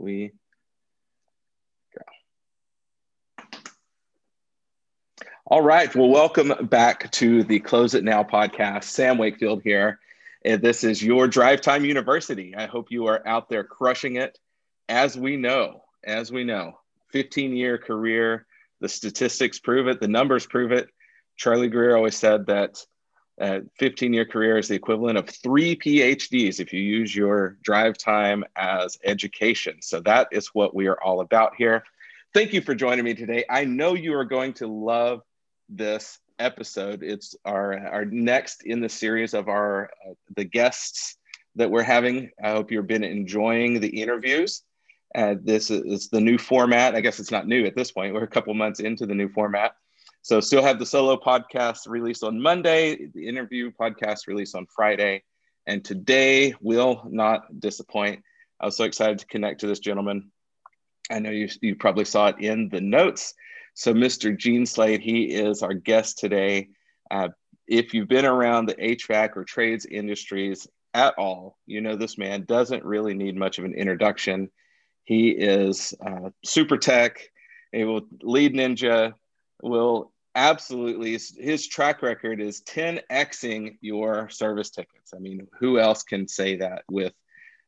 we 0.00 0.32
go. 1.94 3.44
All 5.46 5.62
right. 5.62 5.94
Well, 5.94 6.08
welcome 6.08 6.66
back 6.66 7.10
to 7.12 7.42
the 7.42 7.60
Close 7.60 7.94
It 7.94 8.04
Now 8.04 8.22
podcast. 8.22 8.84
Sam 8.84 9.18
Wakefield 9.18 9.62
here. 9.62 9.98
And 10.44 10.62
this 10.62 10.84
is 10.84 11.02
your 11.02 11.26
Drive 11.26 11.60
Time 11.60 11.84
University. 11.84 12.54
I 12.56 12.66
hope 12.66 12.90
you 12.90 13.06
are 13.06 13.26
out 13.26 13.48
there 13.48 13.64
crushing 13.64 14.16
it. 14.16 14.38
As 14.88 15.16
we 15.16 15.36
know, 15.36 15.82
as 16.04 16.30
we 16.30 16.44
know, 16.44 16.78
15 17.12 17.56
year 17.56 17.76
career, 17.76 18.46
the 18.80 18.88
statistics 18.88 19.58
prove 19.58 19.88
it, 19.88 20.00
the 20.00 20.08
numbers 20.08 20.46
prove 20.46 20.72
it. 20.72 20.88
Charlie 21.36 21.68
Greer 21.68 21.96
always 21.96 22.16
said 22.16 22.46
that 22.46 22.84
a 23.40 23.62
15 23.78 24.12
year 24.12 24.24
career 24.24 24.58
is 24.58 24.68
the 24.68 24.74
equivalent 24.74 25.18
of 25.18 25.28
three 25.28 25.76
PhDs 25.76 26.60
if 26.60 26.72
you 26.72 26.80
use 26.80 27.14
your 27.14 27.56
drive 27.62 27.96
time 27.96 28.44
as 28.56 28.98
education. 29.04 29.80
So 29.80 30.00
that 30.00 30.28
is 30.32 30.48
what 30.48 30.74
we 30.74 30.86
are 30.86 31.00
all 31.02 31.20
about 31.20 31.54
here. 31.56 31.84
Thank 32.34 32.52
you 32.52 32.60
for 32.60 32.74
joining 32.74 33.04
me 33.04 33.14
today. 33.14 33.44
I 33.48 33.64
know 33.64 33.94
you 33.94 34.14
are 34.14 34.24
going 34.24 34.54
to 34.54 34.66
love 34.66 35.22
this 35.68 36.18
episode. 36.38 37.02
It's 37.02 37.34
our, 37.44 37.78
our 37.78 38.04
next 38.04 38.64
in 38.64 38.80
the 38.80 38.88
series 38.88 39.34
of 39.34 39.48
our 39.48 39.90
uh, 40.06 40.14
the 40.36 40.44
guests 40.44 41.16
that 41.56 41.70
we're 41.70 41.82
having. 41.82 42.30
I 42.42 42.50
hope 42.50 42.70
you've 42.70 42.86
been 42.86 43.04
enjoying 43.04 43.80
the 43.80 44.00
interviews. 44.00 44.62
Uh, 45.14 45.36
this 45.42 45.70
is 45.70 46.08
the 46.08 46.20
new 46.20 46.38
format. 46.38 46.94
I 46.94 47.00
guess 47.00 47.18
it's 47.18 47.30
not 47.30 47.48
new 47.48 47.64
at 47.66 47.74
this 47.74 47.90
point. 47.90 48.14
We're 48.14 48.24
a 48.24 48.28
couple 48.28 48.52
months 48.54 48.80
into 48.80 49.06
the 49.06 49.14
new 49.14 49.28
format. 49.28 49.74
So 50.22 50.40
still 50.40 50.62
have 50.62 50.78
the 50.78 50.86
solo 50.86 51.16
podcast 51.16 51.88
released 51.88 52.22
on 52.22 52.40
Monday, 52.40 53.06
the 53.14 53.26
interview 53.26 53.70
podcast 53.70 54.26
released 54.26 54.54
on 54.54 54.66
Friday, 54.66 55.22
and 55.66 55.84
today 55.84 56.54
will 56.60 57.02
not 57.08 57.60
disappoint. 57.60 58.22
I 58.60 58.66
was 58.66 58.76
so 58.76 58.84
excited 58.84 59.18
to 59.20 59.26
connect 59.26 59.60
to 59.60 59.66
this 59.66 59.78
gentleman. 59.78 60.30
I 61.10 61.20
know 61.20 61.30
you, 61.30 61.48
you 61.62 61.76
probably 61.76 62.04
saw 62.04 62.28
it 62.28 62.40
in 62.40 62.68
the 62.68 62.80
notes. 62.80 63.34
So 63.74 63.94
Mr. 63.94 64.36
Gene 64.36 64.66
Slade, 64.66 65.00
he 65.00 65.24
is 65.24 65.62
our 65.62 65.74
guest 65.74 66.18
today. 66.18 66.68
Uh, 67.10 67.28
if 67.66 67.94
you've 67.94 68.08
been 68.08 68.24
around 68.24 68.66
the 68.66 68.74
HVAC 68.74 69.36
or 69.36 69.44
trades 69.44 69.86
industries 69.86 70.66
at 70.94 71.14
all, 71.16 71.58
you 71.66 71.80
know 71.80 71.96
this 71.96 72.18
man 72.18 72.44
doesn't 72.44 72.84
really 72.84 73.14
need 73.14 73.36
much 73.36 73.58
of 73.58 73.64
an 73.64 73.74
introduction. 73.74 74.50
He 75.04 75.30
is 75.30 75.94
uh, 76.04 76.30
super 76.44 76.76
tech, 76.76 77.20
a 77.74 77.84
lead 78.22 78.54
ninja, 78.54 79.14
will 79.62 80.12
absolutely. 80.34 81.18
His 81.38 81.66
track 81.66 82.02
record 82.02 82.40
is 82.40 82.62
10xing 82.62 83.78
your 83.80 84.28
service 84.28 84.70
tickets. 84.70 85.12
I 85.14 85.18
mean 85.18 85.46
who 85.58 85.78
else 85.78 86.02
can 86.02 86.28
say 86.28 86.56
that 86.56 86.84
with 86.90 87.12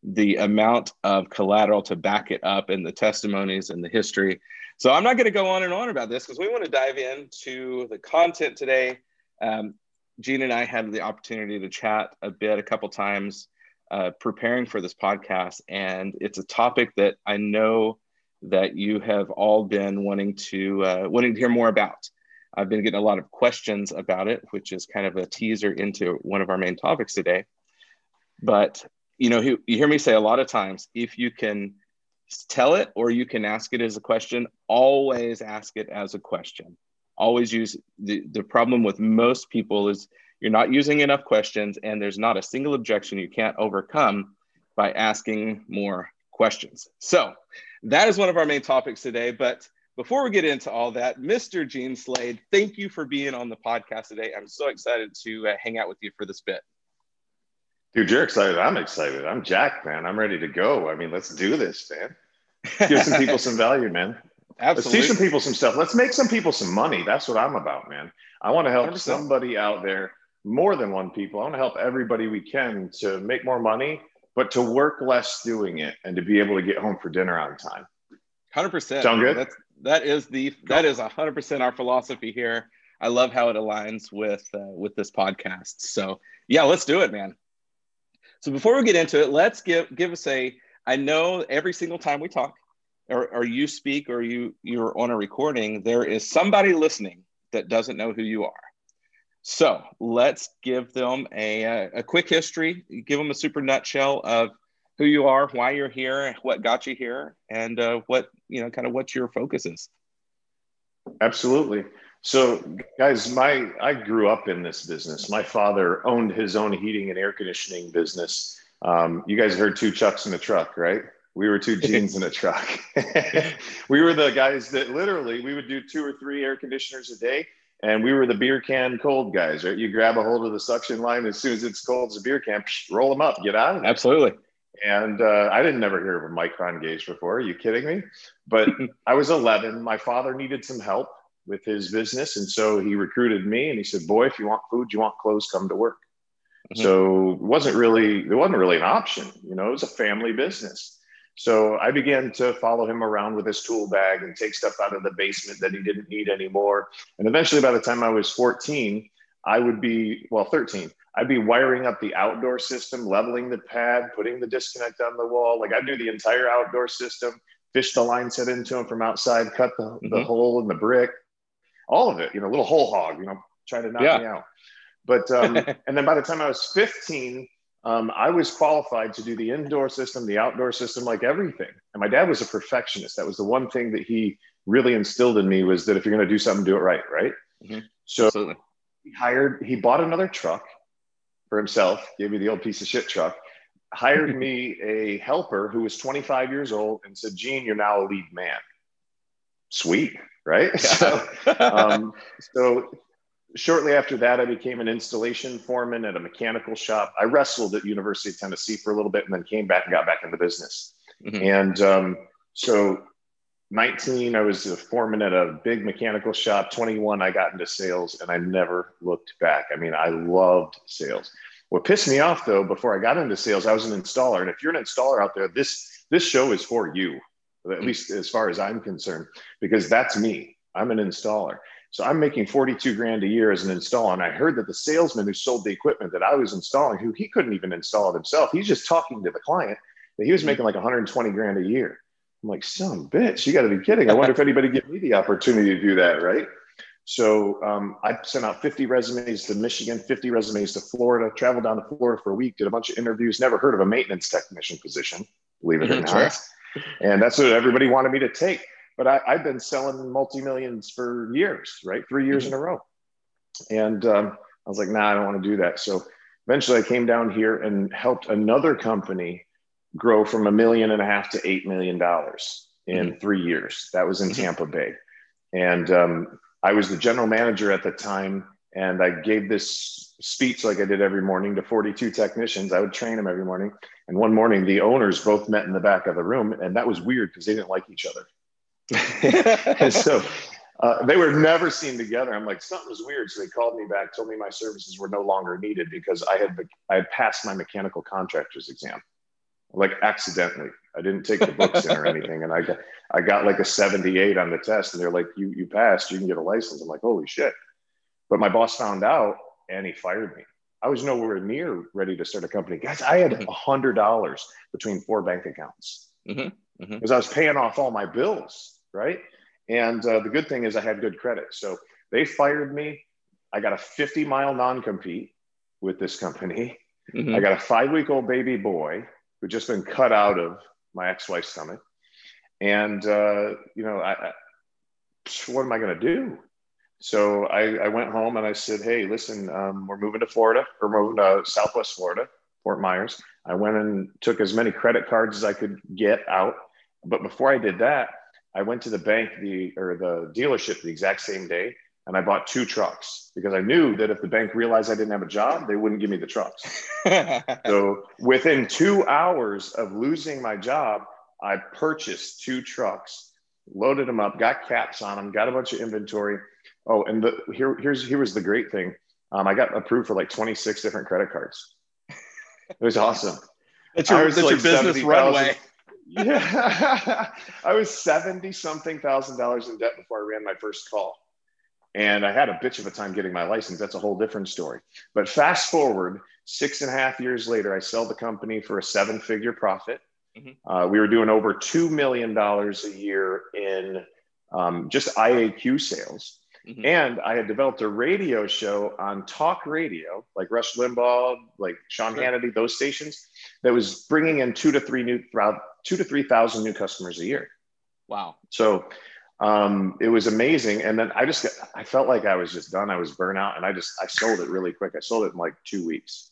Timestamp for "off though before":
222.18-222.98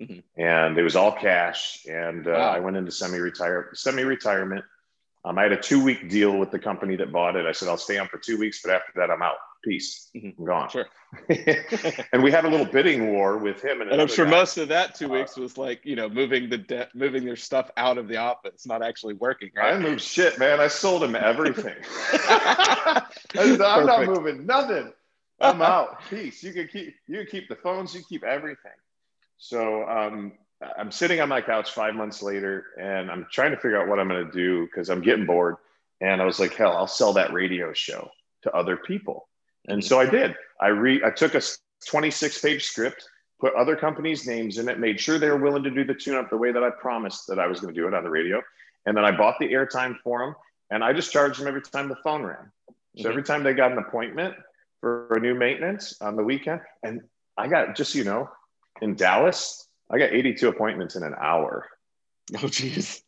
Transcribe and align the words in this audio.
mm-hmm. 0.00 0.20
and 0.40 0.78
it 0.78 0.82
was 0.82 0.96
all 0.96 1.12
cash. 1.12 1.84
And 1.88 2.26
uh, 2.26 2.30
wow. 2.30 2.50
I 2.50 2.60
went 2.60 2.76
into 2.76 2.92
semi 2.92 3.18
retire 3.18 3.70
semi 3.74 4.02
retirement. 4.02 4.64
Um, 5.26 5.38
I 5.38 5.42
had 5.42 5.52
a 5.52 5.60
two 5.60 5.82
week 5.82 6.08
deal 6.08 6.38
with 6.38 6.52
the 6.52 6.58
company 6.58 6.94
that 6.96 7.10
bought 7.10 7.34
it. 7.34 7.46
I 7.46 7.52
said 7.52 7.68
I'll 7.68 7.76
stay 7.76 7.98
on 7.98 8.06
for 8.06 8.18
two 8.18 8.38
weeks, 8.38 8.62
but 8.62 8.72
after 8.72 8.92
that 8.94 9.10
I'm 9.10 9.22
out 9.22 9.36
peace. 9.64 10.08
Mm-hmm. 10.16 10.40
I'm 10.40 10.46
gone. 10.46 10.68
Sure. 10.68 10.86
and 12.12 12.22
we 12.22 12.30
had 12.30 12.44
a 12.44 12.48
little 12.48 12.66
bidding 12.66 13.12
war 13.12 13.36
with 13.36 13.62
him. 13.62 13.80
And, 13.80 13.90
and 13.90 14.00
I'm 14.00 14.06
sure 14.06 14.24
guy. 14.24 14.30
most 14.30 14.56
of 14.56 14.68
that 14.68 14.94
two 14.94 15.08
weeks 15.08 15.36
was 15.36 15.58
like, 15.58 15.84
you 15.84 15.96
know, 15.96 16.08
moving 16.08 16.48
the 16.48 16.58
debt, 16.58 16.90
moving 16.94 17.24
their 17.24 17.34
stuff 17.34 17.70
out 17.76 17.98
of 17.98 18.06
the 18.06 18.18
office, 18.18 18.66
not 18.66 18.84
actually 18.84 19.14
working. 19.14 19.50
Right? 19.56 19.74
I 19.74 19.78
moved 19.78 20.00
shit, 20.00 20.38
man. 20.38 20.60
I 20.60 20.68
sold 20.68 21.02
him 21.02 21.16
everything. 21.16 21.74
I'm 23.36 23.58
not 23.58 24.06
moving 24.06 24.46
nothing. 24.46 24.92
I'm 25.40 25.60
out. 25.60 26.00
Peace. 26.08 26.42
You 26.44 26.52
can 26.52 26.68
keep, 26.68 26.94
you 27.08 27.18
can 27.18 27.26
keep 27.26 27.48
the 27.48 27.56
phones. 27.56 27.94
You 27.94 28.02
keep 28.08 28.22
everything. 28.22 28.72
So, 29.38 29.86
um, 29.88 30.32
I'm 30.78 30.90
sitting 30.90 31.20
on 31.20 31.28
my 31.28 31.42
couch 31.42 31.72
five 31.72 31.94
months 31.94 32.22
later 32.22 32.66
and 32.80 33.10
I'm 33.10 33.26
trying 33.30 33.50
to 33.50 33.56
figure 33.56 33.80
out 33.80 33.88
what 33.88 34.00
I'm 34.00 34.08
going 34.08 34.24
to 34.24 34.32
do 34.32 34.66
because 34.66 34.88
I'm 34.88 35.02
getting 35.02 35.26
bored. 35.26 35.56
And 36.00 36.20
I 36.20 36.24
was 36.24 36.40
like, 36.40 36.54
hell, 36.54 36.76
I'll 36.76 36.86
sell 36.86 37.12
that 37.14 37.32
radio 37.32 37.72
show 37.72 38.10
to 38.42 38.52
other 38.52 38.76
people. 38.76 39.28
And 39.68 39.84
so 39.84 40.00
I 40.00 40.06
did. 40.06 40.34
I 40.60 40.68
re 40.68 41.02
I 41.04 41.10
took 41.10 41.34
a 41.34 41.42
26 41.88 42.40
page 42.40 42.64
script, 42.64 43.06
put 43.40 43.54
other 43.54 43.76
companies' 43.76 44.26
names 44.26 44.58
in 44.58 44.68
it, 44.68 44.78
made 44.78 45.00
sure 45.00 45.18
they 45.18 45.28
were 45.28 45.36
willing 45.36 45.62
to 45.64 45.70
do 45.70 45.84
the 45.84 45.94
tune 45.94 46.16
up 46.16 46.30
the 46.30 46.36
way 46.36 46.52
that 46.52 46.62
I 46.62 46.70
promised 46.70 47.26
that 47.28 47.38
I 47.38 47.46
was 47.46 47.60
going 47.60 47.74
to 47.74 47.80
do 47.80 47.86
it 47.86 47.94
on 47.94 48.04
the 48.04 48.10
radio. 48.10 48.42
And 48.86 48.96
then 48.96 49.04
I 49.04 49.10
bought 49.10 49.38
the 49.38 49.52
airtime 49.52 49.96
for 50.02 50.20
them 50.20 50.34
and 50.70 50.82
I 50.82 50.92
just 50.92 51.12
charged 51.12 51.40
them 51.40 51.48
every 51.48 51.62
time 51.62 51.88
the 51.88 51.96
phone 51.96 52.22
rang. 52.22 52.36
So 52.68 53.02
mm-hmm. 53.02 53.10
every 53.10 53.22
time 53.22 53.42
they 53.42 53.52
got 53.52 53.72
an 53.72 53.78
appointment 53.78 54.34
for 54.80 55.12
a 55.14 55.20
new 55.20 55.34
maintenance 55.34 56.00
on 56.00 56.16
the 56.16 56.22
weekend, 56.22 56.60
and 56.82 57.02
I 57.36 57.48
got 57.48 57.76
just 57.76 57.94
you 57.94 58.04
know, 58.04 58.30
in 58.80 58.94
Dallas, 58.94 59.65
I 59.90 59.98
got 59.98 60.12
82 60.12 60.48
appointments 60.48 60.96
in 60.96 61.02
an 61.02 61.14
hour. 61.18 61.68
Oh, 62.42 62.48
geez. 62.48 63.04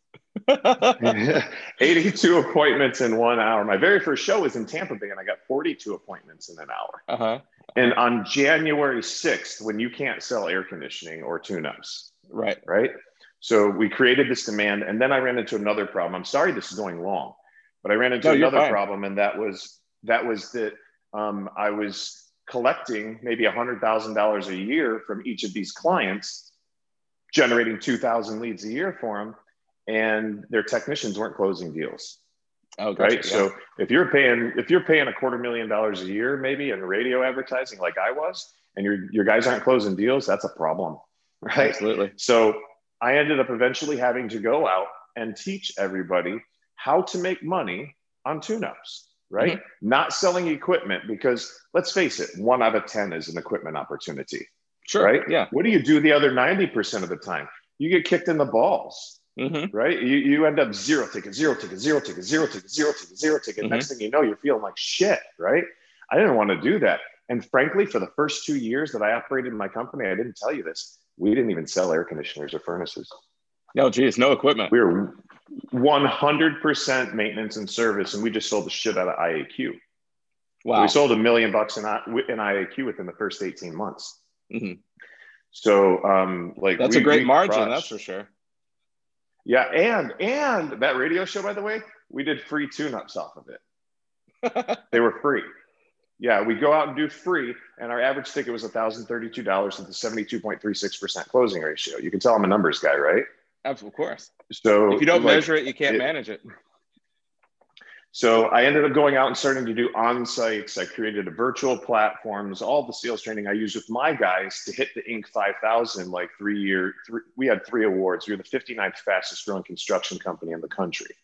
82 0.47 2.37
appointments 2.37 3.01
in 3.01 3.17
one 3.17 3.37
hour. 3.37 3.65
My 3.65 3.75
very 3.75 3.99
first 3.99 4.23
show 4.23 4.39
was 4.39 4.55
in 4.55 4.65
Tampa 4.65 4.95
Bay, 4.95 5.09
and 5.09 5.19
I 5.19 5.25
got 5.25 5.39
42 5.45 5.93
appointments 5.93 6.47
in 6.47 6.57
an 6.57 6.69
hour. 6.69 7.03
Uh-huh. 7.09 7.39
And 7.75 7.93
on 7.95 8.23
January 8.23 9.01
6th, 9.01 9.61
when 9.61 9.77
you 9.77 9.89
can't 9.89 10.23
sell 10.23 10.47
air 10.47 10.63
conditioning 10.63 11.21
or 11.21 11.37
tune 11.37 11.65
ups, 11.65 12.13
right? 12.29 12.59
Right. 12.65 12.91
So 13.41 13.69
we 13.69 13.89
created 13.89 14.29
this 14.29 14.45
demand, 14.45 14.83
and 14.83 15.01
then 15.01 15.11
I 15.11 15.17
ran 15.17 15.37
into 15.37 15.55
another 15.55 15.85
problem. 15.85 16.15
I'm 16.15 16.25
sorry 16.25 16.51
this 16.51 16.71
is 16.71 16.77
going 16.77 17.01
long, 17.01 17.33
but 17.83 17.91
I 17.91 17.95
ran 17.95 18.13
into 18.13 18.29
no, 18.29 18.33
another 18.35 18.69
problem, 18.69 19.03
and 19.03 19.17
that 19.17 19.37
was 19.37 19.79
that 20.03 20.25
was 20.25 20.51
that 20.51 20.73
um, 21.13 21.49
I 21.57 21.69
was 21.69 22.31
collecting 22.49 23.19
maybe 23.21 23.45
a 23.45 23.51
hundred 23.51 23.79
thousand 23.79 24.13
dollars 24.13 24.47
a 24.47 24.55
year 24.55 25.03
from 25.07 25.21
each 25.25 25.43
of 25.43 25.53
these 25.53 25.71
clients, 25.71 26.48
generating 27.33 27.79
two 27.79 27.97
thousand 27.97 28.39
leads 28.39 28.63
a 28.65 28.71
year 28.71 28.97
for 28.99 29.17
them 29.19 29.35
and 29.89 30.45
their 30.49 30.63
technicians 30.63 31.17
weren't 31.17 31.35
closing 31.35 31.73
deals. 31.73 32.19
Oh, 32.77 32.93
gotcha, 32.93 33.15
right. 33.15 33.25
Yeah. 33.25 33.31
So 33.31 33.53
if 33.79 33.89
you're 33.89 34.11
paying 34.11 34.53
if 34.55 34.69
you're 34.69 34.83
paying 34.83 35.07
a 35.07 35.13
quarter 35.13 35.37
million 35.37 35.67
dollars 35.67 36.01
a 36.01 36.05
year, 36.05 36.37
maybe 36.37 36.69
in 36.69 36.81
radio 36.81 37.23
advertising, 37.23 37.79
like 37.79 37.97
I 37.97 38.11
was, 38.11 38.53
and 38.75 38.85
your 38.85 39.11
your 39.11 39.25
guys 39.25 39.47
aren't 39.47 39.63
closing 39.63 39.95
deals, 39.95 40.27
that's 40.27 40.45
a 40.45 40.49
problem, 40.49 40.97
right? 41.41 41.71
Absolutely. 41.71 42.11
So 42.17 42.61
I 43.01 43.17
ended 43.17 43.39
up 43.39 43.49
eventually 43.49 43.97
having 43.97 44.29
to 44.29 44.39
go 44.39 44.67
out 44.67 44.87
and 45.15 45.35
teach 45.35 45.73
everybody 45.77 46.39
how 46.75 47.01
to 47.01 47.17
make 47.17 47.43
money 47.43 47.95
on 48.25 48.39
tune-ups, 48.39 49.09
right? 49.29 49.57
Mm-hmm. 49.57 49.89
Not 49.89 50.13
selling 50.13 50.47
equipment 50.47 51.03
because 51.07 51.51
let's 51.73 51.91
face 51.91 52.19
it, 52.19 52.29
one 52.37 52.61
out 52.61 52.75
of 52.75 52.85
ten 52.85 53.11
is 53.11 53.27
an 53.27 53.37
equipment 53.37 53.75
opportunity. 53.75 54.47
Sure. 54.89 55.05
Right. 55.05 55.21
Yeah. 55.29 55.47
What 55.51 55.63
do 55.63 55.69
you 55.69 55.81
do 55.81 55.99
the 55.99 56.11
other 56.11 56.31
ninety 56.31 56.65
percent 56.65 57.03
of 57.03 57.09
the 57.09 57.17
time? 57.17 57.47
You 57.77 57.89
get 57.89 58.05
kicked 58.05 58.27
in 58.27 58.37
the 58.37 58.45
balls 58.45 59.19
Mm-hmm. 59.39 59.75
right? 59.75 60.01
You, 60.01 60.17
you 60.17 60.45
end 60.45 60.59
up 60.59 60.73
zero 60.73 61.07
ticket, 61.07 61.33
zero 61.33 61.55
ticket, 61.55 61.79
zero 61.79 62.01
ticket, 62.01 62.23
zero 62.23 62.45
ticket, 62.45 62.69
zero 62.69 62.91
ticket, 62.91 63.17
zero 63.17 63.39
ticket. 63.39 63.63
Mm-hmm. 63.63 63.73
Next 63.73 63.87
thing 63.87 64.01
you 64.01 64.09
know, 64.09 64.21
you're 64.21 64.35
feeling 64.37 64.61
like 64.61 64.75
shit, 64.75 65.19
right? 65.37 65.63
I 66.11 66.17
didn't 66.17 66.35
want 66.35 66.49
to 66.49 66.59
do 66.59 66.79
that. 66.79 66.99
And 67.29 67.45
frankly, 67.45 67.85
for 67.85 67.99
the 67.99 68.09
first 68.17 68.45
two 68.45 68.57
years 68.57 68.91
that 68.91 69.01
I 69.01 69.13
operated 69.13 69.53
my 69.53 69.69
company, 69.69 70.07
I 70.07 70.15
didn't 70.15 70.35
tell 70.35 70.51
you 70.51 70.63
this. 70.63 70.97
We 71.17 71.29
didn't 71.29 71.51
even 71.51 71.67
sell 71.67 71.93
air 71.93 72.03
conditioners 72.03 72.53
or 72.53 72.59
furnaces. 72.59 73.09
No, 73.75 73.89
geez, 73.89 74.17
no 74.17 74.31
equipment. 74.33 74.71
We 74.71 74.79
were 74.79 75.15
100% 75.73 77.13
maintenance 77.13 77.55
and 77.55 77.69
service, 77.69 78.15
and 78.15 78.23
we 78.23 78.31
just 78.31 78.49
sold 78.49 78.65
the 78.65 78.71
shit 78.71 78.97
out 78.97 79.07
of 79.07 79.15
IAQ. 79.15 79.73
Wow. 80.65 80.81
We 80.81 80.87
sold 80.89 81.11
a 81.11 81.15
million 81.15 81.51
bucks 81.51 81.77
in, 81.77 81.85
in 81.85 82.39
IAQ 82.39 82.85
within 82.85 83.05
the 83.05 83.13
first 83.13 83.41
18 83.41 83.73
months. 83.73 84.19
Mm-hmm. 84.53 84.79
So, 85.51 86.03
um, 86.03 86.53
like, 86.57 86.77
that's 86.77 86.95
we, 86.95 87.01
a 87.01 87.03
great 87.03 87.25
margin, 87.25 87.55
crushed. 87.55 87.69
that's 87.69 87.87
for 87.87 87.99
sure. 87.99 88.27
Yeah, 89.45 89.63
and 89.63 90.13
and 90.19 90.81
that 90.81 90.95
radio 90.97 91.25
show, 91.25 91.41
by 91.41 91.53
the 91.53 91.61
way, 91.61 91.81
we 92.09 92.23
did 92.23 92.41
free 92.41 92.69
tune-ups 92.69 93.17
off 93.17 93.37
of 93.37 93.45
it. 93.49 94.79
they 94.91 94.99
were 94.99 95.19
free. 95.21 95.43
Yeah, 96.19 96.41
we 96.41 96.55
go 96.55 96.73
out 96.73 96.89
and 96.89 96.97
do 96.97 97.09
free, 97.09 97.55
and 97.79 97.91
our 97.91 98.01
average 98.01 98.31
ticket 98.31 98.51
was 98.51 98.63
$1,032 98.63 99.79
with 99.79 99.87
a 99.87 99.91
72.36% 99.91 101.27
closing 101.29 101.61
ratio. 101.61 101.97
You 101.97 102.11
can 102.11 102.19
tell 102.19 102.35
I'm 102.35 102.43
a 102.43 102.47
numbers 102.47 102.79
guy, 102.79 102.95
right? 102.95 103.23
Absolutely, 103.63 104.03
Of 104.03 104.07
course. 104.07 104.31
So 104.51 104.93
if 104.93 104.99
you 104.99 105.07
don't 105.07 105.23
like, 105.23 105.35
measure 105.35 105.55
it, 105.55 105.65
you 105.65 105.73
can't 105.73 105.95
it, 105.95 105.99
manage 105.99 106.29
it. 106.29 106.41
So 108.11 108.45
I 108.45 108.63
ended 108.63 108.85
up 108.85 108.93
going 108.93 109.15
out 109.15 109.27
and 109.27 109.37
starting 109.37 109.65
to 109.65 109.73
do 109.73 109.89
on 109.95 110.25
sites. 110.25 110.77
I 110.77 110.85
created 110.85 111.27
a 111.27 111.31
virtual 111.31 111.77
platforms, 111.77 112.61
all 112.61 112.83
the 112.83 112.93
sales 112.93 113.21
training 113.21 113.47
I 113.47 113.51
used 113.51 113.75
with 113.75 113.89
my 113.89 114.13
guys 114.13 114.63
to 114.65 114.73
hit 114.73 114.89
the 114.95 115.03
Inc. 115.03 115.27
5000 115.27 116.09
like 116.09 116.29
three 116.37 116.59
year. 116.59 116.95
Three, 117.05 117.21
we 117.35 117.45
had 117.45 117.65
three 117.65 117.85
awards. 117.85 118.27
We 118.27 118.35
were 118.35 118.41
the 118.41 118.49
59th 118.49 118.97
fastest 118.97 119.45
growing 119.45 119.63
construction 119.63 120.17
company 120.17 120.53
in 120.53 120.61
the 120.61 120.67
country, 120.67 121.15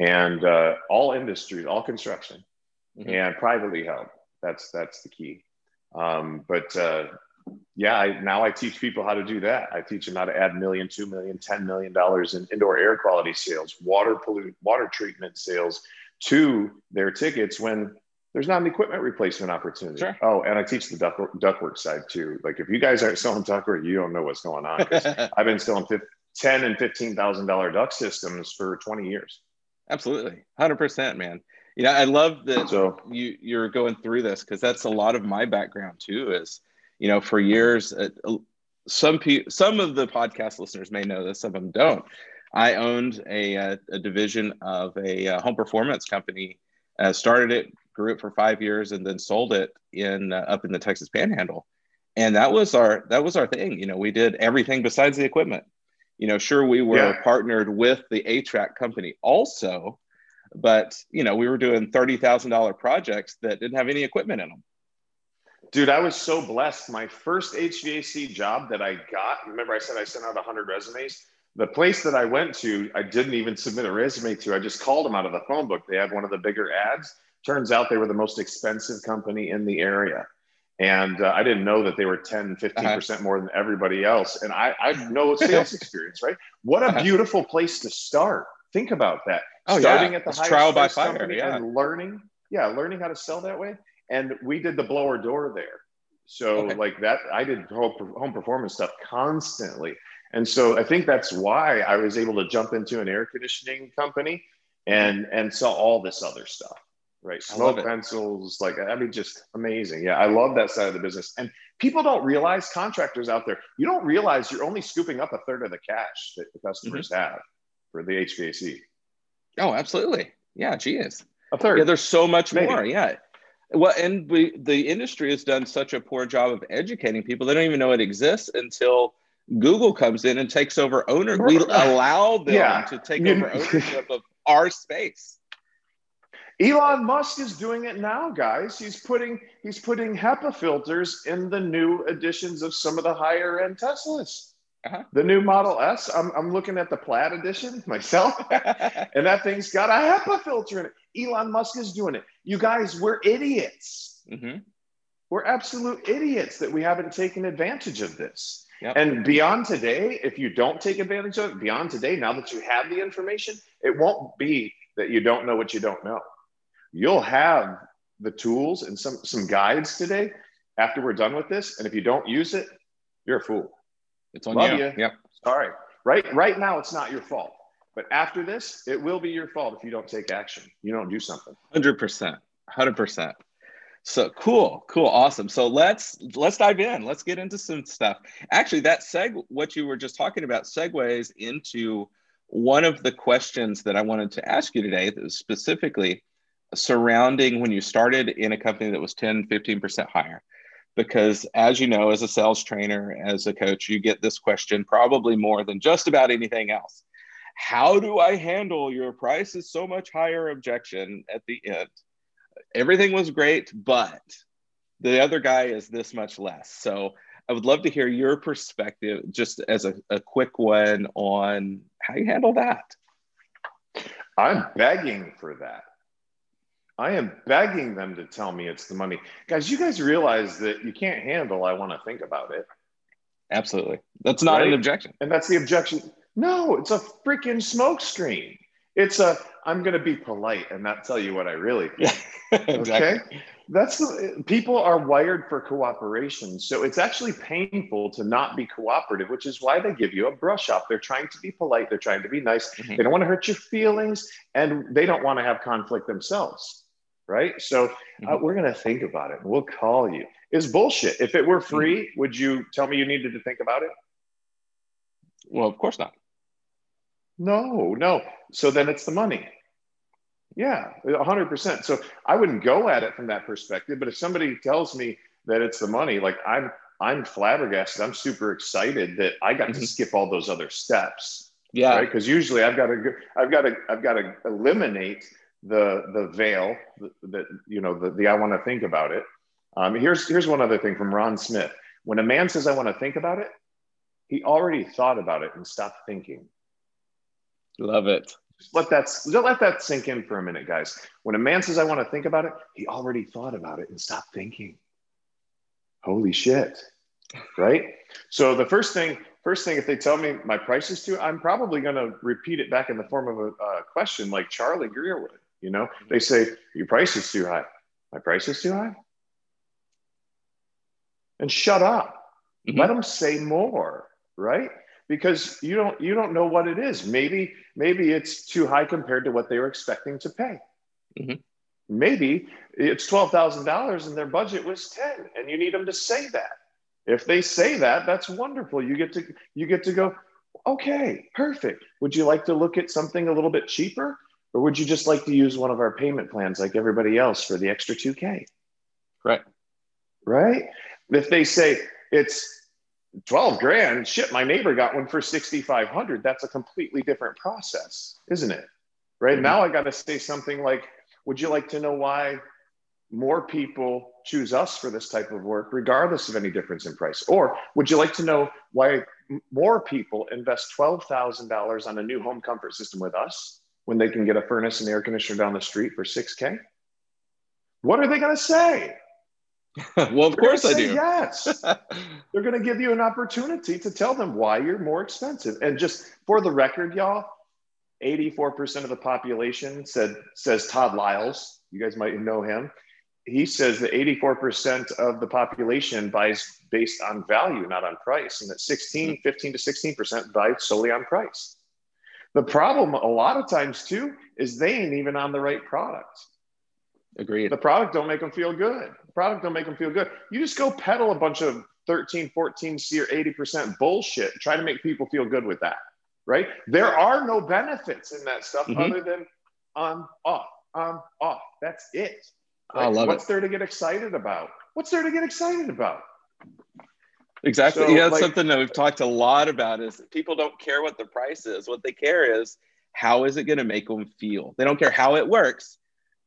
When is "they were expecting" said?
329.48-330.18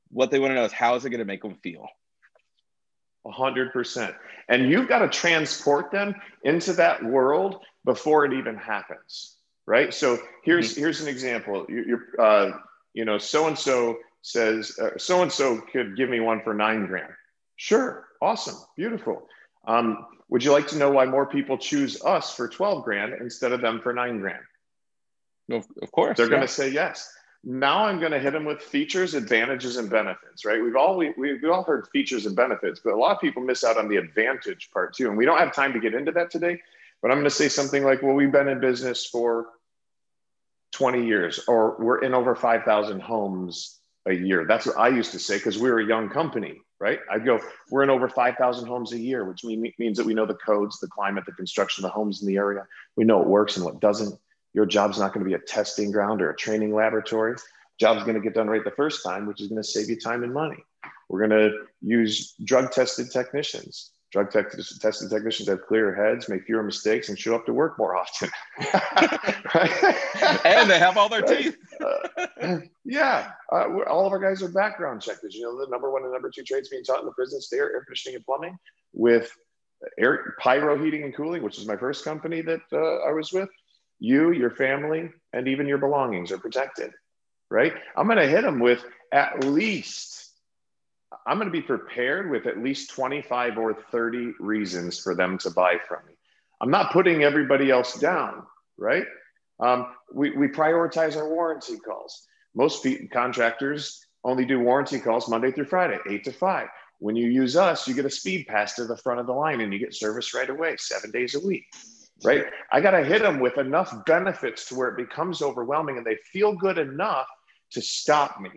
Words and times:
what 0.09 0.31
they 0.31 0.39
want 0.39 0.51
to 0.51 0.55
know 0.55 0.65
is 0.65 0.71
how 0.71 0.95
is 0.95 1.05
it 1.05 1.09
going 1.09 1.19
to 1.19 1.25
make 1.25 1.41
them 1.41 1.55
feel? 1.61 1.87
A 3.25 3.31
hundred 3.31 3.73
percent. 3.73 4.15
And 4.47 4.69
you've 4.69 4.87
got 4.87 4.99
to 4.99 5.09
transport 5.09 5.91
them 5.91 6.15
into 6.43 6.73
that 6.73 7.03
world 7.03 7.57
before 7.83 8.25
it 8.25 8.33
even 8.33 8.55
happens, 8.55 9.35
right? 9.65 9.93
So 9.93 10.17
here's 10.43 10.71
mm-hmm. 10.71 10.81
here's 10.81 11.01
an 11.01 11.07
example. 11.07 11.65
You, 11.67 11.99
are 12.19 12.25
uh, 12.25 12.57
you 12.93 13.05
know, 13.05 13.17
so 13.17 13.47
and 13.47 13.57
so 13.57 13.97
says 14.21 14.77
so 14.97 15.23
and 15.23 15.31
so 15.31 15.59
could 15.59 15.97
give 15.97 16.09
me 16.09 16.19
one 16.19 16.41
for 16.41 16.53
nine 16.53 16.85
grand. 16.85 17.11
Sure, 17.57 18.05
awesome, 18.21 18.55
beautiful. 18.77 19.27
Um, 19.65 20.05
would 20.29 20.43
you 20.43 20.51
like 20.51 20.67
to 20.67 20.77
know 20.77 20.91
why 20.91 21.05
more 21.05 21.25
people 21.25 21.57
choose 21.57 22.03
us 22.03 22.33
for 22.33 22.47
twelve 22.47 22.83
grand 22.83 23.13
instead 23.19 23.51
of 23.51 23.61
them 23.61 23.79
for 23.81 23.93
nine 23.93 24.19
grand? 24.19 24.43
Of, 25.49 25.65
of 25.81 25.91
course, 25.91 26.17
they're 26.17 26.25
yeah. 26.27 26.31
going 26.31 26.41
to 26.41 26.47
say 26.47 26.69
yes. 26.69 27.09
Now 27.43 27.85
I'm 27.85 27.99
going 27.99 28.11
to 28.11 28.19
hit 28.19 28.33
them 28.33 28.43
with 28.43 28.61
features, 28.61 29.13
advantages, 29.13 29.77
and 29.77 29.89
benefits, 29.89 30.43
right? 30.43 30.61
We've 30.61 30.75
all 30.75 30.97
we, 30.97 31.13
we've 31.17 31.43
all 31.49 31.63
heard 31.63 31.87
features 31.93 32.25
and 32.25 32.35
benefits, 32.35 32.81
but 32.83 32.93
a 32.93 32.97
lot 32.97 33.15
of 33.15 33.21
people 33.21 33.41
miss 33.41 33.63
out 33.63 33.77
on 33.77 33.87
the 33.87 33.95
advantage 33.95 34.69
part 34.71 34.93
too. 34.95 35.07
And 35.07 35.17
we 35.17 35.25
don't 35.25 35.37
have 35.37 35.53
time 35.53 35.73
to 35.73 35.79
get 35.79 35.93
into 35.93 36.11
that 36.13 36.31
today. 36.31 36.59
But 37.01 37.11
I'm 37.11 37.17
going 37.17 37.25
to 37.25 37.29
say 37.29 37.47
something 37.47 37.83
like, 37.83 38.01
well, 38.01 38.13
we've 38.13 38.31
been 38.31 38.47
in 38.47 38.59
business 38.59 39.05
for 39.05 39.47
20 40.73 41.05
years, 41.05 41.39
or 41.47 41.77
we're 41.79 41.99
in 41.99 42.13
over 42.13 42.35
5,000 42.35 43.01
homes 43.01 43.79
a 44.05 44.13
year. 44.13 44.45
That's 44.45 44.65
what 44.65 44.77
I 44.77 44.89
used 44.89 45.11
to 45.11 45.19
say 45.19 45.37
because 45.37 45.57
we 45.57 45.69
were 45.69 45.79
a 45.79 45.85
young 45.85 46.09
company, 46.09 46.61
right? 46.79 46.99
I'd 47.11 47.25
go, 47.25 47.39
we're 47.71 47.83
in 47.83 47.89
over 47.89 48.07
5,000 48.07 48.67
homes 48.67 48.93
a 48.93 48.99
year, 48.99 49.25
which 49.25 49.43
means 49.43 49.97
that 49.97 50.05
we 50.05 50.13
know 50.13 50.25
the 50.25 50.35
codes, 50.35 50.79
the 50.79 50.87
climate, 50.87 51.25
the 51.25 51.31
construction 51.31 51.83
of 51.83 51.89
the 51.89 51.93
homes 51.93 52.21
in 52.21 52.27
the 52.27 52.37
area. 52.37 52.67
We 52.95 53.03
know 53.03 53.17
what 53.17 53.27
works 53.27 53.55
and 53.57 53.65
what 53.65 53.79
doesn't. 53.79 54.19
Your 54.53 54.65
job's 54.65 54.99
not 54.99 55.13
going 55.13 55.23
to 55.23 55.29
be 55.29 55.35
a 55.35 55.39
testing 55.39 55.91
ground 55.91 56.21
or 56.21 56.31
a 56.31 56.35
training 56.35 56.73
laboratory. 56.73 57.35
Job's 57.79 58.03
going 58.03 58.15
to 58.15 58.21
get 58.21 58.33
done 58.33 58.47
right 58.47 58.63
the 58.63 58.71
first 58.71 59.03
time, 59.03 59.27
which 59.27 59.41
is 59.41 59.47
going 59.47 59.61
to 59.61 59.67
save 59.67 59.89
you 59.89 59.99
time 59.99 60.23
and 60.23 60.33
money. 60.33 60.63
We're 61.09 61.27
going 61.27 61.49
to 61.49 61.65
use 61.81 62.33
drug 62.43 62.71
tested 62.71 63.11
technicians. 63.11 63.91
Drug 64.11 64.31
tech, 64.31 64.51
testing 64.79 65.09
technicians 65.09 65.49
have 65.49 65.65
clearer 65.67 65.93
heads, 65.93 66.29
make 66.29 66.45
fewer 66.45 66.63
mistakes, 66.63 67.09
and 67.09 67.19
show 67.19 67.35
up 67.35 67.45
to 67.45 67.53
work 67.53 67.77
more 67.77 67.97
often. 67.97 68.29
and 70.45 70.69
they 70.69 70.79
have 70.79 70.97
all 70.97 71.09
their 71.09 71.23
right? 71.23 71.43
teeth. 71.43 71.57
uh, 72.41 72.59
yeah, 72.85 73.31
uh, 73.51 73.65
all 73.89 74.05
of 74.05 74.13
our 74.13 74.19
guys 74.19 74.41
are 74.41 74.47
background 74.47 75.01
checked. 75.01 75.17
checkers. 75.17 75.35
You 75.35 75.43
know, 75.43 75.59
the 75.59 75.69
number 75.69 75.91
one 75.91 76.03
and 76.03 76.13
number 76.13 76.31
two 76.33 76.43
trades 76.43 76.69
being 76.69 76.85
taught 76.85 77.01
in 77.01 77.05
the 77.05 77.11
prisons 77.11 77.49
there, 77.51 77.69
air 77.73 77.83
conditioning 77.83 78.15
and 78.15 78.25
plumbing, 78.25 78.57
with 78.93 79.29
air 79.99 80.35
pyro 80.39 80.81
heating 80.81 81.03
and 81.03 81.13
cooling, 81.13 81.43
which 81.43 81.57
is 81.57 81.67
my 81.67 81.75
first 81.75 82.05
company 82.05 82.41
that 82.41 82.61
uh, 82.71 83.09
I 83.09 83.11
was 83.11 83.33
with. 83.33 83.49
You, 83.99 84.31
your 84.31 84.51
family, 84.51 85.09
and 85.33 85.49
even 85.49 85.67
your 85.67 85.79
belongings 85.79 86.31
are 86.31 86.37
protected. 86.37 86.91
Right? 87.49 87.73
I'm 87.97 88.07
going 88.07 88.19
to 88.19 88.27
hit 88.27 88.43
them 88.43 88.59
with 88.59 88.85
at 89.11 89.43
least 89.43 90.16
I'm 91.25 91.37
going 91.37 91.47
to 91.47 91.51
be 91.51 91.61
prepared 91.61 92.29
with 92.29 92.47
at 92.47 92.57
least 92.57 92.91
25 92.91 93.57
or 93.57 93.73
30 93.73 94.33
reasons 94.39 94.99
for 94.99 95.15
them 95.15 95.37
to 95.39 95.49
buy 95.49 95.77
from 95.87 95.99
me. 96.07 96.13
I'm 96.61 96.71
not 96.71 96.91
putting 96.91 97.23
everybody 97.23 97.71
else 97.71 97.97
down, 97.99 98.43
right? 98.77 99.05
Um, 99.59 99.93
we, 100.13 100.31
we 100.31 100.47
prioritize 100.47 101.15
our 101.15 101.29
warranty 101.29 101.77
calls. 101.77 102.27
Most 102.55 102.85
contractors 103.11 104.03
only 104.23 104.45
do 104.45 104.59
warranty 104.59 104.99
calls 104.99 105.29
Monday 105.29 105.51
through 105.51 105.65
Friday, 105.65 105.99
eight 106.09 106.23
to 106.25 106.31
five. 106.31 106.67
When 106.99 107.15
you 107.15 107.29
use 107.29 107.55
us, 107.55 107.87
you 107.87 107.93
get 107.93 108.05
a 108.05 108.09
speed 108.09 108.47
pass 108.47 108.73
to 108.75 108.85
the 108.85 108.97
front 108.97 109.19
of 109.19 109.27
the 109.27 109.33
line 109.33 109.61
and 109.61 109.71
you 109.71 109.79
get 109.79 109.93
service 109.93 110.33
right 110.33 110.49
away, 110.49 110.75
seven 110.77 111.11
days 111.11 111.35
a 111.35 111.39
week, 111.45 111.65
right? 112.23 112.45
I 112.71 112.81
got 112.81 112.91
to 112.91 113.03
hit 113.03 113.21
them 113.21 113.39
with 113.39 113.57
enough 113.59 113.93
benefits 114.05 114.67
to 114.69 114.75
where 114.75 114.89
it 114.89 114.97
becomes 114.97 115.41
overwhelming 115.41 115.97
and 115.97 116.05
they 116.05 116.17
feel 116.33 116.53
good 116.53 116.79
enough 116.79 117.27
to 117.71 117.81
stop 117.81 118.41
me. 118.41 118.49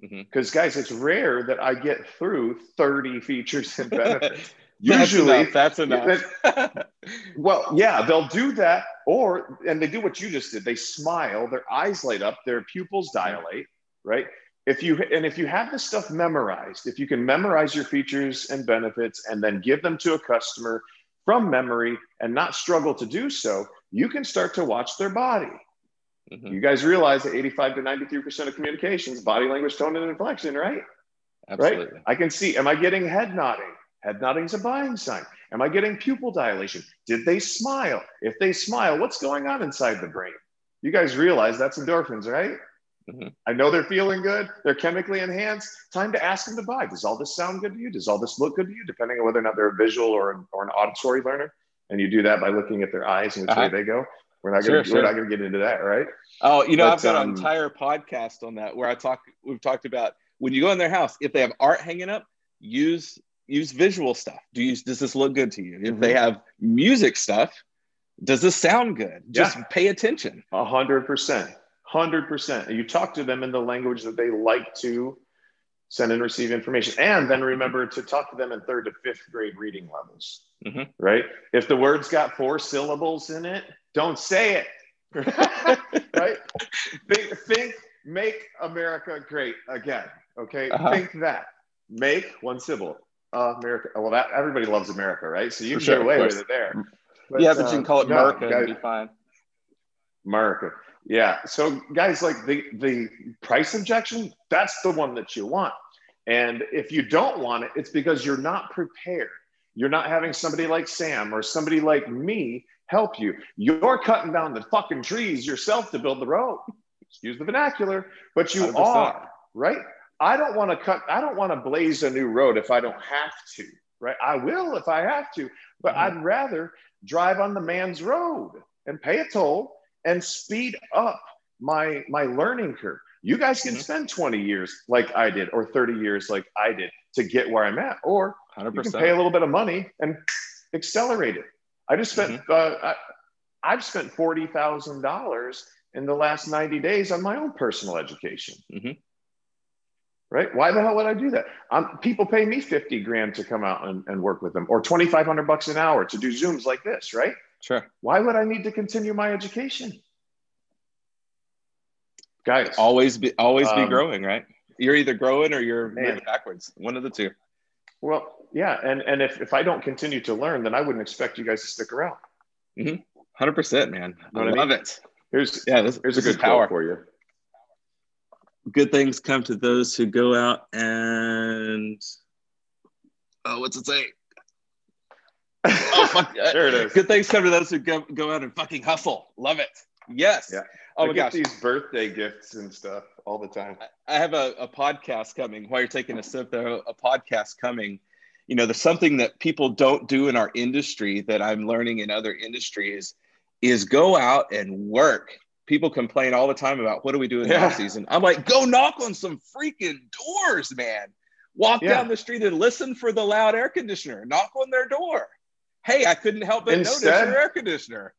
Because 0.00 0.50
mm-hmm. 0.50 0.58
guys, 0.58 0.76
it's 0.76 0.92
rare 0.92 1.44
that 1.44 1.62
I 1.62 1.74
get 1.74 2.06
through 2.18 2.58
30 2.76 3.20
features 3.20 3.78
and 3.78 3.90
benefits. 3.90 4.54
Usually, 4.80 5.44
that's 5.44 5.78
enough. 5.78 6.06
That's 6.42 6.58
enough. 6.58 6.86
well, 7.36 7.72
yeah, 7.74 8.04
they'll 8.04 8.28
do 8.28 8.52
that, 8.52 8.84
or 9.06 9.58
and 9.66 9.80
they 9.80 9.86
do 9.86 10.00
what 10.00 10.20
you 10.20 10.30
just 10.30 10.52
did. 10.52 10.64
They 10.64 10.74
smile, 10.74 11.48
their 11.48 11.64
eyes 11.72 12.04
light 12.04 12.22
up, 12.22 12.38
their 12.44 12.62
pupils 12.62 13.10
dilate, 13.14 13.66
right? 14.04 14.26
If 14.66 14.82
you 14.82 14.96
and 14.96 15.24
if 15.24 15.38
you 15.38 15.46
have 15.46 15.70
this 15.70 15.84
stuff 15.84 16.10
memorized, 16.10 16.86
if 16.86 16.98
you 16.98 17.06
can 17.06 17.24
memorize 17.24 17.74
your 17.74 17.84
features 17.84 18.50
and 18.50 18.66
benefits 18.66 19.26
and 19.28 19.42
then 19.42 19.60
give 19.60 19.80
them 19.80 19.96
to 19.98 20.14
a 20.14 20.18
customer 20.18 20.82
from 21.24 21.48
memory 21.50 21.96
and 22.20 22.34
not 22.34 22.54
struggle 22.54 22.94
to 22.94 23.06
do 23.06 23.30
so, 23.30 23.66
you 23.90 24.08
can 24.08 24.24
start 24.24 24.54
to 24.54 24.64
watch 24.64 24.96
their 24.98 25.10
body. 25.10 25.52
Mm-hmm. 26.32 26.48
You 26.48 26.60
guys 26.60 26.84
realize 26.84 27.22
that 27.24 27.34
85 27.34 27.76
to 27.76 27.82
93% 27.82 28.48
of 28.48 28.54
communications, 28.54 29.20
body 29.20 29.46
language, 29.46 29.76
tone, 29.76 29.96
and 29.96 30.10
inflection, 30.10 30.54
right? 30.54 30.82
Absolutely. 31.48 31.86
Right? 31.86 32.02
I 32.06 32.14
can 32.14 32.30
see, 32.30 32.56
am 32.56 32.66
I 32.66 32.74
getting 32.74 33.06
head 33.06 33.34
nodding? 33.34 33.72
Head 34.02 34.20
nodding 34.20 34.44
is 34.44 34.54
a 34.54 34.58
buying 34.58 34.96
sign. 34.96 35.24
Am 35.52 35.62
I 35.62 35.68
getting 35.68 35.96
pupil 35.96 36.32
dilation? 36.32 36.82
Did 37.06 37.24
they 37.24 37.38
smile? 37.38 38.02
If 38.22 38.34
they 38.40 38.52
smile, 38.52 38.98
what's 38.98 39.18
going 39.20 39.46
on 39.46 39.62
inside 39.62 40.00
the 40.00 40.08
brain? 40.08 40.32
You 40.82 40.90
guys 40.90 41.16
realize 41.16 41.58
that's 41.58 41.78
endorphins, 41.78 42.26
right? 42.26 42.58
Mm-hmm. 43.10 43.28
I 43.46 43.52
know 43.52 43.70
they're 43.70 43.84
feeling 43.84 44.22
good. 44.22 44.48
They're 44.64 44.74
chemically 44.74 45.20
enhanced. 45.20 45.68
Time 45.92 46.12
to 46.12 46.22
ask 46.22 46.46
them 46.46 46.56
to 46.56 46.62
buy. 46.62 46.86
Does 46.86 47.04
all 47.04 47.18
this 47.18 47.36
sound 47.36 47.60
good 47.60 47.74
to 47.74 47.78
you? 47.78 47.90
Does 47.90 48.08
all 48.08 48.18
this 48.18 48.38
look 48.38 48.56
good 48.56 48.66
to 48.66 48.72
you? 48.72 48.84
Depending 48.86 49.18
on 49.18 49.26
whether 49.26 49.38
or 49.38 49.42
not 49.42 49.56
they're 49.56 49.68
a 49.68 49.74
visual 49.74 50.08
or 50.08 50.32
an, 50.32 50.46
or 50.52 50.64
an 50.64 50.70
auditory 50.70 51.20
learner. 51.20 51.52
And 51.90 52.00
you 52.00 52.08
do 52.08 52.22
that 52.22 52.40
by 52.40 52.48
looking 52.48 52.82
at 52.82 52.92
their 52.92 53.06
eyes 53.06 53.36
and 53.36 53.46
which 53.46 53.56
uh-huh. 53.56 53.68
way 53.72 53.80
they 53.80 53.84
go. 53.84 54.04
We're 54.44 54.50
not 54.50 54.62
gonna 54.62 54.84
sure, 54.84 54.96
we're 54.96 55.02
not 55.02 55.14
gonna 55.14 55.30
get 55.30 55.40
into 55.40 55.58
that, 55.60 55.76
right? 55.76 56.06
Oh, 56.42 56.64
you 56.64 56.76
know, 56.76 56.84
but, 56.84 56.92
I've 56.92 57.02
got 57.02 57.16
um, 57.16 57.30
an 57.30 57.36
entire 57.36 57.70
podcast 57.70 58.42
on 58.42 58.56
that 58.56 58.76
where 58.76 58.86
I 58.86 58.94
talk. 58.94 59.20
We've 59.42 59.60
talked 59.60 59.86
about 59.86 60.12
when 60.36 60.52
you 60.52 60.60
go 60.60 60.70
in 60.70 60.76
their 60.76 60.90
house, 60.90 61.16
if 61.22 61.32
they 61.32 61.40
have 61.40 61.54
art 61.58 61.80
hanging 61.80 62.10
up, 62.10 62.26
use 62.60 63.18
use 63.46 63.72
visual 63.72 64.12
stuff. 64.12 64.38
Do 64.52 64.62
you 64.62 64.76
does 64.76 64.98
this 64.98 65.14
look 65.14 65.34
good 65.34 65.50
to 65.52 65.62
you? 65.62 65.78
Mm-hmm. 65.78 65.94
If 65.94 65.98
they 65.98 66.12
have 66.12 66.40
music 66.60 67.16
stuff, 67.16 67.54
does 68.22 68.42
this 68.42 68.54
sound 68.54 68.98
good? 68.98 69.22
Just 69.30 69.56
yeah. 69.56 69.64
pay 69.70 69.86
attention. 69.86 70.44
A 70.52 70.62
hundred 70.62 71.06
percent, 71.06 71.50
hundred 71.84 72.28
percent. 72.28 72.70
You 72.70 72.86
talk 72.86 73.14
to 73.14 73.24
them 73.24 73.44
in 73.44 73.50
the 73.50 73.62
language 73.62 74.02
that 74.02 74.18
they 74.18 74.28
like 74.28 74.74
to 74.82 75.16
send 75.88 76.12
and 76.12 76.22
receive 76.22 76.50
information, 76.50 76.94
and 76.98 77.30
then 77.30 77.42
remember 77.42 77.86
to 77.86 78.02
talk 78.02 78.30
to 78.30 78.36
them 78.36 78.52
in 78.52 78.60
third 78.62 78.86
to 78.86 78.92
fifth 79.02 79.22
grade 79.30 79.56
reading 79.56 79.88
levels. 79.92 80.42
Mm-hmm. 80.66 80.90
Right? 80.98 81.24
If 81.52 81.68
the 81.68 81.76
word's 81.76 82.08
got 82.08 82.36
four 82.36 82.58
syllables 82.58 83.30
in 83.30 83.44
it 83.44 83.64
don't 83.94 84.18
say 84.18 84.56
it. 84.56 84.66
right? 86.16 86.36
Think, 87.08 87.38
think, 87.46 87.74
make 88.04 88.48
America 88.60 89.18
great 89.26 89.54
again. 89.68 90.04
Okay. 90.38 90.68
Uh-huh. 90.70 90.90
Think 90.90 91.12
that. 91.20 91.46
Make 91.88 92.26
one 92.40 92.60
syllable. 92.60 92.98
Uh, 93.32 93.54
America. 93.58 93.88
Well, 93.96 94.10
that 94.10 94.28
everybody 94.34 94.66
loves 94.66 94.90
America, 94.90 95.28
right? 95.28 95.52
So 95.52 95.64
you 95.64 95.76
can 95.76 95.84
sure, 95.84 95.96
get 95.96 96.04
away 96.04 96.20
with 96.20 96.38
it 96.38 96.48
there. 96.48 96.84
But, 97.30 97.40
yeah, 97.40 97.54
but 97.54 97.64
you 97.66 97.76
can 97.76 97.84
call 97.84 98.02
it 98.02 98.08
no, 98.08 98.28
America 98.28 98.50
guys, 98.50 98.66
be 98.66 98.80
fine. 98.80 99.08
America. 100.26 100.70
Yeah. 101.04 101.38
So 101.44 101.80
guys, 101.92 102.22
like 102.22 102.46
the 102.46 102.64
the 102.74 103.08
price 103.42 103.74
objection, 103.74 104.32
that's 104.50 104.80
the 104.82 104.90
one 104.90 105.14
that 105.14 105.36
you 105.36 105.46
want. 105.46 105.74
And 106.26 106.62
if 106.72 106.90
you 106.90 107.02
don't 107.02 107.40
want 107.40 107.64
it, 107.64 107.70
it's 107.76 107.90
because 107.90 108.24
you're 108.24 108.38
not 108.38 108.70
prepared. 108.70 109.28
You're 109.74 109.90
not 109.90 110.06
having 110.06 110.32
somebody 110.32 110.66
like 110.66 110.88
Sam 110.88 111.34
or 111.34 111.42
somebody 111.42 111.80
like 111.80 112.08
me 112.08 112.64
help 112.86 113.18
you. 113.18 113.34
You're 113.56 113.98
cutting 113.98 114.32
down 114.32 114.54
the 114.54 114.62
fucking 114.62 115.02
trees 115.02 115.46
yourself 115.46 115.90
to 115.90 115.98
build 115.98 116.20
the 116.20 116.26
road. 116.26 116.60
Excuse 117.02 117.38
the 117.38 117.44
vernacular, 117.44 118.06
but 118.34 118.54
you 118.54 118.62
100%. 118.62 118.74
are, 118.76 119.30
right? 119.52 119.78
I 120.20 120.36
don't 120.36 120.56
want 120.56 120.70
to 120.70 120.76
cut, 120.76 121.02
I 121.08 121.20
don't 121.20 121.36
want 121.36 121.52
to 121.52 121.56
blaze 121.56 122.02
a 122.02 122.10
new 122.10 122.26
road 122.26 122.56
if 122.56 122.70
I 122.70 122.80
don't 122.80 122.92
have 122.94 123.32
to, 123.56 123.66
right? 124.00 124.16
I 124.24 124.36
will 124.36 124.76
if 124.76 124.88
I 124.88 125.00
have 125.00 125.32
to, 125.34 125.50
but 125.80 125.94
mm-hmm. 125.94 126.18
I'd 126.18 126.24
rather 126.24 126.72
drive 127.04 127.40
on 127.40 127.54
the 127.54 127.60
man's 127.60 128.02
road 128.02 128.52
and 128.86 129.00
pay 129.00 129.18
a 129.18 129.28
toll 129.28 129.72
and 130.04 130.22
speed 130.22 130.76
up 130.94 131.20
my 131.60 132.04
my 132.08 132.24
learning 132.24 132.74
curve. 132.74 132.98
You 133.22 133.38
guys 133.38 133.62
can 133.62 133.72
mm-hmm. 133.72 133.80
spend 133.80 134.08
20 134.10 134.38
years 134.38 134.82
like 134.86 135.14
I 135.16 135.30
did 135.30 135.48
or 135.50 135.66
30 135.72 135.94
years 135.94 136.28
like 136.28 136.44
I 136.56 136.72
did 136.72 136.90
to 137.14 137.24
get 137.24 137.50
where 137.50 137.64
I'm 137.64 137.78
at, 137.78 137.98
or 138.04 138.36
100%. 138.58 138.74
you 138.74 138.82
can 138.82 138.92
pay 138.92 139.10
a 139.10 139.16
little 139.16 139.30
bit 139.30 139.42
of 139.42 139.48
money 139.48 139.88
and 140.00 140.16
accelerate 140.74 141.36
it. 141.36 141.44
I 141.88 141.96
just 141.96 142.12
spent, 142.12 142.32
mm-hmm. 142.32 142.52
uh, 142.52 142.92
I, 143.62 143.70
have 143.70 143.84
spent 143.84 144.12
$40,000 144.12 145.62
in 145.94 146.06
the 146.06 146.14
last 146.14 146.48
90 146.48 146.80
days 146.80 147.12
on 147.12 147.22
my 147.22 147.36
own 147.36 147.52
personal 147.52 147.96
education. 147.96 148.56
Mm-hmm. 148.72 148.92
Right? 150.30 150.54
Why 150.54 150.72
the 150.72 150.80
hell 150.80 150.96
would 150.96 151.06
I 151.06 151.14
do 151.14 151.30
that? 151.30 151.44
Um, 151.70 151.98
people 152.02 152.26
pay 152.26 152.44
me 152.44 152.60
50 152.60 153.00
grand 153.00 153.36
to 153.36 153.44
come 153.44 153.62
out 153.62 153.86
and, 153.86 154.02
and 154.08 154.20
work 154.20 154.42
with 154.42 154.52
them 154.52 154.66
or 154.68 154.80
2,500 154.80 155.46
bucks 155.46 155.68
an 155.68 155.76
hour 155.76 156.04
to 156.06 156.18
do 156.18 156.32
Zooms 156.32 156.64
like 156.64 156.82
this, 156.82 157.14
right? 157.14 157.34
Sure. 157.64 157.90
Why 158.02 158.20
would 158.20 158.36
I 158.36 158.44
need 158.44 158.64
to 158.64 158.72
continue 158.72 159.14
my 159.14 159.32
education? 159.32 159.98
Guys, 162.44 162.74
always 162.76 163.16
be 163.16 163.32
always 163.38 163.68
um, 163.68 163.84
be 163.84 163.88
growing, 163.88 164.22
right? 164.22 164.44
You're 164.78 164.94
either 164.94 165.14
growing 165.14 165.54
or 165.54 165.60
you're 165.60 165.88
moving 165.88 166.20
backwards. 166.26 166.70
One 166.76 166.94
of 166.94 167.02
the 167.02 167.08
two. 167.08 167.30
Well, 168.02 168.34
yeah, 168.52 168.78
and 168.84 169.00
and 169.00 169.22
if 169.22 169.40
if 169.40 169.54
I 169.54 169.62
don't 169.62 169.82
continue 169.82 170.20
to 170.24 170.34
learn, 170.34 170.62
then 170.62 170.74
I 170.74 170.82
wouldn't 170.82 171.00
expect 171.00 171.38
you 171.38 171.46
guys 171.46 171.62
to 171.62 171.68
stick 171.68 171.90
around. 171.90 172.18
Mm-hmm. 172.78 172.96
100%, 173.42 173.90
man. 173.90 174.14
I, 174.34 174.40
I 174.40 174.50
love 174.50 174.68
mean? 174.68 174.78
it. 174.80 175.00
Here's 175.32 175.64
yeah, 175.66 175.80
this, 175.80 175.98
here's 176.02 176.16
this 176.16 176.26
a 176.26 176.32
good 176.32 176.40
power 176.40 176.68
for 176.68 176.82
you. 176.82 176.98
Good 178.70 178.92
things 178.92 179.20
come 179.20 179.42
to 179.44 179.56
those 179.56 179.96
who 179.96 180.04
go 180.04 180.34
out 180.34 180.66
and 180.74 181.98
oh, 183.46 183.60
what's 183.60 183.78
it 183.78 183.86
say? 183.86 184.08
Oh, 185.64 186.08
fuck. 186.12 186.30
Uh, 186.30 186.52
there 186.52 186.68
it 186.68 186.74
is. 186.74 186.92
Good 186.92 187.08
things 187.08 187.28
come 187.28 187.44
to 187.44 187.50
those 187.50 187.70
who 187.70 187.78
go, 187.78 188.00
go 188.00 188.32
out 188.32 188.42
and 188.42 188.54
fucking 188.54 188.82
hustle. 188.82 189.28
Love 189.36 189.58
it. 189.58 189.68
Yes. 190.08 190.50
Yeah. 190.52 190.60
Oh 190.96 191.04
I 191.04 191.06
my 191.08 191.12
get 191.12 191.32
gosh. 191.32 191.32
these 191.32 191.60
birthday 191.60 192.08
gifts 192.12 192.54
and 192.54 192.72
stuff 192.72 193.04
all 193.24 193.38
the 193.38 193.48
time. 193.48 193.76
I 194.06 194.14
have 194.14 194.34
a, 194.34 194.54
a 194.58 194.68
podcast 194.68 195.34
coming 195.34 195.68
while 195.68 195.80
you're 195.80 195.88
taking 195.88 196.18
a 196.18 196.22
sip 196.22 196.50
there 196.50 196.66
a 196.68 196.94
podcast 196.94 197.58
coming. 197.60 197.98
You 198.46 198.56
know, 198.56 198.66
there's 198.66 198.80
something 198.80 199.16
that 199.16 199.38
people 199.38 199.70
don't 199.70 200.06
do 200.06 200.28
in 200.28 200.36
our 200.36 200.50
industry 200.54 201.22
that 201.22 201.40
I'm 201.40 201.66
learning 201.66 202.00
in 202.00 202.10
other 202.10 202.34
industries 202.34 203.14
is 203.62 203.84
go 203.86 204.16
out 204.16 204.52
and 204.52 204.88
work. 204.88 205.30
People 205.66 205.88
complain 205.88 206.34
all 206.34 206.46
the 206.46 206.54
time 206.54 206.78
about 206.78 207.04
what 207.04 207.12
do 207.12 207.18
we 207.18 207.26
do 207.26 207.40
in 207.40 207.48
the 207.48 207.54
yeah. 207.54 207.64
off 207.64 207.74
season. 207.74 208.04
I'm 208.08 208.20
like, 208.20 208.44
go 208.44 208.66
knock 208.66 208.96
on 209.02 209.14
some 209.14 209.40
freaking 209.56 209.98
doors, 210.46 210.76
man. 210.76 211.06
Walk 211.56 211.82
yeah. 211.82 211.94
down 211.94 212.08
the 212.08 212.16
street 212.16 212.42
and 212.42 212.58
listen 212.58 212.94
for 212.94 213.12
the 213.12 213.24
loud 213.24 213.54
air 213.54 213.70
conditioner. 213.70 214.26
Knock 214.26 214.50
on 214.54 214.68
their 214.70 214.86
door. 214.86 215.28
Hey, 215.84 216.06
I 216.06 216.14
couldn't 216.14 216.42
help 216.42 216.64
but 216.64 216.74
Instead, 216.74 217.10
notice 217.10 217.28
your 217.28 217.40
air 217.42 217.48
conditioner. 217.48 218.14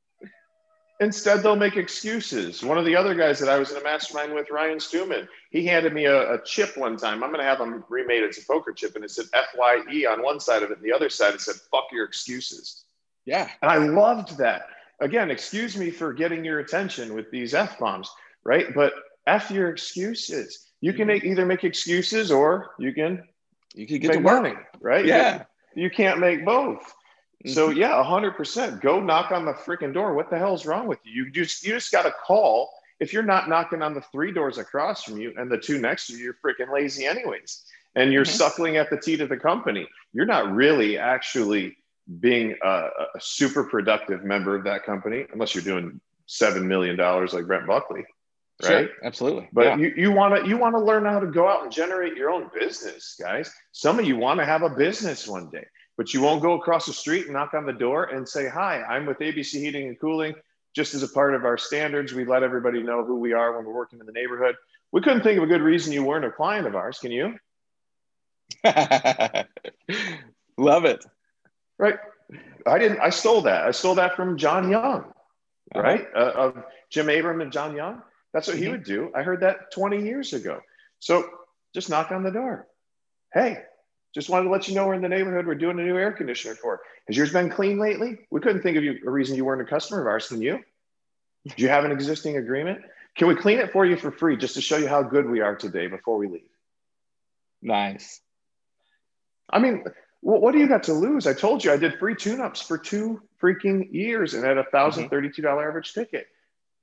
Instead, 1.01 1.43
they'll 1.43 1.58
make 1.58 1.75
excuses. 1.75 2.63
One 2.63 2.78
of 2.78 2.86
the 2.86 2.95
other 2.95 3.13
guys 3.15 3.38
that 3.39 3.49
I 3.49 3.58
was 3.60 3.71
in 3.71 3.78
a 3.78 3.84
mastermind 3.84 4.34
with, 4.34 4.49
Ryan 4.49 4.80
Stewman, 4.80 5.28
he 5.49 5.65
handed 5.65 5.91
me 5.91 6.06
a, 6.06 6.36
a 6.36 6.43
chip 6.45 6.78
one 6.78 6.95
time. 6.95 7.21
I'm 7.21 7.32
going 7.32 7.43
to 7.43 7.49
have 7.49 7.60
him 7.60 7.84
remade 7.89 8.23
as 8.23 8.38
a 8.38 8.45
poker 8.45 8.71
chip, 8.71 8.95
and 8.95 9.04
it 9.04 9.12
said 9.12 9.25
FYE 9.34 10.06
on 10.10 10.23
one 10.23 10.39
side 10.39 10.63
of 10.63 10.71
it, 10.71 10.78
and 10.78 10.86
the 10.86 10.93
other 10.93 11.10
side 11.10 11.34
it 11.34 11.41
said 11.41 11.56
"fuck 11.69 11.86
your 11.91 12.06
excuses." 12.06 12.86
Yeah, 13.25 13.49
and 13.62 13.69
I 13.69 13.78
loved 13.78 14.38
that. 14.38 14.67
Again, 15.01 15.32
excuse 15.32 15.75
me 15.75 15.91
for 15.91 16.13
getting 16.13 16.45
your 16.45 16.60
attention 16.60 17.13
with 17.13 17.30
these 17.30 17.54
f 17.54 17.78
bombs, 17.78 18.10
right? 18.45 18.73
But 18.73 18.93
f 19.28 19.51
your 19.51 19.69
excuses. 19.69 20.67
You 20.80 20.93
can 20.93 21.10
mm-hmm. 21.10 21.28
either 21.28 21.45
make 21.45 21.65
excuses 21.65 22.32
or 22.32 22.71
you 22.80 22.93
can 22.93 23.23
you 23.73 23.86
can 23.86 23.99
get 23.99 24.13
to 24.13 24.19
money, 24.21 24.54
right? 24.80 25.06
Yeah. 25.06 25.43
you 25.75 25.89
can't 25.89 26.19
make 26.19 26.45
both. 26.45 26.93
Mm-hmm. 27.45 27.53
So 27.53 27.69
yeah, 27.69 28.03
hundred 28.03 28.36
percent. 28.36 28.81
Go 28.81 28.99
knock 28.99 29.31
on 29.31 29.45
the 29.45 29.53
freaking 29.53 29.93
door. 29.93 30.13
What 30.13 30.29
the 30.29 30.38
hell's 30.38 30.65
wrong 30.65 30.88
with 30.88 30.99
you? 31.03 31.25
You 31.25 31.31
just 31.31 31.65
you 31.65 31.73
just 31.73 31.91
got 31.91 32.03
to 32.03 32.12
call. 32.12 32.71
If 32.99 33.13
you're 33.13 33.23
not 33.23 33.49
knocking 33.49 33.81
on 33.81 33.93
the 33.93 34.01
three 34.01 34.31
doors 34.31 34.58
across 34.58 35.03
from 35.03 35.17
you 35.17 35.34
and 35.38 35.51
the 35.51 35.58
two 35.58 35.79
next 35.79 36.08
to 36.08 36.13
you, 36.13 36.23
you're 36.23 36.38
freaking 36.43 36.73
lazy 36.73 37.05
anyways. 37.05 37.63
And 37.95 38.12
you're 38.12 38.25
mm-hmm. 38.25 38.36
suckling 38.36 38.77
at 38.77 38.89
the 38.89 38.97
teat 38.97 39.21
of 39.21 39.29
the 39.29 39.38
company. 39.38 39.88
You're 40.13 40.25
not 40.25 40.51
really 40.53 40.97
actually 40.97 41.77
being 42.19 42.55
a, 42.63 42.67
a 42.67 43.19
super 43.19 43.63
productive 43.63 44.23
member 44.23 44.55
of 44.55 44.63
that 44.63 44.84
company 44.84 45.25
unless 45.34 45.55
you're 45.55 45.63
doing 45.63 45.99
seven 46.27 46.67
million 46.67 46.95
dollars 46.95 47.34
like 47.34 47.45
Brent 47.45 47.67
Buckley 47.67 48.05
right? 48.63 48.69
Sure, 48.69 48.89
absolutely. 49.03 49.49
But 49.51 49.65
yeah. 49.65 49.75
you, 49.77 49.93
you 49.95 50.12
want 50.12 50.36
to 50.36 50.49
you 50.49 50.58
want 50.58 50.75
to 50.75 50.79
learn 50.79 51.05
how 51.05 51.19
to 51.19 51.27
go 51.27 51.47
out 51.47 51.63
and 51.63 51.71
generate 51.71 52.15
your 52.15 52.29
own 52.29 52.49
business, 52.58 53.15
guys. 53.19 53.51
Some 53.71 53.99
of 53.99 54.05
you 54.05 54.17
want 54.17 54.39
to 54.39 54.45
have 54.45 54.62
a 54.63 54.69
business 54.69 55.27
one 55.27 55.49
day, 55.49 55.65
but 55.97 56.13
you 56.13 56.21
won't 56.21 56.41
go 56.41 56.53
across 56.53 56.86
the 56.86 56.93
street 56.93 57.25
and 57.25 57.34
knock 57.34 57.53
on 57.53 57.65
the 57.65 57.73
door 57.73 58.05
and 58.05 58.27
say, 58.27 58.47
"Hi, 58.47 58.84
I'm 58.84 59.05
with 59.05 59.19
ABC 59.19 59.60
Heating 59.60 59.88
and 59.88 59.99
Cooling." 59.99 60.36
Just 60.75 60.93
as 60.93 61.03
a 61.03 61.08
part 61.08 61.34
of 61.34 61.45
our 61.45 61.58
standards, 61.58 62.13
we 62.13 62.25
let 62.25 62.43
everybody 62.43 62.84
know 62.84 63.05
who 63.05 63.17
we 63.17 63.31
are 63.31 63.55
when 63.55 63.65
we're 63.65 63.73
working 63.73 63.99
in 63.99 64.05
the 64.05 64.12
neighborhood. 64.12 64.55
We 64.91 65.01
couldn't 65.01 65.23
think 65.23 65.38
of 65.38 65.43
a 65.43 65.47
good 65.47 65.62
reason 65.62 65.93
you 65.93 66.03
weren't 66.03 66.25
a 66.25 66.31
client 66.31 66.67
of 66.67 66.75
ours. 66.75 66.99
Can 66.99 67.12
you? 67.12 67.36
Love 70.58 70.86
it. 70.86 71.05
Right. 71.77 71.97
I 72.65 72.79
didn't. 72.79 72.99
I 72.99 73.10
stole 73.10 73.41
that. 73.43 73.65
I 73.65 73.71
stole 73.71 73.95
that 73.95 74.15
from 74.15 74.38
John 74.38 74.69
Young, 74.69 75.05
uh-huh. 75.73 75.81
right? 75.81 76.08
Uh, 76.15 76.31
of 76.36 76.63
Jim 76.89 77.10
Abram 77.10 77.41
and 77.41 77.51
John 77.51 77.75
Young. 77.75 78.01
That's 78.34 78.47
what 78.47 78.58
he 78.58 78.63
mm-hmm. 78.63 78.71
would 78.71 78.84
do. 78.84 79.12
I 79.15 79.23
heard 79.23 79.41
that 79.41 79.71
20 79.71 80.03
years 80.03 80.34
ago. 80.34 80.60
So 80.99 81.29
just 81.73 81.89
knock 81.89 82.12
on 82.12 82.23
the 82.23 82.31
door. 82.31 82.67
Hey, 83.34 83.63
just 84.15 84.30
wanted 84.30 84.45
to 84.45 84.49
let 84.49 84.67
you 84.67 84.73
know 84.73 84.88
we're 84.88 84.93
in 84.95 85.01
the 85.01 85.10
neighborhood. 85.10 85.45
We're 85.45 85.56
doing 85.56 85.78
a 85.78 85.84
new 85.84 85.97
air 85.97 86.13
conditioner 86.13 86.56
for. 86.56 86.80
Has 87.08 87.17
yours 87.17 87.34
been 87.34 87.49
clean 87.49 87.78
lately? 87.78 88.17
We 88.32 88.39
couldn't 88.39 88.63
think 88.63 88.78
of 88.78 88.84
you, 88.84 88.97
a 89.06 89.12
reason 89.12 89.36
you 89.36 89.45
weren't 89.45 89.62
a 89.62 89.65
customer 89.65 90.01
of 90.01 90.08
ours. 90.08 90.30
Can 90.30 90.41
you? 90.41 90.63
Do 91.45 91.62
you 91.62 91.67
have 91.67 91.84
an 91.86 91.91
existing 91.91 92.38
agreement? 92.38 92.80
Can 93.15 93.28
we 93.28 93.36
clean 93.36 93.60
it 93.60 93.71
for 93.71 93.86
you 93.86 93.97
for 93.97 94.12
free 94.12 94.38
just 94.38 94.56
to 94.56 94.62
show 94.62 94.78
you 94.78 94.88
how 94.88 95.04
good 95.04 95.30
we 95.30 95.41
are 95.41 95.56
today 95.56 95.88
before 95.88 96.17
we 96.17 96.28
leave? 96.28 96.49
Nice. 97.62 98.19
I 99.49 99.60
mean, 99.60 99.84
what 100.21 100.54
do 100.54 100.60
you 100.60 100.67
got 100.67 100.84
to 100.84 100.93
lose? 100.93 101.28
I 101.28 101.34
told 101.34 101.63
you 101.63 101.71
I 101.71 101.78
did 101.78 101.99
free 101.99 102.15
tune-ups 102.15 102.62
for 102.62 102.78
two 102.78 103.21
freaking 103.41 103.93
years 103.93 104.34
and 104.34 104.43
had 104.43 104.58
a 104.58 104.63
thousand 104.63 105.10
thirty-two 105.10 105.41
dollar 105.41 105.67
average 105.67 105.93
ticket. 105.93 106.28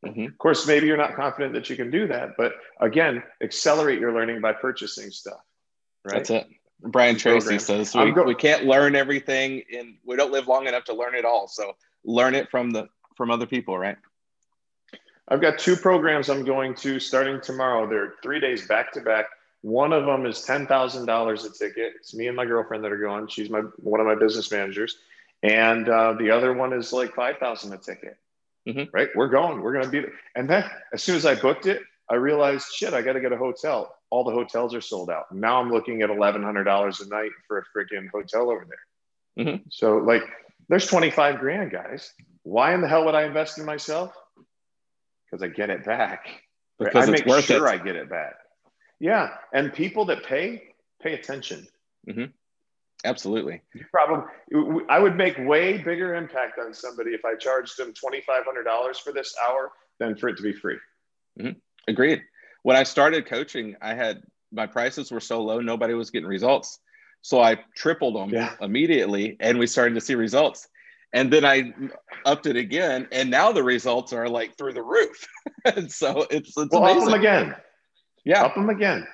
Mm-hmm. 0.05 0.27
Of 0.27 0.39
course, 0.39 0.67
maybe 0.67 0.87
you're 0.87 0.97
not 0.97 1.17
confident 1.17 1.55
that 1.55 1.71
you 1.71 1.77
can 1.77 1.91
do 1.91 2.09
that, 2.09 2.31
but 2.37 2.53
again, 2.81 3.23
accelerate 3.43 4.01
your 4.01 4.13
learning 4.13 4.41
by 4.41 4.53
purchasing 4.53 5.11
stuff. 5.11 5.41
Right. 6.05 6.17
That's 6.17 6.31
it. 6.31 6.47
Brian 6.85 7.17
Tracy 7.17 7.59
says 7.59 7.95
we, 7.95 8.11
go- 8.11 8.25
we 8.25 8.35
can't 8.35 8.65
learn 8.65 8.97
everything 8.97 9.63
and 9.77 9.97
we 10.05 10.17
don't 10.17 10.33
live 10.33 10.49
long 10.49 10.67
enough 10.67 10.85
to 10.85 10.95
learn 10.95 11.15
it 11.15 11.25
all. 11.25 11.49
So 11.49 11.77
learn 12.05 12.35
it 12.35 12.51
from 12.51 12.71
the 12.71 12.89
from 13.17 13.31
other 13.31 13.47
people, 13.47 13.79
right? 13.79 13.97
I've 15.29 15.41
got 15.41 15.59
two 15.59 15.77
programs 15.77 16.29
I'm 16.29 16.45
going 16.45 16.75
to 16.77 16.99
starting 16.99 17.41
tomorrow. 17.41 17.89
They're 17.89 18.15
three 18.23 18.41
days 18.41 18.67
back 18.67 18.93
to 18.93 19.01
back. 19.01 19.27
One 19.63 19.93
of 19.93 20.05
them 20.05 20.27
is 20.27 20.43
ten 20.43 20.67
thousand 20.67 21.07
dollars 21.07 21.45
a 21.45 21.51
ticket. 21.51 21.95
It's 21.97 22.15
me 22.15 22.27
and 22.27 22.37
my 22.37 22.45
girlfriend 22.45 22.83
that 22.85 22.93
are 22.93 22.99
going. 22.99 23.29
She's 23.29 23.49
my 23.49 23.61
one 23.77 24.01
of 24.01 24.07
my 24.07 24.17
business 24.17 24.51
managers, 24.51 24.99
and 25.43 25.89
uh, 25.89 26.15
the 26.15 26.31
other 26.31 26.53
one 26.53 26.73
is 26.73 26.93
like 26.93 27.15
five 27.15 27.39
thousand 27.39 27.73
a 27.73 27.79
ticket. 27.79 28.17
Mm-hmm. 28.69 28.91
Right? 28.93 29.09
We're 29.15 29.29
going. 29.29 29.61
We're 29.61 29.73
going 29.73 29.85
to 29.85 29.91
be 29.91 30.01
there. 30.01 30.13
And 30.35 30.49
then 30.51 30.65
as 30.93 31.03
soon 31.03 31.17
as 31.17 31.27
I 31.27 31.35
booked 31.35 31.67
it, 31.67 31.83
I 32.09 32.15
realized, 32.15 32.67
shit, 32.73 32.93
I 32.93 33.03
got 33.03 33.15
to 33.15 33.21
get 33.21 33.33
a 33.33 33.37
hotel. 33.37 33.97
All 34.13 34.25
the 34.25 34.31
hotels 34.31 34.75
are 34.75 34.83
sold 34.83 35.09
out. 35.09 35.33
Now 35.33 35.59
I'm 35.59 35.73
looking 35.73 36.03
at 36.03 36.11
eleven 36.11 36.43
hundred 36.43 36.65
dollars 36.65 37.01
a 37.01 37.09
night 37.09 37.31
for 37.49 37.57
a 37.57 37.63
freaking 37.75 38.11
hotel 38.11 38.51
over 38.51 38.67
there. 38.69 39.45
Mm-hmm. 39.47 39.63
So 39.71 39.97
like, 39.97 40.23
there's 40.69 40.87
twenty 40.87 41.11
five 41.11 41.41
grand, 41.41 41.71
guys. 41.73 42.13
Why 42.43 42.75
in 42.75 42.83
the 42.83 42.89
hell 42.89 43.07
would 43.07 43.15
I 43.15 43.25
invest 43.25 43.59
in 43.59 43.65
myself? 43.65 44.13
Because 45.25 45.43
I 45.43 45.49
get 45.49 45.71
it 45.71 45.87
back. 45.87 46.29
Because 46.79 47.09
I 47.09 47.11
make 47.11 47.27
sure 47.27 47.67
it. 47.67 47.71
I 47.71 47.79
get 47.79 47.97
it 47.97 48.11
back. 48.11 48.35
Yeah, 49.01 49.31
and 49.55 49.73
people 49.73 50.05
that 50.05 50.25
pay 50.25 50.75
pay 51.03 51.15
attention. 51.15 51.67
Mm-hmm. 52.07 52.27
Absolutely. 53.07 53.63
Problem. 53.91 54.25
I 54.91 54.99
would 54.99 55.17
make 55.17 55.39
way 55.39 55.79
bigger 55.79 56.15
impact 56.15 56.59
on 56.59 56.75
somebody 56.75 57.13
if 57.13 57.25
I 57.25 57.35
charged 57.37 57.79
them 57.79 57.95
twenty 57.95 58.21
five 58.21 58.45
hundred 58.45 58.65
dollars 58.65 58.99
for 58.99 59.13
this 59.15 59.35
hour 59.43 59.73
than 59.99 60.17
for 60.17 60.29
it 60.29 60.37
to 60.37 60.43
be 60.43 60.53
free. 60.53 60.77
Mm-hmm. 61.41 61.59
Agreed. 61.89 62.23
When 62.63 62.77
I 62.77 62.85
started 62.85 63.27
coaching, 63.27 63.77
I 63.81 63.95
had 63.95 64.23
my 64.53 64.67
prices 64.67 65.11
were 65.11 65.21
so 65.21 65.43
low, 65.43 65.61
nobody 65.61 65.95
was 65.95 66.11
getting 66.11 66.29
results. 66.29 66.79
So 67.23 67.41
I 67.41 67.59
tripled 67.77 68.17
them 68.17 68.31
yeah. 68.31 68.55
immediately, 68.61 69.37
and 69.41 69.59
we 69.59 69.67
started 69.67 69.95
to 69.95 70.01
see 70.01 70.15
results. 70.15 70.69
And 71.13 71.33
then 71.33 71.45
I 71.45 71.73
upped 72.25 72.47
it 72.47 72.57
again, 72.57 73.07
and 73.13 73.31
now 73.31 73.53
the 73.53 73.63
results 73.63 74.13
are 74.13 74.29
like 74.29 74.57
through 74.57 74.73
the 74.73 74.83
roof. 74.83 75.27
and 75.65 75.91
so 75.91 76.27
it's, 76.31 76.57
it's 76.57 76.73
well, 76.73 76.85
amazing. 76.85 77.03
up 77.03 77.05
them 77.07 77.21
again. 77.21 77.57
Yeah, 78.25 78.43
up 78.45 78.55
them 78.55 78.71
again. 78.71 79.07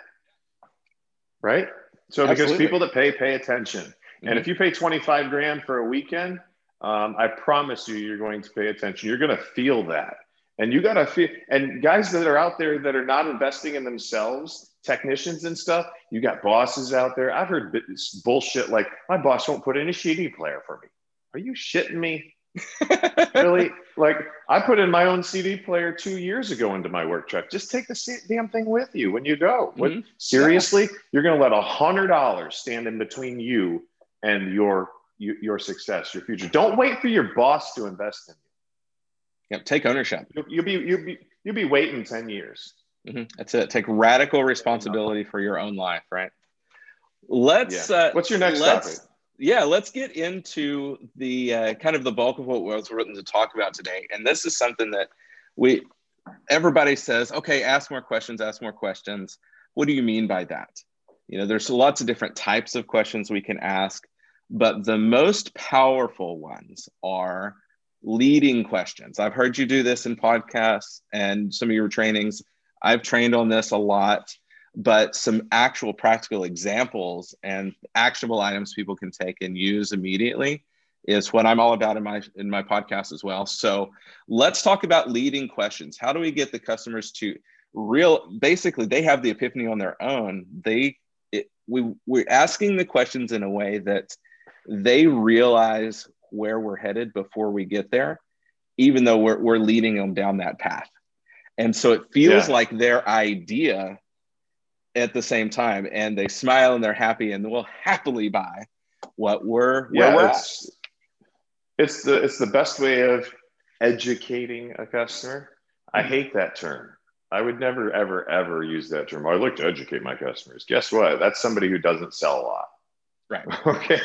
Right. 1.43 1.69
So 2.11 2.27
Absolutely. 2.27 2.45
because 2.45 2.59
people 2.59 2.79
that 2.81 2.93
pay 2.93 3.13
pay 3.13 3.35
attention, 3.35 3.83
mm-hmm. 3.83 4.29
and 4.29 4.39
if 4.39 4.47
you 4.47 4.55
pay 4.55 4.71
twenty 4.71 4.99
five 4.99 5.31
grand 5.31 5.63
for 5.65 5.79
a 5.79 5.85
weekend, 5.89 6.41
um, 6.81 7.17
I 7.19 7.29
promise 7.29 7.89
you, 7.89 7.97
you're 7.97 8.19
going 8.19 8.43
to 8.43 8.51
pay 8.51 8.69
attention. 8.69 9.09
You're 9.09 9.19
going 9.19 9.37
to 9.37 9.43
feel 9.43 9.85
that, 9.87 10.15
and 10.59 10.73
you 10.73 10.83
got 10.83 10.95
to 10.95 11.07
feel. 11.07 11.29
And 11.49 11.83
guys 11.83 12.11
that 12.13 12.27
are 12.27 12.37
out 12.37 12.59
there 12.59 12.79
that 12.79 12.97
are 12.97 13.05
not 13.05 13.27
investing 13.27 13.75
in 13.77 13.85
themselves, 13.85 14.71
technicians 14.83 15.45
and 15.45 15.57
stuff, 15.57 15.87
you 16.11 16.21
got 16.21 16.43
bosses 16.43 16.93
out 16.93 17.17
there. 17.17 17.33
I've 17.33 17.49
heard 17.49 17.77
bullshit 18.25 18.69
like 18.69 18.89
my 19.09 19.17
boss 19.17 19.49
won't 19.49 19.65
put 19.65 19.77
in 19.77 19.89
a 19.89 19.93
CD 19.93 20.29
player 20.29 20.63
for 20.67 20.81
me. 20.83 20.89
Are 21.35 21.39
you 21.41 21.53
shitting 21.53 21.95
me? 21.95 22.35
really 23.35 23.71
like 23.97 24.17
i 24.49 24.59
put 24.59 24.79
in 24.79 24.91
my 24.91 25.05
own 25.05 25.23
cd 25.23 25.57
player 25.57 25.93
two 25.93 26.19
years 26.19 26.51
ago 26.51 26.75
into 26.75 26.89
my 26.89 27.05
work 27.05 27.29
truck 27.29 27.49
just 27.51 27.71
take 27.71 27.87
the 27.87 28.21
damn 28.27 28.49
thing 28.49 28.65
with 28.65 28.89
you 28.95 29.13
when 29.13 29.25
you 29.25 29.37
go 29.37 29.73
mm-hmm. 29.73 29.81
what, 29.81 29.93
seriously 30.17 30.85
yeah. 30.85 30.99
you're 31.13 31.23
going 31.23 31.37
to 31.37 31.41
let 31.41 31.53
a 31.53 31.61
hundred 31.61 32.09
dollars 32.09 32.57
stand 32.57 32.89
in 32.89 32.99
between 32.99 33.39
you 33.39 33.87
and 34.23 34.53
your 34.53 34.91
your 35.19 35.59
success 35.59 36.15
your 36.15 36.25
future 36.25 36.49
don't 36.49 36.77
wait 36.77 36.99
for 37.01 37.09
your 37.09 37.35
boss 37.35 37.75
to 37.75 37.87
invest 37.87 38.29
in 38.29 38.35
you 38.35 38.48
yep 39.51 39.65
take 39.65 39.87
ownership 39.87 40.27
you'll, 40.35 40.45
you'll 40.49 40.65
be 40.65 40.73
you'll 40.73 41.05
be 41.05 41.19
you'll 41.45 41.55
be 41.55 41.65
waiting 41.65 42.05
10 42.05 42.29
years 42.29 42.75
mm-hmm. 43.07 43.25
that's 43.37 43.55
it 43.55 43.71
take 43.71 43.85
radical 43.89 44.45
responsibility 44.45 45.25
for 45.25 45.41
your 45.41 45.59
own 45.59 45.77
life 45.77 46.05
right 46.11 46.31
let's 47.29 47.91
yeah. 47.91 47.97
uh, 47.97 48.11
what's 48.13 48.31
your 48.31 48.39
next 48.39 48.61
topic 48.61 48.99
yeah, 49.39 49.63
let's 49.63 49.91
get 49.91 50.17
into 50.17 50.99
the 51.17 51.55
uh, 51.55 51.75
kind 51.75 51.95
of 51.95 52.03
the 52.03 52.13
bulk 52.13 52.41
of 52.41 52.47
what 52.47 52.65
was 52.65 52.91
written 52.91 53.15
to 53.15 53.23
talk 53.23 53.55
about 53.55 53.73
today. 53.73 54.07
And 54.13 54.27
this 54.27 54.45
is 54.45 54.59
something 54.59 54.91
that 54.91 55.09
we 55.57 55.83
everybody 56.51 56.97
says, 56.97 57.33
okay, 57.33 57.63
ask 57.63 57.91
more 57.91 58.03
questions, 58.03 58.41
ask 58.41 58.61
more 58.61 58.73
questions. 58.73 59.39
What 59.75 59.87
do 59.87 59.95
you 59.95 60.03
mean 60.03 60.27
by 60.27 60.45
that? 60.45 60.83
You 61.29 61.39
know, 61.39 61.47
there's 61.47 61.71
lots 61.71 62.01
of 62.01 62.07
different 62.07 62.37
types 62.37 62.75
of 62.75 62.87
questions 62.87 63.31
we 63.31 63.41
can 63.41 63.61
ask, 63.61 64.07
but 64.51 64.85
the 64.85 64.99
most 64.99 65.55
powerful 65.55 66.39
ones 66.39 66.89
are 67.05 67.55
leading 68.03 68.65
questions. 68.65 69.19
I've 69.19 69.35
heard 69.35 69.59
you 69.59 69.67
do 69.67 69.83
this 69.83 70.07
in 70.07 70.17
podcasts 70.17 71.01
and 71.13 71.53
some 71.53 71.69
of 71.69 71.75
your 71.75 71.89
trainings. 71.89 72.43
I've 72.83 73.03
trained 73.03 73.35
on 73.35 73.49
this 73.49 73.71
a 73.73 73.77
lot 73.77 74.31
but 74.79 75.17
some 75.17 75.49
actual 75.51 75.93
practical 75.93 76.45
examples 76.45 77.35
and 77.43 77.75
actionable 77.97 78.41
items 78.41 78.75
people 78.75 78.95
can 78.95 79.11
take 79.11 79.37
and 79.41 79.59
use 79.59 79.91
immediately 79.91 80.65
is 81.07 81.33
what 81.33 81.47
I'm 81.47 81.59
all 81.59 81.73
about 81.73 81.97
in 81.97 82.05
my 82.05 82.23
in 82.37 82.49
my 82.49 82.63
podcast 82.63 83.13
as 83.13 83.25
well. 83.25 83.45
So 83.45 83.91
let's 84.29 84.63
talk 84.63 84.85
about 84.85 85.11
leading 85.11 85.49
questions. 85.49 85.99
How 85.99 86.13
do 86.13 86.21
we 86.21 86.31
get 86.31 86.53
the 86.53 86.61
customers 86.61 87.11
to 87.13 87.37
real 87.75 88.31
basically 88.31 88.87
they 88.87 89.03
have 89.03 89.23
the 89.23 89.31
epiphany 89.31 89.67
on 89.67 89.79
their 89.79 90.01
own. 90.01 90.47
They 90.65 90.97
it, 91.33 91.51
we 91.67 91.93
we're 92.07 92.25
asking 92.29 92.77
the 92.77 92.85
questions 92.85 93.33
in 93.33 93.43
a 93.43 93.51
way 93.51 93.79
that 93.79 94.17
they 94.69 95.07
realize 95.07 96.07
where 96.31 96.59
we're 96.59 96.77
headed 96.77 97.13
before 97.13 97.51
we 97.51 97.65
get 97.65 97.91
there, 97.91 98.21
even 98.77 99.05
though 99.05 99.19
we're, 99.19 99.39
we're 99.39 99.59
leading 99.59 99.97
them 99.97 100.15
down 100.15 100.39
that 100.39 100.59
path. 100.59 100.89
And 101.57 101.75
so 101.75 101.93
it 101.93 102.03
feels 102.13 102.49
yeah. 102.49 102.55
like 102.55 102.71
their 102.71 103.07
idea 103.09 103.99
at 104.95 105.13
the 105.13 105.23
same 105.23 105.51
time 105.51 105.89
and 105.91 106.17
they 106.17 106.29
smile 106.29 106.75
and 106.75 106.83
they're 106.83 106.93
happy 106.93 107.33
and 107.33 107.49
will 107.49 107.67
happily 107.83 108.29
buy 108.29 108.65
what 109.17 109.45
we're 109.45 109.89
yeah 109.93 110.15
we're 110.15 110.29
it's, 110.29 110.71
it's 111.79 112.03
the 112.03 112.15
it's 112.23 112.39
the 112.39 112.47
best 112.47 112.81
way 112.81 113.03
of 113.03 113.29
educating 113.81 114.75
a 114.79 114.87
customer. 114.87 115.51
I 115.93 116.01
mm-hmm. 116.01 116.09
hate 116.09 116.35
that 116.35 116.57
term. 116.57 116.91
I 117.31 117.41
would 117.43 117.61
never 117.61 117.93
ever 117.93 118.29
ever 118.29 118.63
use 118.63 118.89
that 118.91 119.09
term. 119.09 119.27
I 119.27 119.35
like 119.35 119.57
to 119.57 119.67
educate 119.67 120.03
my 120.03 120.17
customers. 120.17 120.65
Guess 120.67 120.91
what? 120.91 121.21
That's 121.21 121.41
somebody 121.41 121.69
who 121.69 121.79
doesn't 121.79 122.15
sell 122.15 122.41
a 122.41 122.43
lot 122.43 122.67
right 123.31 123.47
okay 123.67 124.01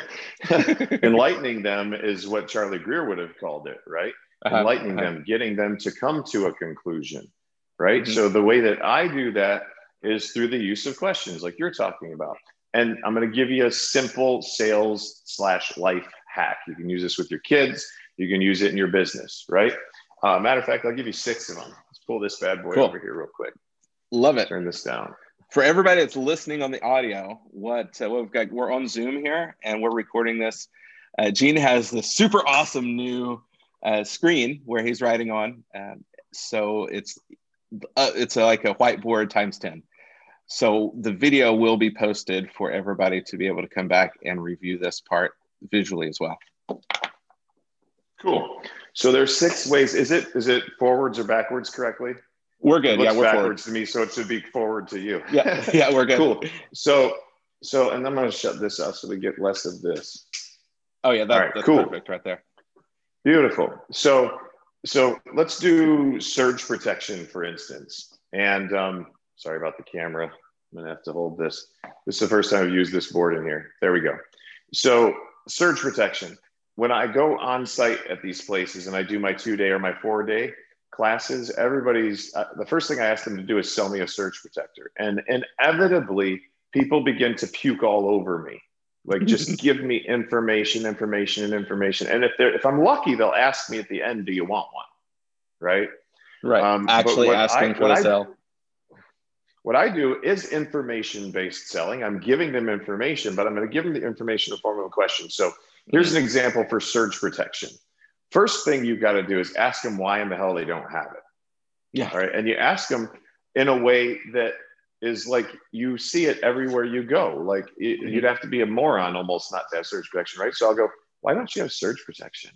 enlightening 1.03 1.63
them 1.63 1.93
is 1.93 2.27
what 2.27 2.47
charlie 2.47 2.79
greer 2.79 3.07
would 3.07 3.17
have 3.17 3.37
called 3.39 3.67
it 3.67 3.79
right 3.87 4.13
uh-huh. 4.45 4.57
enlightening 4.57 4.99
uh-huh. 4.99 5.11
them 5.11 5.23
getting 5.25 5.55
them 5.55 5.77
to 5.77 5.91
come 5.91 6.23
to 6.23 6.47
a 6.47 6.53
conclusion 6.53 7.25
right 7.79 8.03
mm-hmm. 8.03 8.13
so 8.13 8.29
the 8.29 8.41
way 8.41 8.59
that 8.59 8.83
i 8.83 9.07
do 9.07 9.31
that 9.31 9.63
is 10.03 10.31
through 10.31 10.49
the 10.49 10.57
use 10.57 10.85
of 10.85 10.97
questions 10.97 11.41
like 11.41 11.57
you're 11.57 11.71
talking 11.71 12.13
about. 12.13 12.37
and 12.73 12.97
I'm 13.05 13.13
going 13.13 13.29
to 13.29 13.35
give 13.35 13.49
you 13.49 13.65
a 13.65 13.71
simple 13.71 14.41
sales 14.41 15.21
slash 15.25 15.77
life 15.77 16.07
hack. 16.27 16.57
You 16.67 16.75
can 16.75 16.89
use 16.89 17.01
this 17.01 17.17
with 17.17 17.31
your 17.31 17.39
kids. 17.39 17.87
You 18.17 18.27
can 18.27 18.41
use 18.41 18.61
it 18.61 18.71
in 18.71 18.77
your 18.77 18.87
business, 18.87 19.45
right? 19.49 19.73
Uh, 20.23 20.39
matter 20.39 20.59
of 20.59 20.65
fact, 20.65 20.85
I'll 20.85 20.95
give 20.95 21.07
you 21.07 21.13
six 21.13 21.49
of 21.49 21.55
them. 21.55 21.69
Let's 21.69 21.99
pull 22.05 22.19
this 22.19 22.39
bad 22.39 22.63
boy 22.63 22.73
cool. 22.73 22.85
over 22.85 22.99
here 22.99 23.15
real 23.15 23.27
quick. 23.33 23.53
Love 24.11 24.37
it. 24.37 24.47
Turn 24.47 24.65
this 24.65 24.83
down. 24.83 25.13
For 25.53 25.61
everybody 25.61 26.01
that's 26.01 26.15
listening 26.15 26.63
on 26.63 26.71
the 26.71 26.81
audio, 26.83 27.39
what, 27.51 28.01
uh, 28.01 28.09
we've 28.09 28.31
got, 28.31 28.51
we're 28.51 28.73
on 28.73 28.87
Zoom 28.87 29.17
here 29.23 29.55
and 29.63 29.83
we're 29.83 29.91
recording 29.93 30.39
this. 30.39 30.67
Uh, 31.19 31.29
Gene 31.29 31.57
has 31.57 31.91
the 31.91 32.01
super 32.01 32.39
awesome 32.39 32.95
new 32.95 33.39
uh, 33.83 34.03
screen 34.03 34.63
where 34.65 34.83
he's 34.83 34.99
writing 34.99 35.29
on. 35.29 35.63
Um, 35.75 36.05
so 36.31 36.85
it's 36.85 37.19
uh, 37.95 38.09
it's 38.15 38.35
a, 38.35 38.43
like 38.43 38.65
a 38.65 38.73
whiteboard 38.73 39.29
times 39.29 39.59
10. 39.59 39.83
So 40.47 40.91
the 40.99 41.11
video 41.11 41.53
will 41.53 41.77
be 41.77 41.91
posted 41.91 42.49
for 42.57 42.71
everybody 42.71 43.21
to 43.21 43.37
be 43.37 43.45
able 43.45 43.61
to 43.61 43.69
come 43.69 43.87
back 43.87 44.13
and 44.25 44.41
review 44.41 44.79
this 44.79 45.01
part 45.01 45.33
visually 45.69 46.07
as 46.07 46.19
well. 46.19 46.39
Cool. 48.19 48.59
So 48.93 49.11
there's 49.11 49.37
six 49.37 49.67
ways. 49.67 49.93
Is 49.93 50.09
it 50.09 50.29
is 50.33 50.47
it 50.47 50.63
forwards 50.79 51.19
or 51.19 51.25
backwards 51.25 51.69
correctly? 51.69 52.13
We're 52.63 52.79
good. 52.79 52.99
yeah, 52.99 53.13
we're 53.13 53.23
backwards 53.23 53.33
forward. 53.33 53.57
to 53.59 53.71
me, 53.71 53.85
so 53.85 54.03
it 54.03 54.13
should 54.13 54.29
be 54.29 54.39
forward 54.39 54.87
to 54.89 54.99
you. 54.99 55.21
Yeah, 55.31 55.63
yeah, 55.73 55.93
we're 55.93 56.05
good. 56.05 56.17
cool. 56.17 56.43
So 56.73 57.17
so 57.61 57.91
and 57.91 58.07
I'm 58.07 58.15
going 58.15 58.29
to 58.29 58.35
shut 58.35 58.59
this 58.59 58.79
off 58.79 58.95
so 58.95 59.09
we 59.09 59.17
get 59.17 59.37
less 59.37 59.65
of 59.65 59.81
this. 59.81 60.25
Oh 61.03 61.11
yeah, 61.11 61.25
that, 61.25 61.37
right, 61.37 61.51
that's 61.53 61.65
cool. 61.65 61.83
perfect 61.83 62.07
right 62.07 62.23
there. 62.23 62.43
Beautiful. 63.25 63.73
So 63.91 64.39
so 64.85 65.19
let's 65.33 65.59
do 65.59 66.19
surge 66.21 66.65
protection, 66.65 67.25
for 67.25 67.43
instance. 67.43 68.17
And 68.31 68.73
um, 68.73 69.07
sorry 69.35 69.57
about 69.57 69.77
the 69.77 69.83
camera. 69.83 70.27
I'm 70.27 70.77
gonna 70.79 70.89
have 70.89 71.03
to 71.03 71.11
hold 71.11 71.37
this. 71.37 71.67
This 72.05 72.15
is 72.15 72.19
the 72.21 72.27
first 72.27 72.49
time 72.49 72.63
I've 72.63 72.73
used 72.73 72.93
this 72.93 73.11
board 73.11 73.35
in 73.35 73.43
here. 73.43 73.71
There 73.81 73.91
we 73.91 73.99
go. 73.99 74.17
So 74.73 75.13
surge 75.49 75.79
protection. 75.79 76.37
When 76.75 76.91
I 76.91 77.07
go 77.07 77.37
on 77.37 77.65
site 77.65 78.07
at 78.09 78.21
these 78.21 78.41
places 78.41 78.87
and 78.87 78.95
I 78.95 79.03
do 79.03 79.19
my 79.19 79.33
two 79.33 79.57
day 79.57 79.69
or 79.69 79.79
my 79.79 79.93
four 80.01 80.23
day 80.23 80.53
classes, 80.93 81.49
everybody's 81.51 82.33
uh, 82.35 82.45
the 82.57 82.65
first 82.65 82.87
thing 82.87 82.99
I 82.99 83.05
ask 83.05 83.23
them 83.23 83.37
to 83.37 83.43
do 83.43 83.57
is 83.57 83.73
sell 83.73 83.89
me 83.89 83.99
a 83.99 84.07
surge 84.07 84.41
protector. 84.41 84.91
And 84.97 85.21
inevitably, 85.27 86.41
people 86.71 87.03
begin 87.03 87.35
to 87.37 87.47
puke 87.47 87.83
all 87.83 88.07
over 88.07 88.39
me. 88.43 88.61
Like 89.05 89.25
just 89.25 89.59
give 89.65 89.83
me 89.83 89.97
information, 89.97 90.85
information, 90.85 91.43
and 91.45 91.53
information. 91.53 92.07
And 92.07 92.23
if 92.23 92.31
they're 92.37 92.53
if 92.53 92.65
I'm 92.65 92.83
lucky, 92.83 93.15
they'll 93.15 93.29
ask 93.29 93.69
me 93.69 93.79
at 93.79 93.89
the 93.89 94.01
end, 94.01 94.25
"Do 94.25 94.31
you 94.31 94.45
want 94.45 94.67
one?" 94.73 94.85
Right. 95.59 95.89
Right. 96.43 96.63
Um, 96.63 96.87
Actually 96.89 97.29
asking 97.29 97.71
I, 97.71 97.73
for 97.73 97.87
the 97.87 97.95
sale. 97.95 98.35
What 99.63 99.77
I 99.77 99.87
do 99.87 100.21
is 100.21 100.51
information 100.51 101.31
based 101.31 101.69
selling. 101.69 102.03
I'm 102.03 102.19
giving 102.19 102.51
them 102.51 102.67
information, 102.67 103.33
but 103.33 103.47
I'm 103.47 103.55
going 103.55 103.67
to 103.67 103.73
give 103.73 103.85
them 103.85 103.93
the 103.93 104.05
information 104.05 104.51
in 104.51 104.57
the 104.57 104.61
form 104.61 104.79
of 104.79 104.85
a 104.85 104.89
question. 104.89 105.29
So 105.29 105.53
here's 105.89 106.13
an 106.13 106.21
example 106.21 106.65
for 106.69 106.81
surge 106.81 107.17
protection. 107.17 107.69
First 108.33 108.65
thing 108.65 108.83
you've 108.83 108.99
got 108.99 109.11
to 109.11 109.21
do 109.21 109.39
is 109.39 109.53
ask 109.53 109.83
them 109.83 109.95
why 109.95 110.19
in 110.19 110.29
the 110.29 110.35
hell 110.35 110.55
they 110.55 110.65
don't 110.65 110.91
have 110.91 111.11
it. 111.13 111.21
Yeah. 111.91 112.09
All 112.11 112.17
right. 112.17 112.33
And 112.33 112.47
you 112.47 112.55
ask 112.55 112.89
them 112.89 113.07
in 113.53 113.67
a 113.67 113.77
way 113.77 114.19
that 114.33 114.53
is 115.03 115.27
like 115.27 115.45
you 115.71 115.99
see 115.99 116.25
it 116.25 116.39
everywhere 116.39 116.83
you 116.83 117.03
go. 117.03 117.37
Like 117.37 117.67
it, 117.77 117.99
mm-hmm. 117.99 118.07
you'd 118.07 118.23
have 118.23 118.41
to 118.41 118.47
be 118.47 118.61
a 118.61 118.65
moron 118.65 119.15
almost 119.15 119.51
not 119.51 119.65
to 119.69 119.75
have 119.75 119.85
surge 119.85 120.09
protection, 120.09 120.41
right? 120.41 120.51
So 120.51 120.67
I'll 120.67 120.75
go, 120.75 120.89
why 121.21 121.35
don't 121.35 121.55
you 121.55 121.61
have 121.61 121.71
surge 121.71 122.03
protection? 122.03 122.49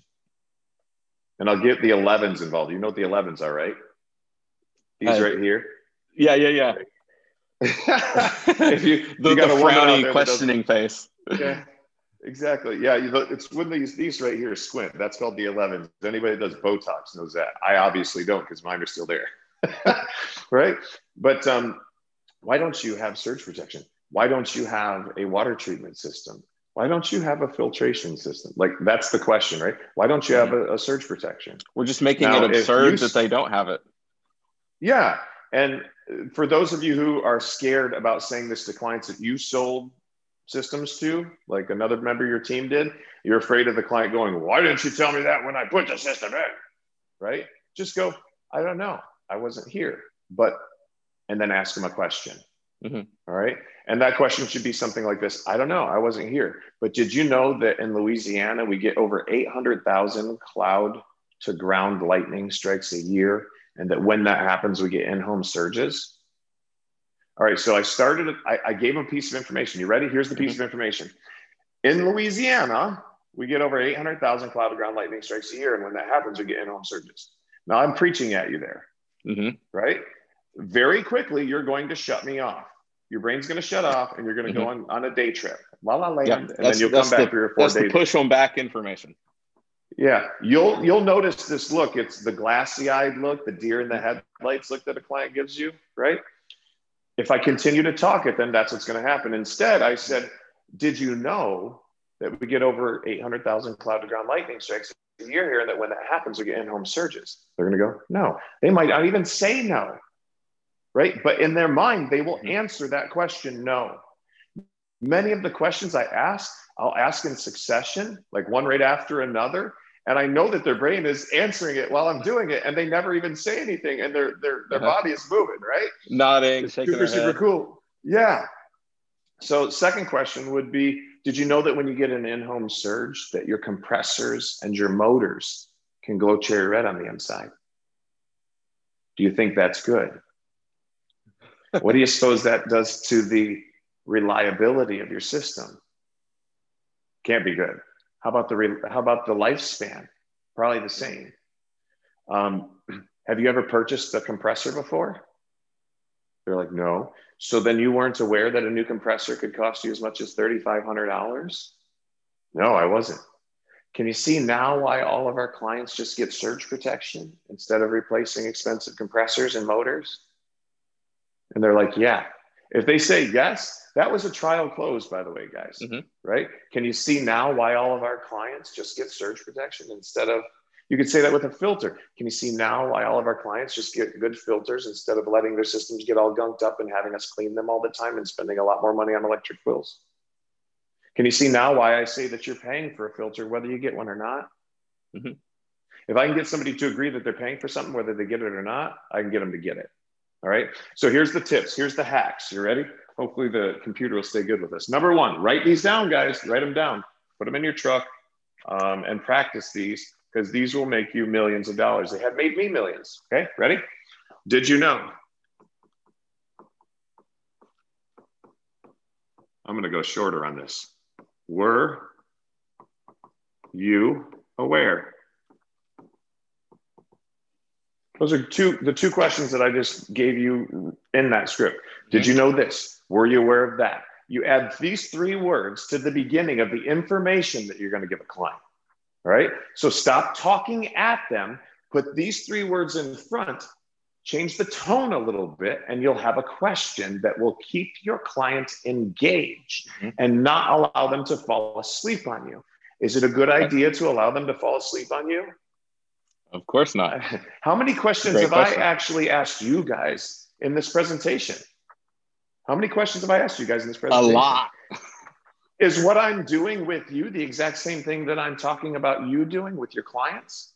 And 1.38 1.48
I'll 1.48 1.62
get 1.62 1.80
the 1.84 1.92
11s 1.92 2.42
involved. 2.42 2.72
You 2.72 2.80
know 2.80 2.88
what 2.88 2.96
the 2.96 3.04
11s 3.04 3.42
are, 3.42 3.54
right? 3.54 3.76
These 5.00 5.20
uh, 5.20 5.24
right 5.24 5.38
here. 5.38 5.64
Yeah, 6.16 6.34
yeah, 6.34 6.50
yeah. 6.50 6.74
if 7.62 8.84
you, 8.84 9.14
the, 9.20 9.30
you 9.30 9.36
got 9.36 9.50
the 9.50 9.56
a 9.56 9.60
frowny 9.60 10.12
questioning 10.12 10.64
face. 10.64 11.08
Yeah, 11.38 11.66
exactly. 12.24 12.78
Yeah, 12.78 12.96
you, 12.96 13.16
it's 13.16 13.52
when 13.52 13.70
these 13.70 13.96
these 13.96 14.22
right 14.22 14.38
here 14.38 14.56
squint. 14.56 14.98
That's 14.98 15.18
called 15.18 15.38
the 15.38 15.46
11s. 15.46 15.90
Anybody 16.04 16.36
that 16.36 16.50
does 16.50 16.60
Botox 16.62 17.16
knows 17.16 17.34
that. 17.34 17.50
I 17.68 17.78
obviously 17.78 18.24
don't 18.24 18.42
because 18.42 18.64
mine 18.64 18.82
are 18.82 18.88
still 18.88 19.06
there. 19.06 19.28
right? 20.52 20.78
But 21.16 21.48
um, 21.48 21.80
why 22.42 22.58
don't 22.58 22.82
you 22.84 22.96
have 22.96 23.18
surge 23.18 23.44
protection? 23.44 23.84
Why 24.12 24.28
don't 24.28 24.54
you 24.56 24.66
have 24.66 25.12
a 25.18 25.26
water 25.26 25.56
treatment 25.56 25.98
system? 25.98 26.44
Why 26.74 26.88
don't 26.88 27.12
you 27.12 27.22
have 27.22 27.42
a 27.42 27.48
filtration 27.48 28.18
system? 28.18 28.54
Like 28.56 28.72
that's 28.82 29.10
the 29.10 29.20
question, 29.20 29.60
right? 29.60 29.76
Why 29.96 30.08
don't 30.08 30.28
you 30.30 30.36
have 30.36 30.54
a, 30.54 30.76
a 30.76 30.78
surge 30.78 31.08
protection? 31.08 31.58
We're 31.74 31.86
just 31.86 32.02
making 32.02 32.30
now, 32.30 32.44
it 32.44 32.56
absurd 32.56 32.92
you, 32.92 32.98
that 33.00 33.14
they 33.14 33.28
don't 33.28 33.50
have 33.50 33.68
it. 33.68 33.82
Yeah. 34.80 35.18
And 35.52 35.82
for 36.34 36.46
those 36.46 36.74
of 36.74 36.84
you 36.84 36.96
who 36.96 37.22
are 37.24 37.40
scared 37.40 37.94
about 37.94 38.22
saying 38.22 38.50
this 38.50 38.66
to 38.66 38.74
clients 38.74 39.08
that 39.08 39.20
you 39.20 39.38
sold 39.38 39.92
systems 40.48 40.98
to, 41.00 41.30
like 41.48 41.70
another 41.70 41.98
member 41.98 42.24
of 42.24 42.30
your 42.30 42.40
team 42.40 42.70
did, 42.70 42.88
you're 43.24 43.38
afraid 43.38 43.68
of 43.68 43.76
the 43.76 43.84
client 43.84 44.14
going, 44.14 44.42
Why 44.42 44.62
didn't 44.62 44.84
you 44.84 44.92
tell 44.92 45.12
me 45.12 45.22
that 45.22 45.46
when 45.46 45.56
I 45.56 45.66
put 45.66 45.88
the 45.88 45.98
system 45.98 46.34
in? 46.34 46.42
Right? 47.20 47.46
Just 47.76 47.96
go, 47.96 48.14
I 48.52 48.62
don't 48.62 48.78
know. 48.78 49.00
I 49.30 49.38
wasn't 49.38 49.68
here. 49.68 50.02
But 50.32 50.58
and 51.30 51.40
then 51.40 51.52
ask 51.52 51.76
them 51.76 51.84
a 51.84 51.90
question. 51.90 52.38
Mm-hmm. 52.84 53.02
All 53.28 53.34
right. 53.34 53.58
And 53.88 54.02
that 54.02 54.18
question 54.18 54.46
should 54.48 54.64
be 54.64 54.74
something 54.74 55.04
like 55.04 55.20
this 55.20 55.48
I 55.48 55.58
don't 55.58 55.68
know. 55.68 55.84
I 55.84 55.98
wasn't 55.98 56.30
here. 56.30 56.62
But 56.80 56.94
did 56.94 57.14
you 57.14 57.24
know 57.24 57.60
that 57.60 57.80
in 57.80 57.94
Louisiana, 57.94 58.66
we 58.66 58.78
get 58.78 58.98
over 58.98 59.26
800,000 59.30 60.40
cloud 60.40 61.02
to 61.42 61.54
ground 61.54 62.02
lightning 62.02 62.52
strikes 62.52 62.94
a 62.94 63.02
year? 63.02 63.48
And 63.76 63.90
that 63.92 64.02
when 64.02 64.24
that 64.24 64.40
happens, 64.40 64.82
we 64.82 64.90
get 64.90 65.08
in 65.08 65.22
home 65.22 65.44
surges? 65.44 66.17
All 67.40 67.46
right. 67.46 67.60
So 67.60 67.76
I 67.76 67.82
started, 67.82 68.36
I, 68.46 68.60
I 68.68 68.74
gave 68.74 68.96
him 68.96 69.06
a 69.06 69.10
piece 69.10 69.32
of 69.32 69.38
information. 69.38 69.80
You 69.80 69.88
ready? 69.88 70.08
Here's 70.08 70.30
the 70.30 70.36
piece 70.36 70.54
mm-hmm. 70.54 70.62
of 70.62 70.66
information. 70.66 71.12
In 71.84 72.06
Louisiana, 72.06 73.04
we 73.36 73.48
get 73.48 73.62
over 73.62 73.80
800,000 73.80 74.50
cloud 74.50 74.70
to 74.70 74.76
ground 74.76 74.96
lightning 74.96 75.22
strikes 75.22 75.54
a 75.54 75.58
year. 75.58 75.76
And 75.76 75.84
when 75.84 75.94
that 75.94 76.08
happens, 76.08 76.40
we 76.40 76.46
get 76.46 76.60
in 76.60 76.68
home 76.68 76.84
surges. 76.84 77.32
Now 77.68 77.78
I'm 77.78 77.94
preaching 77.94 78.34
at 78.34 78.50
you 78.50 78.60
there. 78.60 78.86
Mm-hmm. 79.28 79.50
Right 79.72 80.02
very 80.58 81.04
quickly 81.04 81.46
you're 81.46 81.64
going 81.64 81.90
to 81.90 81.96
shut 81.96 82.26
me 82.26 82.40
off. 82.40 82.66
Your 83.10 83.22
brain's 83.22 83.48
going 83.48 83.58
to 83.58 83.62
shut 83.62 83.86
off 83.86 84.18
and 84.18 84.26
you're 84.26 84.36
going 84.36 84.48
to 84.48 84.60
mm-hmm. 84.60 84.84
go 84.84 84.92
on, 84.94 85.04
on 85.04 85.06
a 85.06 85.16
day 85.16 85.32
trip. 85.32 85.60
La 85.84 85.96
la 85.96 86.10
land. 86.10 86.28
Yep. 86.28 86.40
And 86.58 86.66
then 86.66 86.78
you'll 86.78 86.90
come 86.90 87.10
back 87.10 87.20
the, 87.20 87.28
three 87.28 87.44
or 87.44 87.50
four 87.50 87.64
that's 87.64 87.76
days. 87.76 87.84
The 87.84 87.90
push 87.90 88.16
on 88.16 88.28
back 88.28 88.58
information. 88.58 89.16
Yeah. 89.98 90.28
You'll 90.42 90.84
you'll 90.84 91.02
notice 91.02 91.48
this 91.48 91.72
look. 91.72 91.96
It's 91.96 92.20
the 92.20 92.32
glassy-eyed 92.32 93.18
look, 93.18 93.46
the 93.46 93.52
deer 93.52 93.82
in 93.82 93.88
the 93.88 94.00
headlights 94.00 94.70
look 94.70 94.84
that 94.86 94.98
a 94.98 95.02
client 95.02 95.34
gives 95.34 95.58
you, 95.58 95.72
right? 95.96 96.20
If 97.18 97.32
I 97.32 97.40
continue 97.40 97.84
to 97.84 97.94
talk 97.94 98.26
it, 98.26 98.38
then 98.38 98.52
that's 98.52 98.72
what's 98.72 98.86
going 98.86 99.02
to 99.02 99.08
happen. 99.08 99.34
Instead, 99.34 99.82
I 99.82 99.96
said, 99.96 100.30
Did 100.76 101.00
you 101.00 101.16
know 101.16 101.82
that 102.20 102.40
we 102.40 102.48
get 102.48 102.64
over 102.64 103.04
800,000 103.08 103.78
cloud 103.78 104.00
to 104.00 104.08
ground 104.08 104.28
lightning 104.28 104.60
strikes 104.60 104.94
a 105.20 105.24
year 105.24 105.50
here, 105.50 105.60
and 105.62 105.70
that 105.70 105.80
when 105.80 105.90
that 105.90 106.00
happens, 106.10 106.40
we 106.40 106.46
get 106.46 106.60
in 106.60 106.68
home 106.68 106.86
surges? 106.86 107.38
They're 107.56 107.70
going 107.70 107.78
to 107.80 107.86
go, 107.86 108.00
No. 108.10 108.38
They 108.62 108.70
might 108.70 108.90
not 108.90 109.06
even 109.06 109.26
say 109.26 109.64
no 109.64 109.98
right? 110.98 111.22
But 111.24 111.42
in 111.42 111.54
their 111.54 111.68
mind, 111.68 112.10
they 112.10 112.22
will 112.22 112.38
mm-hmm. 112.38 112.48
answer 112.48 112.88
that 112.88 113.12
question 113.12 113.64
no. 113.64 114.00
Many 115.00 115.32
of 115.32 115.44
the 115.44 115.52
questions 115.52 115.94
I 115.94 116.06
ask, 116.06 116.52
I'll 116.76 116.96
ask 116.96 117.24
in 117.24 117.36
succession, 117.36 118.26
like 118.32 118.50
one 118.50 118.66
right 118.66 118.82
after 118.82 119.22
another. 119.22 119.76
And 120.08 120.18
I 120.18 120.26
know 120.26 120.50
that 120.50 120.64
their 120.64 120.76
brain 120.76 121.06
is 121.06 121.30
answering 121.36 121.76
it 121.76 121.92
while 121.92 122.08
I'm 122.08 122.22
doing 122.22 122.50
it, 122.50 122.64
and 122.66 122.76
they 122.76 122.88
never 122.88 123.14
even 123.14 123.36
say 123.36 123.62
anything, 123.62 124.00
and 124.00 124.16
their 124.16 124.36
their 124.42 124.64
their 124.70 124.82
uh-huh. 124.82 125.02
body 125.02 125.12
is 125.12 125.28
moving, 125.30 125.58
right? 125.60 125.90
Nodding, 126.10 126.64
it's 126.66 126.74
shaking 126.76 126.94
super 126.94 127.08
super 127.08 127.34
cool. 127.34 127.84
Yeah. 128.06 128.46
So 129.42 129.70
second 129.70 130.06
question 130.08 130.52
would 130.52 130.72
be: 130.72 131.04
Did 131.26 131.38
you 131.38 131.46
know 131.46 131.62
that 131.62 131.76
when 131.76 131.90
you 131.90 131.94
get 131.94 132.10
an 132.10 132.26
in-home 132.26 132.70
surge, 132.70 133.32
that 133.34 133.48
your 133.48 133.58
compressors 133.58 134.60
and 134.64 134.74
your 134.74 134.90
motors 134.90 135.68
can 136.04 136.18
glow 136.18 136.38
cherry 136.38 136.68
red 136.68 136.86
on 136.86 136.98
the 136.98 137.06
inside? 137.06 137.50
Do 139.18 139.24
you 139.24 139.32
think 139.32 139.56
that's 139.56 139.84
good? 139.84 140.22
what 141.82 141.92
do 141.92 142.00
you 142.00 142.08
suppose 142.08 142.44
that 142.44 142.70
does 142.70 143.02
to 143.08 143.24
the 143.24 143.62
reliability 144.06 145.02
of 145.02 145.12
your 145.12 145.20
system? 145.20 145.82
Can't 147.26 147.44
be 147.44 147.56
good. 147.56 147.82
How 148.20 148.30
about 148.30 148.50
the 148.50 148.82
how 148.90 149.00
about 149.00 149.26
the 149.26 149.34
lifespan? 149.34 150.08
Probably 150.56 150.80
the 150.80 150.90
same. 150.90 151.34
Um, 152.30 152.72
have 153.28 153.40
you 153.40 153.50
ever 153.50 153.64
purchased 153.64 154.14
a 154.16 154.22
compressor 154.22 154.72
before? 154.72 155.22
They're 156.46 156.56
like, 156.56 156.72
no. 156.72 157.14
So 157.38 157.60
then 157.60 157.78
you 157.78 157.92
weren't 157.92 158.20
aware 158.20 158.50
that 158.50 158.64
a 158.64 158.70
new 158.70 158.86
compressor 158.86 159.36
could 159.36 159.56
cost 159.56 159.84
you 159.84 159.92
as 159.92 160.02
much 160.02 160.22
as 160.22 160.34
$3,500? 160.36 161.68
No, 162.54 162.74
I 162.74 162.86
wasn't. 162.86 163.20
Can 163.94 164.08
you 164.08 164.14
see 164.14 164.40
now 164.40 164.80
why 164.80 165.02
all 165.02 165.28
of 165.28 165.38
our 165.38 165.52
clients 165.52 165.96
just 165.96 166.18
get 166.18 166.34
surge 166.34 166.68
protection 166.68 167.34
instead 167.50 167.82
of 167.82 167.92
replacing 167.92 168.46
expensive 168.46 168.96
compressors 168.96 169.56
and 169.56 169.68
motors? 169.68 170.22
And 171.54 171.64
they're 171.64 171.74
like, 171.74 171.98
yeah. 171.98 172.26
If 172.72 172.86
they 172.86 172.98
say 172.98 173.26
yes, 173.26 173.87
that 173.98 174.12
was 174.12 174.24
a 174.24 174.32
trial 174.32 174.70
close, 174.70 175.08
by 175.08 175.24
the 175.24 175.32
way, 175.32 175.48
guys. 175.52 175.80
Mm-hmm. 175.82 176.08
Right? 176.24 176.48
Can 176.72 176.86
you 176.86 176.94
see 176.94 177.20
now 177.20 177.52
why 177.52 177.76
all 177.76 177.96
of 177.96 178.04
our 178.04 178.22
clients 178.30 178.74
just 178.74 178.96
get 178.96 179.12
surge 179.12 179.42
protection 179.44 179.88
instead 179.92 180.30
of 180.30 180.44
You 180.90 180.98
could 180.98 181.10
say 181.10 181.22
that 181.22 181.34
with 181.34 181.44
a 181.44 181.50
filter. 181.50 181.98
Can 182.18 182.26
you 182.26 182.32
see 182.32 182.52
now 182.52 182.90
why 182.92 183.04
all 183.04 183.20
of 183.20 183.28
our 183.28 183.36
clients 183.42 183.76
just 183.76 183.94
get 183.94 184.20
good 184.20 184.38
filters 184.38 184.88
instead 184.88 185.18
of 185.18 185.28
letting 185.28 185.56
their 185.56 185.66
systems 185.66 186.06
get 186.06 186.18
all 186.18 186.34
gunked 186.34 186.64
up 186.64 186.80
and 186.80 186.90
having 186.90 187.14
us 187.14 187.30
clean 187.30 187.56
them 187.56 187.70
all 187.70 187.82
the 187.82 187.90
time 187.90 188.18
and 188.18 188.28
spending 188.28 188.58
a 188.58 188.64
lot 188.64 188.82
more 188.82 188.94
money 188.94 189.14
on 189.14 189.26
electric 189.26 189.60
bills? 189.66 190.00
Can 191.16 191.26
you 191.26 191.32
see 191.32 191.50
now 191.50 191.76
why 191.76 192.00
I 192.00 192.06
say 192.06 192.28
that 192.28 192.48
you're 192.48 192.56
paying 192.56 192.96
for 192.96 193.08
a 193.08 193.14
filter, 193.14 193.48
whether 193.48 193.68
you 193.68 193.80
get 193.80 193.96
one 193.96 194.08
or 194.08 194.16
not? 194.16 194.48
Mm-hmm. 195.16 195.34
If 196.08 196.16
I 196.16 196.28
can 196.28 196.38
get 196.38 196.48
somebody 196.48 196.74
to 196.76 196.88
agree 196.88 197.10
that 197.10 197.26
they're 197.26 197.34
paying 197.34 197.60
for 197.60 197.68
something, 197.68 197.94
whether 197.94 198.14
they 198.14 198.26
get 198.26 198.42
it 198.42 198.54
or 198.54 198.64
not, 198.64 198.98
I 199.12 199.22
can 199.22 199.32
get 199.32 199.40
them 199.40 199.52
to 199.52 199.58
get 199.58 199.78
it. 199.78 199.90
All 200.42 200.50
right. 200.50 200.68
So 200.96 201.12
here's 201.12 201.34
the 201.34 201.42
tips. 201.42 201.76
Here's 201.76 201.96
the 201.96 202.04
hacks. 202.04 202.52
You 202.52 202.62
ready? 202.62 202.86
Hopefully 203.18 203.48
the 203.48 203.80
computer 203.84 204.16
will 204.16 204.24
stay 204.24 204.44
good 204.44 204.62
with 204.62 204.74
us. 204.74 204.90
Number 204.90 205.14
one, 205.14 205.42
write 205.42 205.66
these 205.66 205.82
down, 205.82 206.10
guys. 206.10 206.46
Write 206.46 206.60
them 206.60 206.74
down. 206.74 207.04
Put 207.40 207.46
them 207.46 207.56
in 207.56 207.64
your 207.64 207.74
truck 207.74 208.06
um, 208.68 209.04
and 209.06 209.24
practice 209.24 209.72
these 209.72 210.14
because 210.32 210.52
these 210.52 210.76
will 210.76 210.86
make 210.86 211.14
you 211.14 211.26
millions 211.26 211.68
of 211.68 211.78
dollars. 211.78 212.12
They 212.12 212.20
have 212.20 212.36
made 212.36 212.56
me 212.56 212.68
millions. 212.68 213.22
Okay. 213.34 213.48
Ready? 213.58 213.80
Did 214.48 214.70
you 214.70 214.78
know? 214.78 215.10
I'm 219.66 219.74
going 219.74 219.84
to 219.84 219.90
go 219.90 220.02
shorter 220.02 220.46
on 220.46 220.56
this. 220.56 220.88
Were 221.48 222.02
you 223.74 224.28
aware? 224.58 225.16
Those 228.20 228.34
are 228.34 228.42
two 228.42 228.78
the 228.82 228.94
two 228.94 229.12
questions 229.12 229.52
that 229.52 229.62
I 229.62 229.72
just 229.72 230.14
gave 230.14 230.38
you 230.38 230.98
in 231.14 231.30
that 231.32 231.50
script. 231.50 231.82
Did 232.10 232.26
you 232.26 232.34
know 232.34 232.52
this? 232.52 232.97
Were 233.10 233.26
you 233.26 233.42
aware 233.42 233.64
of 233.64 233.78
that? 233.78 234.04
You 234.28 234.44
add 234.44 234.74
these 234.80 235.10
three 235.10 235.36
words 235.36 235.88
to 235.88 235.98
the 235.98 236.12
beginning 236.12 236.60
of 236.60 236.72
the 236.72 236.84
information 236.84 237.68
that 237.68 237.80
you're 237.80 237.92
going 237.92 238.02
to 238.04 238.08
give 238.08 238.20
a 238.20 238.26
client. 238.26 238.60
All 239.26 239.32
right. 239.32 239.52
So 239.76 239.90
stop 239.90 240.38
talking 240.38 240.96
at 240.96 241.22
them, 241.30 241.60
put 241.92 242.16
these 242.16 242.46
three 242.46 242.64
words 242.64 242.96
in 242.96 243.16
front, 243.16 243.64
change 244.24 244.58
the 244.58 244.66
tone 244.66 245.14
a 245.14 245.20
little 245.20 245.48
bit, 245.48 245.82
and 245.88 246.02
you'll 246.02 246.18
have 246.18 246.38
a 246.38 246.44
question 246.44 247.22
that 247.24 247.40
will 247.40 247.56
keep 247.56 247.94
your 248.02 248.20
client 248.20 248.72
engaged 248.86 249.90
mm-hmm. 249.90 250.10
and 250.20 250.44
not 250.44 250.94
allow 250.96 251.08
them 251.08 251.24
to 251.26 251.38
fall 251.38 251.80
asleep 251.80 252.28
on 252.28 252.48
you. 252.48 252.64
Is 253.00 253.16
it 253.16 253.24
a 253.24 253.30
good 253.30 253.50
idea 253.50 253.92
to 253.92 254.10
allow 254.10 254.32
them 254.32 254.48
to 254.48 254.54
fall 254.54 254.78
asleep 254.78 255.12
on 255.12 255.30
you? 255.30 255.46
Of 256.52 256.66
course 256.66 256.96
not. 256.96 257.22
How 257.62 257.76
many 257.76 257.94
questions 257.94 258.34
Great 258.34 258.44
have 258.44 258.52
question. 258.52 258.82
I 258.82 258.86
actually 258.86 259.30
asked 259.30 259.62
you 259.62 259.84
guys 259.84 260.48
in 260.60 260.74
this 260.74 260.92
presentation? 260.92 261.56
How 262.68 262.76
many 262.76 262.90
questions 262.90 263.22
have 263.22 263.30
I 263.30 263.40
asked 263.40 263.60
you 263.60 263.66
guys 263.66 263.84
in 263.84 263.88
this 263.88 263.98
presentation? 263.98 264.32
A 264.32 264.38
lot. 264.38 264.72
Is 265.80 266.04
what 266.04 266.18
I'm 266.18 266.44
doing 266.44 266.86
with 266.86 267.12
you 267.12 267.30
the 267.30 267.42
exact 267.42 267.78
same 267.78 268.04
thing 268.04 268.26
that 268.26 268.38
I'm 268.38 268.58
talking 268.58 268.96
about 268.96 269.28
you 269.28 269.46
doing 269.46 269.78
with 269.78 269.94
your 269.94 270.04
clients? 270.04 270.74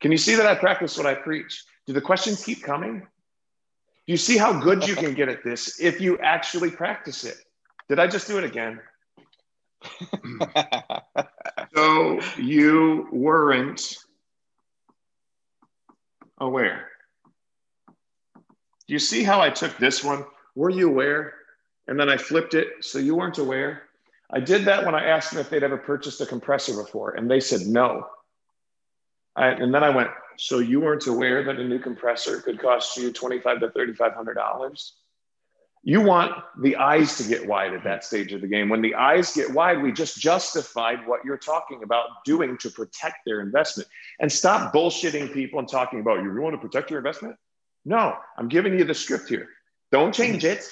Can 0.00 0.12
you 0.12 0.18
see 0.18 0.34
that 0.36 0.46
I 0.46 0.54
practice 0.54 0.96
what 0.96 1.06
I 1.06 1.14
preach? 1.14 1.64
Do 1.86 1.92
the 1.92 2.00
questions 2.00 2.44
keep 2.44 2.62
coming? 2.62 3.00
Do 3.00 4.12
you 4.12 4.16
see 4.16 4.36
how 4.36 4.60
good 4.60 4.86
you 4.86 4.94
can 4.94 5.14
get 5.14 5.28
at 5.28 5.42
this 5.42 5.80
if 5.80 6.00
you 6.00 6.18
actually 6.18 6.70
practice 6.70 7.24
it? 7.24 7.36
Did 7.88 7.98
I 7.98 8.06
just 8.06 8.26
do 8.26 8.38
it 8.38 8.44
again? 8.44 8.80
so 11.74 12.20
you 12.36 13.08
weren't 13.10 13.96
aware. 16.38 16.88
Do 18.36 18.94
you 18.94 18.98
see 18.98 19.22
how 19.24 19.40
I 19.40 19.50
took 19.50 19.76
this 19.78 20.04
one? 20.04 20.24
Were 20.54 20.70
you 20.70 20.88
aware? 20.88 21.34
And 21.88 21.98
then 21.98 22.08
I 22.08 22.16
flipped 22.16 22.54
it 22.54 22.68
so 22.80 22.98
you 22.98 23.16
weren't 23.16 23.38
aware. 23.38 23.82
I 24.30 24.40
did 24.40 24.64
that 24.66 24.84
when 24.84 24.94
I 24.94 25.06
asked 25.06 25.32
them 25.32 25.40
if 25.40 25.50
they'd 25.50 25.62
ever 25.62 25.76
purchased 25.76 26.20
a 26.20 26.26
compressor 26.26 26.74
before, 26.74 27.12
and 27.12 27.30
they 27.30 27.40
said 27.40 27.62
no. 27.62 28.06
I, 29.36 29.48
and 29.48 29.74
then 29.74 29.84
I 29.84 29.90
went, 29.90 30.10
so 30.38 30.58
you 30.60 30.80
weren't 30.80 31.06
aware 31.06 31.44
that 31.44 31.58
a 31.58 31.64
new 31.64 31.78
compressor 31.78 32.40
could 32.40 32.58
cost 32.60 32.96
you 32.96 33.12
twenty-five 33.12 33.60
to 33.60 33.70
thirty-five 33.70 34.12
hundred 34.12 34.34
dollars? 34.34 34.94
You 35.84 36.00
want 36.00 36.32
the 36.60 36.76
eyes 36.76 37.16
to 37.16 37.28
get 37.28 37.46
wide 37.46 37.74
at 37.74 37.82
that 37.84 38.04
stage 38.04 38.32
of 38.32 38.40
the 38.40 38.46
game. 38.46 38.68
When 38.68 38.82
the 38.82 38.94
eyes 38.94 39.34
get 39.34 39.50
wide, 39.50 39.82
we 39.82 39.90
just 39.90 40.16
justified 40.16 41.06
what 41.08 41.24
you're 41.24 41.36
talking 41.36 41.82
about 41.82 42.06
doing 42.24 42.56
to 42.58 42.70
protect 42.70 43.16
their 43.26 43.40
investment. 43.40 43.88
And 44.20 44.30
stop 44.30 44.72
bullshitting 44.72 45.34
people 45.34 45.58
and 45.58 45.68
talking 45.68 45.98
about 45.98 46.22
you 46.22 46.32
want 46.40 46.54
to 46.54 46.58
protect 46.58 46.90
your 46.90 47.00
investment? 47.00 47.36
No, 47.84 48.16
I'm 48.38 48.48
giving 48.48 48.78
you 48.78 48.84
the 48.84 48.94
script 48.94 49.28
here. 49.28 49.48
Don't 49.92 50.12
change 50.12 50.44
it. 50.44 50.64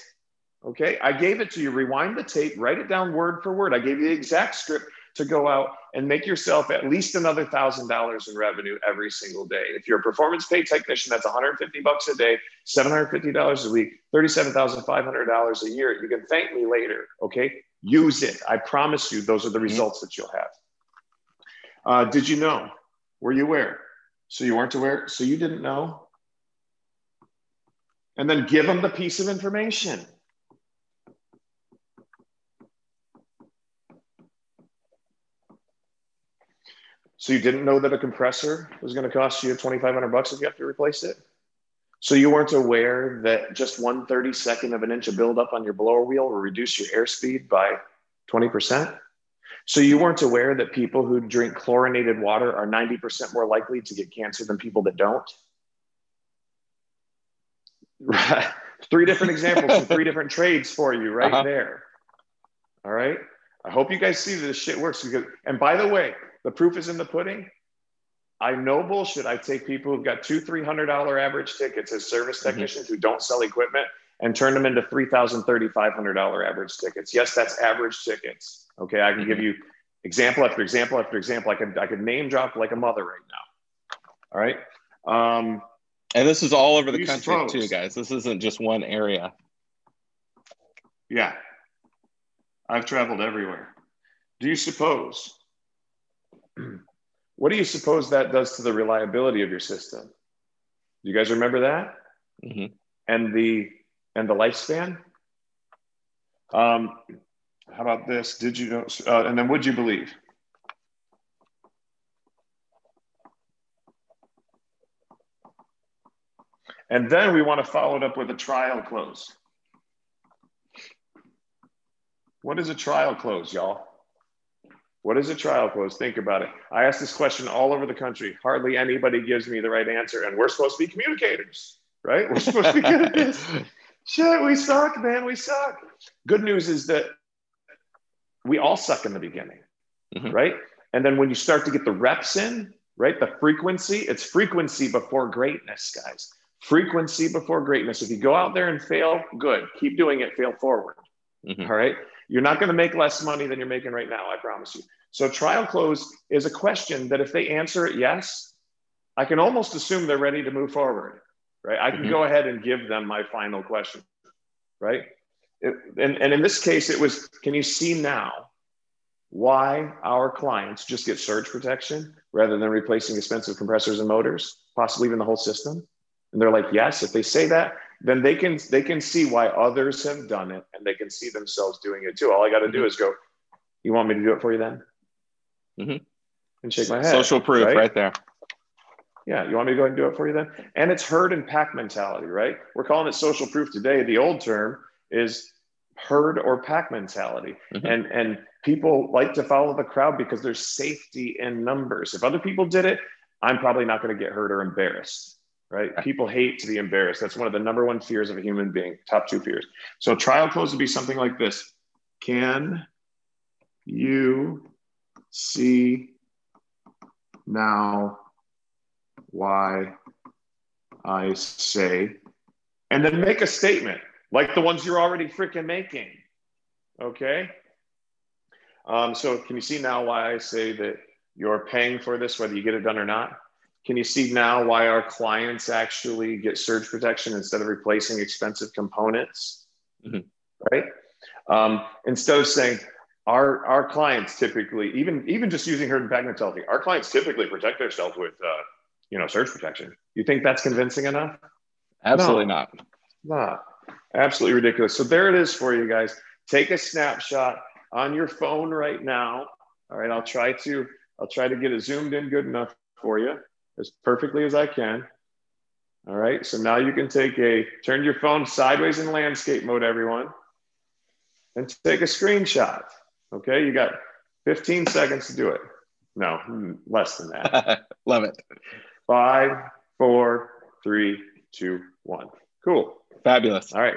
Okay. 0.64 0.98
I 1.00 1.12
gave 1.12 1.40
it 1.40 1.50
to 1.52 1.60
you. 1.60 1.70
Rewind 1.70 2.16
the 2.16 2.24
tape, 2.24 2.54
write 2.56 2.78
it 2.78 2.88
down 2.88 3.12
word 3.12 3.42
for 3.42 3.52
word. 3.52 3.72
I 3.72 3.78
gave 3.78 4.00
you 4.00 4.08
the 4.08 4.14
exact 4.14 4.56
script 4.56 4.86
to 5.16 5.24
go 5.24 5.48
out 5.48 5.70
and 5.94 6.06
make 6.06 6.26
yourself 6.26 6.70
at 6.70 6.88
least 6.88 7.14
another 7.14 7.44
thousand 7.44 7.88
dollars 7.88 8.28
in 8.28 8.36
revenue 8.36 8.78
every 8.88 9.10
single 9.10 9.44
day. 9.46 9.64
If 9.70 9.86
you're 9.86 9.98
a 9.98 10.02
performance 10.02 10.46
pay 10.46 10.62
technician, 10.62 11.10
that's 11.10 11.24
150 11.24 11.80
bucks 11.80 12.08
a 12.08 12.16
day, 12.16 12.38
$750 12.66 13.66
a 13.66 13.70
week, 13.70 13.88
$37,500 14.14 15.62
a 15.62 15.70
year. 15.70 16.02
You 16.02 16.08
can 16.08 16.26
thank 16.26 16.54
me 16.54 16.66
later. 16.66 17.08
Okay. 17.22 17.52
Use 17.82 18.22
it. 18.22 18.40
I 18.48 18.56
promise 18.58 19.10
you, 19.10 19.20
those 19.20 19.46
are 19.46 19.50
the 19.50 19.60
results 19.60 20.00
that 20.00 20.16
you'll 20.16 20.30
have. 20.32 20.50
Uh, 21.84 22.04
did 22.04 22.28
you 22.28 22.36
know? 22.36 22.70
Were 23.20 23.32
you 23.32 23.44
aware? 23.44 23.80
So 24.28 24.44
you 24.44 24.56
weren't 24.56 24.74
aware? 24.74 25.08
So 25.08 25.24
you 25.24 25.36
didn't 25.36 25.62
know? 25.62 25.99
And 28.20 28.28
then 28.28 28.44
give 28.44 28.66
them 28.66 28.82
the 28.82 28.90
piece 28.90 29.18
of 29.18 29.28
information. 29.28 29.98
So 37.16 37.32
you 37.32 37.38
didn't 37.38 37.64
know 37.64 37.80
that 37.80 37.94
a 37.94 37.98
compressor 37.98 38.68
was 38.82 38.92
going 38.92 39.04
to 39.04 39.10
cost 39.10 39.42
you 39.42 39.52
2,500 39.52 40.08
bucks 40.08 40.34
if 40.34 40.40
you 40.40 40.46
have 40.46 40.56
to 40.58 40.66
replace 40.66 41.02
it? 41.02 41.16
So 42.00 42.14
you 42.14 42.28
weren't 42.28 42.52
aware 42.52 43.22
that 43.24 43.54
just 43.54 43.82
one 43.82 44.04
32nd 44.04 44.74
of 44.74 44.82
an 44.82 44.92
inch 44.92 45.08
of 45.08 45.16
buildup 45.16 45.54
on 45.54 45.64
your 45.64 45.72
blower 45.72 46.04
wheel 46.04 46.24
will 46.24 46.32
reduce 46.32 46.78
your 46.78 46.88
airspeed 46.88 47.48
by 47.48 47.76
20%? 48.30 48.98
So 49.64 49.80
you 49.80 49.96
weren't 49.96 50.20
aware 50.20 50.54
that 50.56 50.72
people 50.72 51.06
who 51.06 51.20
drink 51.20 51.54
chlorinated 51.54 52.20
water 52.20 52.54
are 52.54 52.66
90% 52.66 53.32
more 53.32 53.46
likely 53.46 53.80
to 53.80 53.94
get 53.94 54.14
cancer 54.14 54.44
than 54.44 54.58
people 54.58 54.82
that 54.82 54.96
don't? 54.96 55.24
Three 58.90 59.04
different 59.04 59.30
examples 59.30 59.78
from 59.78 59.86
three 59.86 60.04
different 60.08 60.30
trades 60.30 60.72
for 60.72 60.94
you 60.94 61.12
right 61.12 61.32
uh-huh. 61.32 61.42
there. 61.42 61.82
All 62.84 62.92
right. 62.92 63.18
I 63.64 63.70
hope 63.70 63.90
you 63.90 63.98
guys 63.98 64.18
see 64.18 64.34
that 64.34 64.46
this 64.46 64.56
shit 64.56 64.78
works. 64.78 65.04
Because, 65.04 65.24
and 65.44 65.58
by 65.58 65.76
the 65.76 65.86
way, 65.86 66.14
the 66.44 66.50
proof 66.50 66.76
is 66.76 66.88
in 66.88 66.96
the 66.96 67.04
pudding. 67.04 67.50
I 68.40 68.52
know 68.52 68.82
bullshit. 68.82 69.26
I 69.26 69.36
take 69.36 69.66
people 69.66 69.94
who've 69.94 70.04
got 70.04 70.22
two, 70.22 70.40
three 70.40 70.64
hundred 70.64 70.86
dollar 70.86 71.18
average 71.18 71.56
tickets 71.58 71.92
as 71.92 72.06
service 72.06 72.38
mm-hmm. 72.38 72.48
technicians 72.48 72.86
mm-hmm. 72.86 72.94
who 72.94 73.00
don't 73.00 73.20
sell 73.22 73.42
equipment 73.42 73.86
and 74.20 74.34
turn 74.34 74.54
them 74.54 74.64
into 74.64 74.82
three 74.88 75.06
thousand, 75.06 75.42
thirty 75.42 75.68
five 75.68 75.92
hundred 75.92 76.14
dollar 76.14 76.44
average 76.44 76.76
tickets. 76.78 77.12
Yes, 77.12 77.34
that's 77.34 77.60
average 77.60 78.02
tickets. 78.02 78.66
Okay, 78.78 79.02
I 79.02 79.10
can 79.10 79.20
mm-hmm. 79.20 79.28
give 79.28 79.40
you 79.40 79.54
example 80.04 80.46
after 80.46 80.62
example 80.62 80.98
after 80.98 81.18
example. 81.18 81.50
I 81.50 81.54
could 81.54 81.76
I 81.76 81.86
could 81.86 82.00
name 82.00 82.30
drop 82.30 82.56
like 82.56 82.72
a 82.72 82.76
mother 82.76 83.04
right 83.04 83.20
now. 83.30 84.32
All 84.32 84.40
right. 84.40 84.56
Um, 85.06 85.60
and 86.14 86.28
this 86.28 86.42
is 86.42 86.52
all 86.52 86.76
over 86.76 86.90
the 86.90 87.04
country 87.04 87.46
too, 87.48 87.68
guys. 87.68 87.94
This 87.94 88.10
isn't 88.10 88.40
just 88.40 88.60
one 88.60 88.82
area. 88.82 89.32
Yeah, 91.08 91.32
I've 92.68 92.84
traveled 92.84 93.20
everywhere. 93.20 93.74
Do 94.38 94.48
you 94.48 94.56
suppose 94.56 95.38
what 97.36 97.50
do 97.50 97.56
you 97.56 97.64
suppose 97.64 98.10
that 98.10 98.32
does 98.32 98.56
to 98.56 98.62
the 98.62 98.72
reliability 98.72 99.42
of 99.42 99.50
your 99.50 99.60
system? 99.60 100.02
Do 101.02 101.10
you 101.10 101.14
guys 101.14 101.30
remember 101.30 101.60
that? 101.60 101.94
Mm-hmm. 102.44 102.74
And 103.08 103.34
the 103.34 103.70
and 104.14 104.28
the 104.28 104.34
lifespan. 104.34 104.98
Um, 106.52 106.98
how 107.72 107.82
about 107.82 108.08
this? 108.08 108.38
Did 108.38 108.58
you 108.58 108.70
know? 108.70 108.86
Uh, 109.06 109.24
and 109.26 109.38
then 109.38 109.48
would 109.48 109.64
you 109.64 109.72
believe? 109.72 110.12
And 116.90 117.08
then 117.08 117.32
we 117.32 117.40
want 117.40 117.64
to 117.64 117.70
follow 117.70 117.96
it 117.96 118.02
up 118.02 118.16
with 118.16 118.30
a 118.30 118.34
trial 118.34 118.82
close. 118.82 119.32
What 122.42 122.58
is 122.58 122.68
a 122.68 122.74
trial 122.74 123.14
close, 123.14 123.52
y'all? 123.52 123.86
What 125.02 125.16
is 125.16 125.28
a 125.28 125.34
trial 125.34 125.70
close? 125.70 125.96
Think 125.96 126.16
about 126.16 126.42
it. 126.42 126.48
I 126.70 126.84
ask 126.84 126.98
this 126.98 127.14
question 127.14 127.48
all 127.48 127.72
over 127.72 127.86
the 127.86 127.94
country. 127.94 128.36
Hardly 128.42 128.76
anybody 128.76 129.22
gives 129.22 129.46
me 129.46 129.60
the 129.60 129.70
right 129.70 129.88
answer. 129.88 130.24
And 130.24 130.36
we're 130.36 130.48
supposed 130.48 130.76
to 130.78 130.86
be 130.86 130.90
communicators, 130.90 131.78
right? 132.02 132.28
We're 132.28 132.40
supposed 132.40 132.68
to 132.68 132.74
be 132.74 132.80
good 132.80 133.02
at 133.02 133.14
this. 133.14 133.46
Shit, 134.06 134.42
we 134.42 134.56
suck, 134.56 134.98
man. 134.98 135.24
We 135.24 135.36
suck. 135.36 135.78
Good 136.26 136.42
news 136.42 136.68
is 136.68 136.86
that 136.88 137.06
we 138.44 138.58
all 138.58 138.76
suck 138.76 139.06
in 139.06 139.12
the 139.12 139.20
beginning, 139.20 139.60
mm-hmm. 140.16 140.30
right? 140.30 140.54
And 140.92 141.04
then 141.04 141.18
when 141.18 141.28
you 141.28 141.34
start 141.34 141.64
to 141.66 141.70
get 141.70 141.84
the 141.84 141.92
reps 141.92 142.36
in, 142.36 142.74
right? 142.96 143.20
The 143.20 143.34
frequency, 143.38 143.98
it's 143.98 144.24
frequency 144.24 144.90
before 144.90 145.28
greatness, 145.28 145.94
guys. 145.94 146.32
Frequency 146.60 147.32
before 147.32 147.62
greatness. 147.62 148.02
If 148.02 148.10
you 148.10 148.18
go 148.18 148.34
out 148.34 148.54
there 148.54 148.68
and 148.68 148.80
fail, 148.82 149.22
good. 149.38 149.64
Keep 149.78 149.96
doing 149.96 150.20
it, 150.20 150.34
fail 150.36 150.52
forward. 150.60 150.96
Mm-hmm. 151.46 151.62
All 151.62 151.76
right. 151.76 151.96
You're 152.28 152.42
not 152.42 152.60
going 152.60 152.68
to 152.68 152.74
make 152.74 152.94
less 152.94 153.24
money 153.24 153.46
than 153.46 153.58
you're 153.58 153.68
making 153.68 153.92
right 153.92 154.08
now, 154.08 154.30
I 154.30 154.36
promise 154.40 154.74
you. 154.74 154.82
So, 155.10 155.28
trial 155.28 155.66
close 155.66 156.16
is 156.28 156.46
a 156.46 156.50
question 156.50 157.08
that 157.08 157.20
if 157.20 157.32
they 157.32 157.48
answer 157.48 157.86
it 157.86 157.96
yes, 157.96 158.52
I 159.16 159.24
can 159.24 159.38
almost 159.38 159.74
assume 159.74 160.06
they're 160.06 160.18
ready 160.18 160.42
to 160.44 160.50
move 160.50 160.72
forward, 160.72 161.20
right? 161.64 161.78
I 161.80 161.90
can 161.90 162.02
mm-hmm. 162.02 162.10
go 162.10 162.24
ahead 162.24 162.46
and 162.46 162.62
give 162.62 162.88
them 162.88 163.06
my 163.06 163.22
final 163.32 163.62
question, 163.62 164.02
right? 164.80 165.02
It, 165.60 165.74
and, 165.96 166.16
and 166.18 166.32
in 166.32 166.42
this 166.42 166.62
case, 166.62 166.90
it 166.90 167.00
was 167.00 167.28
can 167.42 167.54
you 167.54 167.62
see 167.62 168.00
now 168.00 168.30
why 169.30 169.92
our 170.04 170.30
clients 170.30 170.84
just 170.84 171.06
get 171.06 171.18
surge 171.18 171.48
protection 171.48 172.14
rather 172.32 172.58
than 172.58 172.68
replacing 172.68 173.16
expensive 173.16 173.56
compressors 173.56 173.98
and 173.98 174.08
motors, 174.08 174.56
possibly 174.76 175.08
even 175.08 175.18
the 175.18 175.24
whole 175.24 175.36
system? 175.36 175.86
And 176.32 176.40
they're 176.40 176.50
like, 176.50 176.66
yes, 176.72 177.02
if 177.02 177.12
they 177.12 177.22
say 177.22 177.46
that, 177.46 177.76
then 178.00 178.22
they 178.22 178.34
can 178.34 178.58
they 178.70 178.82
can 178.82 179.00
see 179.00 179.26
why 179.26 179.48
others 179.48 180.02
have 180.04 180.28
done 180.28 180.50
it 180.50 180.64
and 180.74 180.84
they 180.84 180.94
can 180.94 181.10
see 181.10 181.28
themselves 181.30 181.78
doing 181.80 182.02
it 182.04 182.16
too. 182.16 182.32
All 182.32 182.44
I 182.44 182.50
got 182.50 182.60
to 182.60 182.70
do 182.70 182.78
mm-hmm. 182.78 182.86
is 182.86 182.96
go, 182.96 183.12
you 183.82 183.92
want 183.92 184.08
me 184.08 184.14
to 184.14 184.22
do 184.22 184.32
it 184.32 184.40
for 184.40 184.52
you 184.52 184.58
then? 184.58 184.82
Mm-hmm. 185.78 186.04
And 186.62 186.72
shake 186.72 186.88
my 186.88 186.96
head. 186.96 187.06
Social 187.06 187.40
proof 187.40 187.66
right? 187.66 187.76
right 187.76 187.94
there. 187.94 188.12
Yeah, 189.26 189.48
you 189.48 189.56
want 189.56 189.66
me 189.66 189.72
to 189.72 189.76
go 189.76 189.82
ahead 189.82 189.92
and 189.92 189.96
do 189.96 190.06
it 190.06 190.16
for 190.16 190.26
you 190.26 190.34
then? 190.34 190.50
And 190.74 190.90
it's 190.90 191.06
herd 191.06 191.32
and 191.32 191.46
pack 191.46 191.74
mentality, 191.74 192.26
right? 192.26 192.56
We're 192.74 192.84
calling 192.84 193.06
it 193.06 193.14
social 193.14 193.46
proof 193.46 193.70
today. 193.70 194.02
The 194.02 194.18
old 194.18 194.40
term 194.40 194.78
is 195.10 195.52
herd 195.94 196.38
or 196.38 196.62
pack 196.62 196.90
mentality. 196.90 197.56
Mm-hmm. 197.74 197.86
And 197.86 198.06
and 198.06 198.38
people 198.64 199.10
like 199.12 199.34
to 199.34 199.42
follow 199.42 199.76
the 199.76 199.84
crowd 199.84 200.16
because 200.16 200.42
there's 200.42 200.66
safety 200.66 201.36
in 201.38 201.64
numbers. 201.64 202.14
If 202.14 202.24
other 202.24 202.38
people 202.38 202.64
did 202.64 202.86
it, 202.86 202.98
I'm 203.42 203.58
probably 203.58 203.84
not 203.84 204.02
going 204.02 204.16
to 204.16 204.22
get 204.22 204.32
hurt 204.32 204.50
or 204.52 204.62
embarrassed 204.62 205.39
right? 205.70 205.96
People 206.02 206.26
hate 206.26 206.58
to 206.60 206.66
be 206.66 206.76
embarrassed. 206.76 207.20
That's 207.20 207.36
one 207.36 207.46
of 207.46 207.52
the 207.52 207.58
number 207.58 207.84
one 207.84 208.00
fears 208.00 208.28
of 208.28 208.36
a 208.36 208.42
human 208.42 208.72
being, 208.72 208.98
top 209.08 209.28
two 209.28 209.40
fears. 209.40 209.66
So 209.98 210.16
trial 210.16 210.48
close 210.48 210.70
would 210.72 210.78
be 210.78 210.86
something 210.86 211.16
like 211.16 211.38
this. 211.38 211.72
Can 212.20 212.86
you 213.84 214.70
see 215.30 216.10
now 217.46 218.18
why 219.30 219.94
I 221.04 221.34
say, 221.34 222.16
and 222.90 223.04
then 223.04 223.20
make 223.20 223.40
a 223.40 223.46
statement 223.46 224.00
like 224.32 224.54
the 224.54 224.60
ones 224.60 224.84
you're 224.84 225.00
already 225.00 225.28
freaking 225.28 225.66
making. 225.66 226.08
Okay. 227.00 227.50
Um, 228.86 229.14
so 229.14 229.38
can 229.38 229.56
you 229.56 229.62
see 229.62 229.80
now 229.80 230.04
why 230.04 230.32
I 230.32 230.38
say 230.38 230.72
that 230.72 230.96
you're 231.36 231.66
paying 231.66 231.98
for 231.98 232.18
this, 232.18 232.38
whether 232.38 232.54
you 232.54 232.62
get 232.62 232.74
it 232.74 232.80
done 232.80 232.98
or 232.98 233.04
not? 233.04 233.38
Can 233.86 233.96
you 233.96 234.04
see 234.04 234.32
now 234.32 234.64
why 234.64 234.88
our 234.88 235.02
clients 235.02 235.68
actually 235.68 236.36
get 236.36 236.58
surge 236.58 236.88
protection 236.88 237.32
instead 237.32 237.60
of 237.60 237.66
replacing 237.66 238.20
expensive 238.20 238.72
components? 238.74 239.66
Mm-hmm. 240.06 240.18
Right? 240.70 240.84
Um, 241.48 241.84
instead 242.06 242.38
of 242.38 242.46
saying, 242.46 242.78
our, 243.26 243.64
our 243.66 243.88
clients 243.88 244.38
typically, 244.38 244.92
even, 244.94 245.28
even 245.28 245.50
just 245.50 245.66
using 245.66 245.88
herd 245.88 246.02
and 246.02 246.10
pack 246.10 246.24
mentality, 246.24 246.62
our 246.68 246.80
clients 246.80 247.10
typically 247.10 247.46
protect 247.46 247.78
themselves 247.78 248.16
with, 248.16 248.34
uh, 248.44 248.62
you 249.08 249.18
know, 249.18 249.26
surge 249.26 249.50
protection. 249.50 249.94
You 250.14 250.24
think 250.24 250.42
that's 250.42 250.62
convincing 250.62 251.06
enough? 251.06 251.38
Absolutely 252.04 252.46
no, 252.46 252.54
not. 252.54 252.80
Not. 253.24 253.64
Absolutely 254.14 254.54
ridiculous. 254.54 254.96
So 254.96 255.04
there 255.04 255.28
it 255.28 255.34
is 255.34 255.54
for 255.54 255.74
you 255.74 255.88
guys. 255.88 256.18
Take 256.48 256.70
a 256.70 256.78
snapshot 256.78 257.58
on 257.92 258.14
your 258.14 258.28
phone 258.28 258.70
right 258.70 259.02
now. 259.02 259.46
All 259.90 259.98
right, 259.98 260.10
I'll 260.10 260.22
try 260.22 260.52
to 260.52 260.86
I'll 261.18 261.26
try 261.26 261.48
to 261.48 261.56
get 261.56 261.72
it 261.72 261.80
zoomed 261.80 262.14
in 262.14 262.28
good 262.28 262.46
enough 262.46 262.74
for 263.00 263.18
you 263.18 263.36
as 263.80 263.90
perfectly 264.04 264.44
as 264.44 264.54
I 264.54 264.66
can. 264.66 265.06
All 266.06 266.16
right, 266.16 266.44
so 266.46 266.58
now 266.58 266.76
you 266.76 266.92
can 266.92 267.08
take 267.08 267.38
a, 267.38 267.66
turn 267.84 268.04
your 268.04 268.14
phone 268.14 268.46
sideways 268.46 268.98
in 268.98 269.12
landscape 269.12 269.64
mode, 269.64 269.82
everyone, 269.82 270.28
and 271.56 271.68
take 271.84 272.00
a 272.00 272.04
screenshot. 272.04 272.84
Okay, 273.32 273.66
you 273.66 273.72
got 273.72 273.92
15 274.44 274.86
seconds 274.86 275.26
to 275.26 275.36
do 275.36 275.48
it. 275.48 275.60
No, 276.16 276.76
less 276.86 277.18
than 277.18 277.30
that. 277.30 277.86
Love 278.06 278.24
it. 278.24 278.36
Five, 279.06 279.50
four, 279.98 280.50
three, 280.82 281.18
two, 281.52 281.82
one. 282.02 282.28
Cool. 282.64 282.96
Fabulous. 283.22 283.72
All 283.72 283.82
right. 283.82 283.96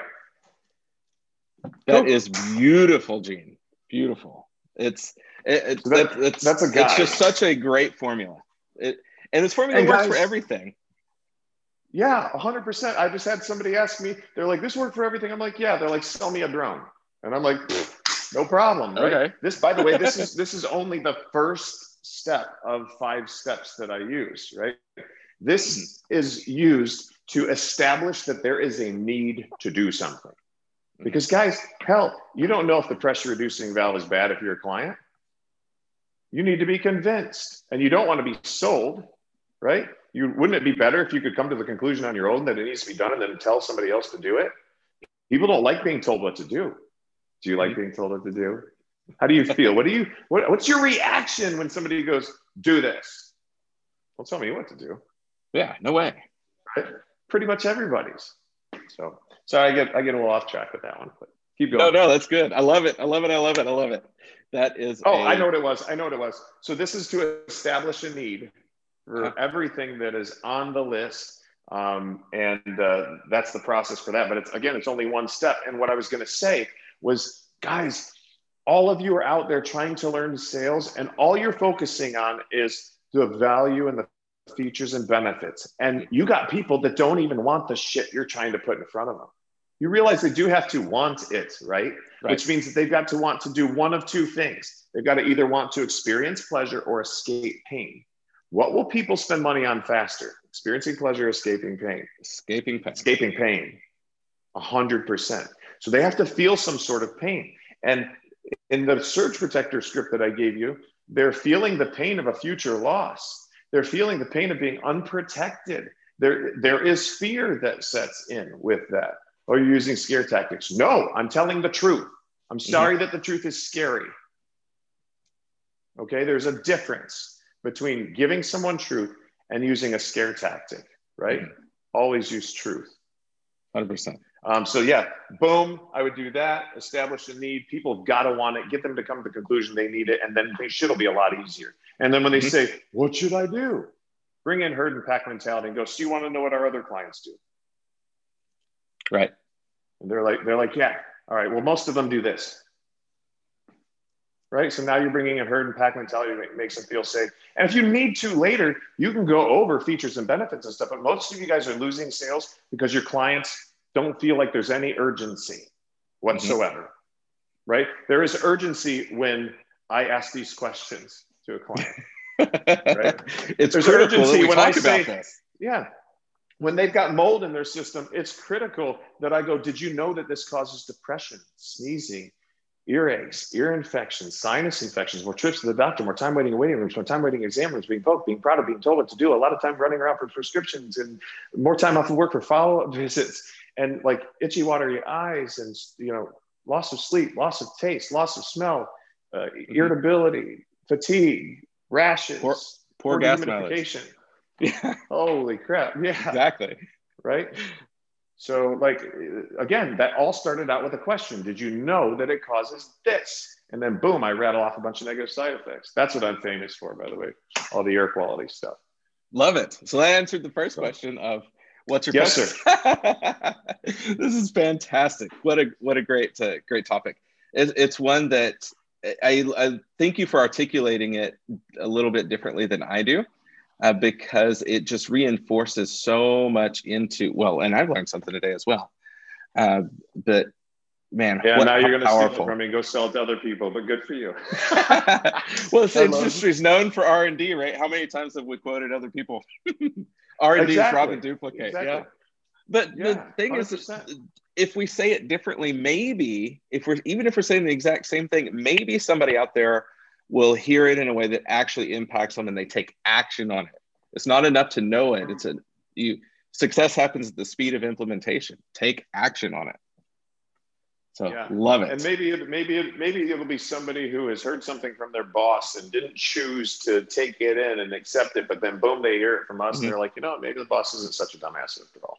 That 1.86 2.04
cool. 2.04 2.06
is 2.06 2.28
beautiful, 2.28 3.20
Gene. 3.20 3.56
Beautiful. 3.88 4.48
It's 4.76 5.14
it, 5.44 5.64
it, 5.64 5.84
that, 5.84 6.18
it's 6.18 6.44
that's 6.44 6.62
a 6.62 6.70
guy. 6.70 6.84
It's 6.84 6.96
just 6.96 7.14
such 7.14 7.42
a 7.42 7.54
great 7.54 7.98
formula. 7.98 8.36
It 8.76 8.98
and 9.34 9.44
this 9.44 9.52
formula 9.52 9.80
and 9.80 9.88
works 9.88 10.02
guys, 10.02 10.08
for 10.08 10.16
everything. 10.16 10.74
Yeah, 11.92 12.30
100%. 12.34 12.96
I 12.96 13.08
just 13.08 13.24
had 13.24 13.42
somebody 13.42 13.76
ask 13.76 14.00
me, 14.00 14.16
they're 14.34 14.46
like, 14.46 14.62
this 14.62 14.76
worked 14.76 14.94
for 14.94 15.04
everything. 15.04 15.30
I'm 15.30 15.38
like, 15.38 15.58
yeah. 15.58 15.76
They're 15.76 15.90
like, 15.90 16.04
sell 16.04 16.30
me 16.30 16.42
a 16.42 16.48
drone. 16.48 16.80
And 17.22 17.34
I'm 17.34 17.42
like, 17.42 17.58
no 18.34 18.44
problem. 18.44 18.94
Right? 18.94 19.12
Okay. 19.12 19.34
This, 19.42 19.60
by 19.60 19.72
the 19.72 19.82
way, 19.82 19.96
this 19.96 20.18
is 20.18 20.34
this 20.42 20.54
is 20.54 20.64
only 20.64 20.98
the 20.98 21.16
first 21.32 22.04
step 22.04 22.46
of 22.64 22.88
five 22.98 23.30
steps 23.30 23.76
that 23.76 23.90
I 23.90 23.98
use, 23.98 24.52
right? 24.56 24.74
This 25.40 26.02
mm-hmm. 26.10 26.18
is 26.18 26.46
used 26.46 27.12
to 27.28 27.48
establish 27.48 28.22
that 28.22 28.42
there 28.42 28.60
is 28.60 28.80
a 28.80 28.92
need 28.92 29.48
to 29.60 29.70
do 29.70 29.90
something. 29.90 30.30
Mm-hmm. 30.30 31.04
Because 31.04 31.26
guys, 31.26 31.58
hell, 31.80 32.20
you 32.34 32.46
don't 32.46 32.66
know 32.66 32.78
if 32.78 32.88
the 32.88 32.96
pressure 32.96 33.30
reducing 33.30 33.74
valve 33.74 33.96
is 33.96 34.04
bad 34.04 34.30
if 34.30 34.42
you're 34.42 34.54
a 34.54 34.60
client. 34.60 34.96
You 36.30 36.42
need 36.42 36.58
to 36.58 36.66
be 36.66 36.78
convinced 36.78 37.62
and 37.70 37.80
you 37.80 37.88
don't 37.88 38.08
want 38.08 38.18
to 38.18 38.24
be 38.24 38.36
sold 38.42 39.04
right? 39.64 39.88
You 40.12 40.32
wouldn't 40.36 40.54
it 40.54 40.62
be 40.62 40.72
better 40.72 41.04
if 41.04 41.12
you 41.12 41.20
could 41.20 41.34
come 41.34 41.48
to 41.48 41.56
the 41.56 41.64
conclusion 41.64 42.04
on 42.04 42.14
your 42.14 42.30
own 42.30 42.44
that 42.44 42.58
it 42.58 42.64
needs 42.66 42.82
to 42.82 42.88
be 42.88 42.94
done 42.94 43.14
and 43.14 43.20
then 43.20 43.36
tell 43.38 43.60
somebody 43.60 43.90
else 43.90 44.10
to 44.10 44.18
do 44.18 44.36
it? 44.36 44.52
People 45.30 45.48
don't 45.48 45.64
like 45.64 45.82
being 45.82 46.00
told 46.00 46.20
what 46.22 46.36
to 46.36 46.44
do. 46.44 46.76
Do 47.42 47.50
you 47.50 47.56
like 47.56 47.70
mm-hmm. 47.70 47.80
being 47.80 47.92
told 47.92 48.12
what 48.12 48.24
to 48.24 48.30
do? 48.30 48.62
How 49.18 49.26
do 49.26 49.34
you 49.34 49.44
feel? 49.44 49.74
What 49.74 49.86
do 49.86 49.90
you 49.90 50.06
what, 50.28 50.48
what's 50.48 50.68
your 50.68 50.82
reaction 50.82 51.58
when 51.58 51.70
somebody 51.70 52.02
goes, 52.02 52.30
do 52.60 52.80
this? 52.80 53.32
Well, 54.16 54.26
tell 54.26 54.38
me 54.38 54.50
what 54.50 54.68
to 54.68 54.76
do. 54.76 55.00
Yeah, 55.52 55.74
no 55.80 55.92
way. 55.92 56.14
Right? 56.76 56.86
Pretty 57.28 57.46
much 57.46 57.66
everybody's. 57.66 58.34
So 58.88 59.18
sorry, 59.46 59.72
I 59.72 59.74
get 59.74 59.96
I 59.96 60.02
get 60.02 60.14
a 60.14 60.18
little 60.18 60.30
off 60.30 60.46
track 60.46 60.72
with 60.72 60.82
that 60.82 60.98
one, 60.98 61.10
but 61.18 61.30
keep 61.58 61.72
going. 61.72 61.78
No, 61.78 61.90
no, 61.90 62.08
that's 62.08 62.26
good. 62.26 62.52
I 62.52 62.60
love 62.60 62.84
it. 62.84 62.96
I 63.00 63.04
love 63.04 63.24
it. 63.24 63.30
I 63.30 63.38
love 63.38 63.58
it. 63.58 63.66
I 63.66 63.70
love 63.70 63.92
it. 63.92 64.04
That 64.52 64.78
is. 64.78 65.02
Oh, 65.04 65.14
a... 65.14 65.24
I 65.24 65.36
know 65.36 65.46
what 65.46 65.54
it 65.54 65.62
was. 65.62 65.88
I 65.88 65.94
know 65.94 66.04
what 66.04 66.12
it 66.12 66.18
was. 66.18 66.40
So 66.60 66.74
this 66.74 66.94
is 66.94 67.08
to 67.08 67.44
establish 67.46 68.04
a 68.04 68.14
need 68.14 68.52
for 69.06 69.38
everything 69.38 69.98
that 69.98 70.14
is 70.14 70.40
on 70.44 70.72
the 70.72 70.82
list. 70.82 71.40
Um, 71.72 72.24
and 72.32 72.78
uh, 72.78 73.16
that's 73.30 73.52
the 73.52 73.58
process 73.60 73.98
for 73.98 74.12
that. 74.12 74.28
But 74.28 74.38
it's 74.38 74.50
again, 74.52 74.76
it's 74.76 74.88
only 74.88 75.06
one 75.06 75.28
step. 75.28 75.58
And 75.66 75.78
what 75.78 75.90
I 75.90 75.94
was 75.94 76.08
going 76.08 76.22
to 76.22 76.30
say 76.30 76.68
was, 77.00 77.46
guys, 77.62 78.12
all 78.66 78.90
of 78.90 79.00
you 79.00 79.14
are 79.16 79.24
out 79.24 79.48
there 79.48 79.62
trying 79.62 79.94
to 79.96 80.10
learn 80.10 80.36
sales, 80.36 80.96
and 80.96 81.10
all 81.16 81.36
you're 81.36 81.52
focusing 81.52 82.16
on 82.16 82.40
is 82.50 82.92
the 83.12 83.26
value 83.26 83.88
and 83.88 83.98
the 83.98 84.06
features 84.56 84.94
and 84.94 85.08
benefits. 85.08 85.74
And 85.80 86.06
you 86.10 86.26
got 86.26 86.50
people 86.50 86.80
that 86.82 86.96
don't 86.96 87.20
even 87.20 87.42
want 87.44 87.68
the 87.68 87.76
shit 87.76 88.12
you're 88.12 88.26
trying 88.26 88.52
to 88.52 88.58
put 88.58 88.78
in 88.78 88.84
front 88.86 89.10
of 89.10 89.18
them. 89.18 89.28
You 89.80 89.88
realize 89.88 90.20
they 90.20 90.30
do 90.30 90.48
have 90.48 90.68
to 90.68 90.80
want 90.80 91.32
it, 91.32 91.52
right? 91.62 91.92
right? 92.22 92.30
Which 92.30 92.46
means 92.46 92.66
that 92.66 92.74
they've 92.74 92.90
got 92.90 93.08
to 93.08 93.18
want 93.18 93.40
to 93.42 93.52
do 93.52 93.66
one 93.66 93.92
of 93.92 94.06
two 94.06 94.26
things. 94.26 94.84
They've 94.94 95.04
got 95.04 95.14
to 95.14 95.24
either 95.24 95.46
want 95.46 95.72
to 95.72 95.82
experience 95.82 96.46
pleasure 96.46 96.80
or 96.80 97.00
escape 97.00 97.62
pain. 97.68 98.04
What 98.54 98.72
will 98.72 98.84
people 98.84 99.16
spend 99.16 99.42
money 99.42 99.66
on 99.66 99.82
faster? 99.82 100.32
Experiencing 100.48 100.94
pleasure, 100.94 101.28
escaping 101.28 101.76
pain. 101.76 102.06
Escaping 102.20 102.78
pain. 102.78 102.92
Escaping 102.92 103.32
pain. 103.32 103.80
A 104.54 104.60
hundred 104.60 105.08
percent. 105.08 105.48
So 105.80 105.90
they 105.90 106.02
have 106.02 106.18
to 106.18 106.24
feel 106.24 106.56
some 106.56 106.78
sort 106.78 107.02
of 107.02 107.18
pain. 107.18 107.56
And 107.82 108.08
in 108.70 108.86
the 108.86 109.02
surge 109.02 109.38
protector 109.38 109.80
script 109.80 110.12
that 110.12 110.22
I 110.22 110.30
gave 110.30 110.56
you, 110.56 110.78
they're 111.08 111.32
feeling 111.32 111.78
the 111.78 111.86
pain 111.86 112.20
of 112.20 112.28
a 112.28 112.32
future 112.32 112.78
loss. 112.78 113.48
They're 113.72 113.82
feeling 113.82 114.20
the 114.20 114.24
pain 114.24 114.52
of 114.52 114.60
being 114.60 114.78
unprotected. 114.84 115.88
There, 116.20 116.52
there 116.60 116.80
is 116.80 117.10
fear 117.10 117.58
that 117.64 117.82
sets 117.82 118.28
in 118.30 118.52
with 118.60 118.82
that. 118.90 119.14
Or 119.48 119.58
you're 119.58 119.74
using 119.74 119.96
scare 119.96 120.22
tactics. 120.22 120.70
No, 120.70 121.10
I'm 121.12 121.28
telling 121.28 121.60
the 121.60 121.68
truth. 121.68 122.06
I'm 122.52 122.58
mm-hmm. 122.58 122.70
sorry 122.70 122.94
mm-hmm. 122.94 123.06
that 123.06 123.10
the 123.10 123.18
truth 123.18 123.46
is 123.46 123.66
scary. 123.66 124.06
Okay, 125.98 126.22
there's 126.22 126.46
a 126.46 126.62
difference 126.62 127.33
between 127.64 128.12
giving 128.12 128.42
someone 128.42 128.78
truth 128.78 129.16
and 129.50 129.64
using 129.64 129.94
a 129.94 129.98
scare 129.98 130.32
tactic, 130.32 130.84
right? 131.18 131.40
Mm-hmm. 131.40 131.62
Always 131.92 132.30
use 132.30 132.52
truth. 132.52 132.94
100%. 133.74 134.18
Um, 134.46 134.66
so, 134.66 134.80
yeah, 134.80 135.06
boom, 135.40 135.80
I 135.94 136.02
would 136.02 136.14
do 136.14 136.30
that, 136.32 136.66
establish 136.76 137.28
a 137.28 137.34
need. 137.34 137.66
People 137.70 137.96
have 137.96 138.06
got 138.06 138.24
to 138.24 138.34
want 138.34 138.58
it, 138.58 138.70
get 138.70 138.82
them 138.82 138.94
to 138.94 139.02
come 139.02 139.16
to 139.18 139.22
the 139.22 139.30
conclusion 139.30 139.74
they 139.74 139.88
need 139.88 140.10
it, 140.10 140.20
and 140.22 140.36
then 140.36 140.52
they 140.58 140.68
shit 140.68 140.90
will 140.90 140.96
be 140.96 141.06
a 141.06 141.12
lot 141.12 141.32
easier. 141.40 141.74
And 141.98 142.12
then 142.12 142.22
when 142.22 142.30
they 142.30 142.40
mm-hmm. 142.40 142.48
say, 142.48 142.80
What 142.92 143.14
should 143.14 143.32
I 143.32 143.46
do? 143.46 143.86
Bring 144.44 144.60
in 144.60 144.74
herd 144.74 144.92
and 144.92 145.04
pack 145.06 145.26
mentality 145.26 145.68
and 145.68 145.76
go, 145.76 145.86
So 145.86 146.02
you 146.02 146.10
want 146.10 146.24
to 146.24 146.30
know 146.30 146.42
what 146.42 146.52
our 146.52 146.66
other 146.66 146.82
clients 146.82 147.22
do? 147.22 147.32
Right. 149.10 149.32
And 150.00 150.10
they're 150.10 150.22
like, 150.22 150.44
they're 150.44 150.56
like, 150.56 150.76
yeah. 150.76 150.96
All 151.28 151.36
right. 151.36 151.50
Well, 151.50 151.62
most 151.62 151.88
of 151.88 151.94
them 151.94 152.08
do 152.08 152.20
this 152.20 152.62
right? 154.54 154.72
So 154.72 154.84
now 154.84 154.98
you're 154.98 155.10
bringing 155.10 155.40
a 155.40 155.44
herd 155.44 155.66
and 155.66 155.74
pack 155.74 155.96
mentality 155.96 156.32
that 156.36 156.56
makes 156.56 156.76
them 156.76 156.84
feel 156.84 157.02
safe. 157.02 157.28
And 157.56 157.68
if 157.68 157.74
you 157.74 157.82
need 157.82 158.14
to 158.18 158.36
later, 158.36 158.76
you 158.98 159.12
can 159.12 159.26
go 159.26 159.48
over 159.48 159.80
features 159.80 160.16
and 160.16 160.28
benefits 160.28 160.64
and 160.64 160.72
stuff. 160.72 160.90
But 160.90 161.02
most 161.02 161.34
of 161.34 161.40
you 161.40 161.46
guys 161.46 161.66
are 161.66 161.74
losing 161.74 162.12
sales 162.12 162.54
because 162.70 162.94
your 162.94 163.02
clients 163.02 163.72
don't 163.96 164.18
feel 164.20 164.38
like 164.38 164.52
there's 164.52 164.70
any 164.70 164.94
urgency 164.96 165.64
whatsoever, 166.20 166.82
mm-hmm. 166.82 167.70
right? 167.70 167.88
There 168.06 168.22
is 168.22 168.44
urgency 168.44 169.08
when 169.12 169.54
I 169.90 170.04
ask 170.04 170.32
these 170.32 170.54
questions 170.54 171.24
to 171.46 171.56
a 171.56 171.58
client. 171.58 171.92
right? 172.38 173.20
It's 173.58 173.72
There's 173.72 173.88
urgency 173.88 174.46
when 174.46 174.60
I 174.60 174.70
say, 174.70 175.02
this. 175.02 175.40
Yeah. 175.58 175.88
When 176.58 176.76
they've 176.76 176.92
got 176.92 177.12
mold 177.12 177.42
in 177.42 177.52
their 177.52 177.64
system, 177.64 178.08
it's 178.12 178.40
critical 178.40 179.00
that 179.18 179.32
I 179.32 179.42
go, 179.42 179.58
did 179.58 179.80
you 179.80 179.94
know 179.94 180.14
that 180.14 180.28
this 180.28 180.48
causes 180.48 180.84
depression, 180.84 181.40
sneezing, 181.56 182.30
earaches, 182.88 183.54
ear 183.54 183.72
infections, 183.72 184.38
sinus 184.38 184.82
infections, 184.82 185.24
more 185.24 185.34
trips 185.34 185.60
to 185.60 185.66
the 185.66 185.74
doctor, 185.74 186.04
more 186.04 186.14
time 186.14 186.34
waiting 186.34 186.52
in 186.52 186.58
waiting 186.58 186.76
rooms, 186.76 186.94
more 186.94 187.04
time 187.04 187.22
waiting 187.22 187.40
in 187.40 187.46
exam 187.46 187.72
rooms, 187.72 187.86
being 187.86 188.02
poked, 188.02 188.26
being 188.26 188.40
proud 188.40 188.58
of, 188.58 188.66
being 188.66 188.80
told 188.80 188.98
what 188.98 189.08
to 189.08 189.16
do, 189.16 189.34
a 189.34 189.36
lot 189.36 189.52
of 189.52 189.60
time 189.60 189.76
running 189.76 190.00
around 190.00 190.18
for 190.18 190.28
prescriptions 190.28 190.98
and 190.98 191.20
more 191.56 191.76
time 191.76 191.96
off 191.96 192.10
of 192.10 192.16
work 192.16 192.32
for 192.32 192.40
follow-up 192.40 192.94
visits 192.94 193.50
and 193.76 194.02
like 194.04 194.22
itchy 194.40 194.62
watery 194.62 195.02
eyes 195.04 195.58
and 195.58 195.76
you 195.98 196.12
know 196.12 196.30
loss 196.66 196.92
of 196.92 197.00
sleep 197.00 197.36
loss 197.36 197.60
of 197.60 197.68
taste 197.78 198.12
loss 198.12 198.36
of 198.36 198.44
smell 198.44 198.88
uh, 199.32 199.38
mm-hmm. 199.38 199.74
irritability 199.74 200.64
fatigue 200.88 201.66
rashes 201.90 202.40
poor, 202.40 202.54
poor, 202.98 203.12
poor 203.14 203.18
gas 203.18 203.44
mileage. 203.44 203.98
Yeah 204.60 204.94
holy 205.08 205.58
crap 205.58 205.94
yeah. 206.00 206.10
Exactly. 206.10 206.76
Right 207.22 207.48
so 208.44 208.76
like 208.78 209.00
again 209.58 209.96
that 209.96 210.12
all 210.18 210.34
started 210.34 210.68
out 210.68 210.84
with 210.84 210.92
a 210.92 210.98
question. 210.98 211.40
Did 211.40 211.58
you 211.58 211.70
know 211.70 212.14
that 212.16 212.28
it 212.28 212.44
causes 212.44 212.90
this? 213.02 213.56
And 213.72 213.80
then 213.80 213.96
boom 213.96 214.22
i 214.22 214.32
rattle 214.32 214.60
off 214.60 214.76
a 214.76 214.82
bunch 214.82 215.00
of 215.00 215.06
negative 215.06 215.30
side 215.30 215.54
effects. 215.54 215.92
That's 215.96 216.14
what 216.14 216.24
i'm 216.24 216.42
famous 216.42 216.76
for 216.76 216.94
by 216.94 217.08
the 217.08 217.16
way 217.16 217.28
all 217.72 217.82
the 217.82 217.94
air 217.94 218.08
quality 218.08 218.48
stuff. 218.48 218.74
Love 219.32 219.56
it. 219.56 219.78
So 219.86 219.96
that 219.96 220.10
answered 220.10 220.42
the 220.42 220.50
first 220.50 220.76
question 220.76 221.16
of 221.16 221.44
What's 221.86 222.06
your 222.06 222.16
yes, 222.16 222.34
sir? 222.34 223.54
this 223.84 224.34
is 224.34 224.50
fantastic. 224.50 225.32
What 225.42 225.58
a 225.58 225.70
what 225.80 225.96
a 225.96 226.02
great 226.02 226.38
uh, 226.38 226.56
great 226.68 226.84
topic. 226.84 227.16
It, 227.54 227.72
it's 227.76 227.98
one 227.98 228.28
that 228.28 228.70
I, 229.22 229.44
I, 229.56 229.80
thank 229.98 230.18
you 230.18 230.26
for 230.26 230.40
articulating 230.40 231.14
it 231.14 231.38
a 231.78 231.88
little 231.88 232.10
bit 232.10 232.28
differently 232.28 232.66
than 232.66 232.82
I 232.82 233.02
do, 233.02 233.24
uh, 233.82 233.92
because 233.92 234.62
it 234.66 234.84
just 234.84 235.08
reinforces 235.08 235.90
so 235.90 236.48
much 236.48 236.84
into 236.84 237.32
well, 237.34 237.60
and 237.60 237.74
I've 237.74 237.90
learned 237.90 238.08
something 238.08 238.32
today 238.32 238.52
as 238.52 238.64
well. 238.66 238.90
Uh, 239.56 239.82
but 240.14 240.46
man, 241.12 241.40
yeah, 241.44 241.58
what, 241.58 241.64
now 241.64 241.76
you're 241.76 241.90
going 241.90 242.02
to 242.02 242.08
steal 242.08 242.44
from 242.44 242.58
me, 242.58 242.68
go 242.68 242.82
sell 242.82 243.06
it 243.06 243.12
to 243.12 243.22
other 243.22 243.36
people. 243.36 243.70
But 243.70 243.86
good 243.86 244.04
for 244.04 244.14
you. 244.14 244.34
well, 245.72 245.82
this 245.82 245.96
industry 245.96 246.50
is 246.50 246.60
known 246.60 246.90
for 246.90 247.04
R 247.04 247.26
and 247.26 247.38
D, 247.38 247.54
right? 247.54 247.76
How 247.76 247.88
many 247.88 248.06
times 248.06 248.34
have 248.34 248.44
we 248.44 248.58
quoted 248.58 248.92
other 248.92 249.10
people? 249.10 249.44
R 250.40 250.56
and 250.56 250.66
D 250.66 250.74
is 250.74 250.92
rob 250.92 251.10
and 251.10 251.22
duplicate. 251.22 251.68
Exactly. 251.68 251.92
Yeah. 251.92 252.02
But 252.68 252.96
yeah, 252.96 253.04
the 253.04 253.24
thing 253.36 253.52
100%. 253.52 254.08
is, 254.08 254.18
if 254.56 254.76
we 254.76 254.86
say 254.86 255.12
it 255.12 255.28
differently, 255.28 255.72
maybe 255.72 256.62
if 256.70 256.86
we're 256.86 256.96
even 257.04 257.26
if 257.26 257.36
we're 257.36 257.42
saying 257.42 257.64
the 257.64 257.72
exact 257.72 258.06
same 258.06 258.28
thing, 258.28 258.50
maybe 258.52 258.98
somebody 258.98 259.36
out 259.36 259.54
there 259.54 259.86
will 260.28 260.54
hear 260.54 260.86
it 260.86 260.98
in 260.98 261.08
a 261.08 261.14
way 261.14 261.26
that 261.28 261.42
actually 261.46 261.92
impacts 261.92 262.34
them 262.34 262.48
and 262.48 262.56
they 262.56 262.64
take 262.64 262.94
action 263.04 263.50
on 263.50 263.66
it. 263.66 263.74
It's 264.12 264.26
not 264.26 264.44
enough 264.44 264.70
to 264.70 264.80
know 264.80 265.14
it. 265.14 265.30
It's 265.30 265.44
a 265.44 265.54
you 265.94 266.18
success 266.52 266.94
happens 266.94 267.28
at 267.28 267.36
the 267.36 267.44
speed 267.44 267.74
of 267.74 267.84
implementation. 267.84 268.58
Take 268.74 269.06
action 269.12 269.54
on 269.54 269.68
it. 269.68 269.76
So 271.14 271.28
yeah. 271.28 271.46
love 271.48 271.82
it. 271.82 271.92
And 271.92 272.02
maybe 272.02 272.30
it, 272.30 272.48
maybe 272.48 272.76
it, 272.76 272.98
maybe 272.98 273.30
it'll 273.30 273.44
be 273.44 273.58
somebody 273.58 274.10
who 274.10 274.26
has 274.28 274.42
heard 274.42 274.64
something 274.64 274.94
from 274.96 275.12
their 275.12 275.22
boss 275.22 275.76
and 275.76 275.90
didn't 275.92 276.16
choose 276.16 276.78
to 276.80 277.04
take 277.04 277.36
it 277.40 277.56
in 277.56 277.78
and 277.78 277.92
accept 277.92 278.36
it, 278.36 278.48
but 278.48 278.60
then 278.60 278.80
boom, 278.80 279.00
they 279.00 279.18
hear 279.18 279.36
it 279.36 279.46
from 279.46 279.60
us 279.60 279.76
mm-hmm. 279.76 279.84
and 279.84 279.92
they're 279.92 280.00
like, 280.00 280.12
you 280.16 280.22
know, 280.22 280.38
maybe 280.40 280.58
the 280.58 280.64
boss 280.64 280.92
isn't 280.92 281.14
such 281.14 281.34
a 281.34 281.38
dumbass 281.38 281.80
after 281.80 282.00
all. 282.02 282.18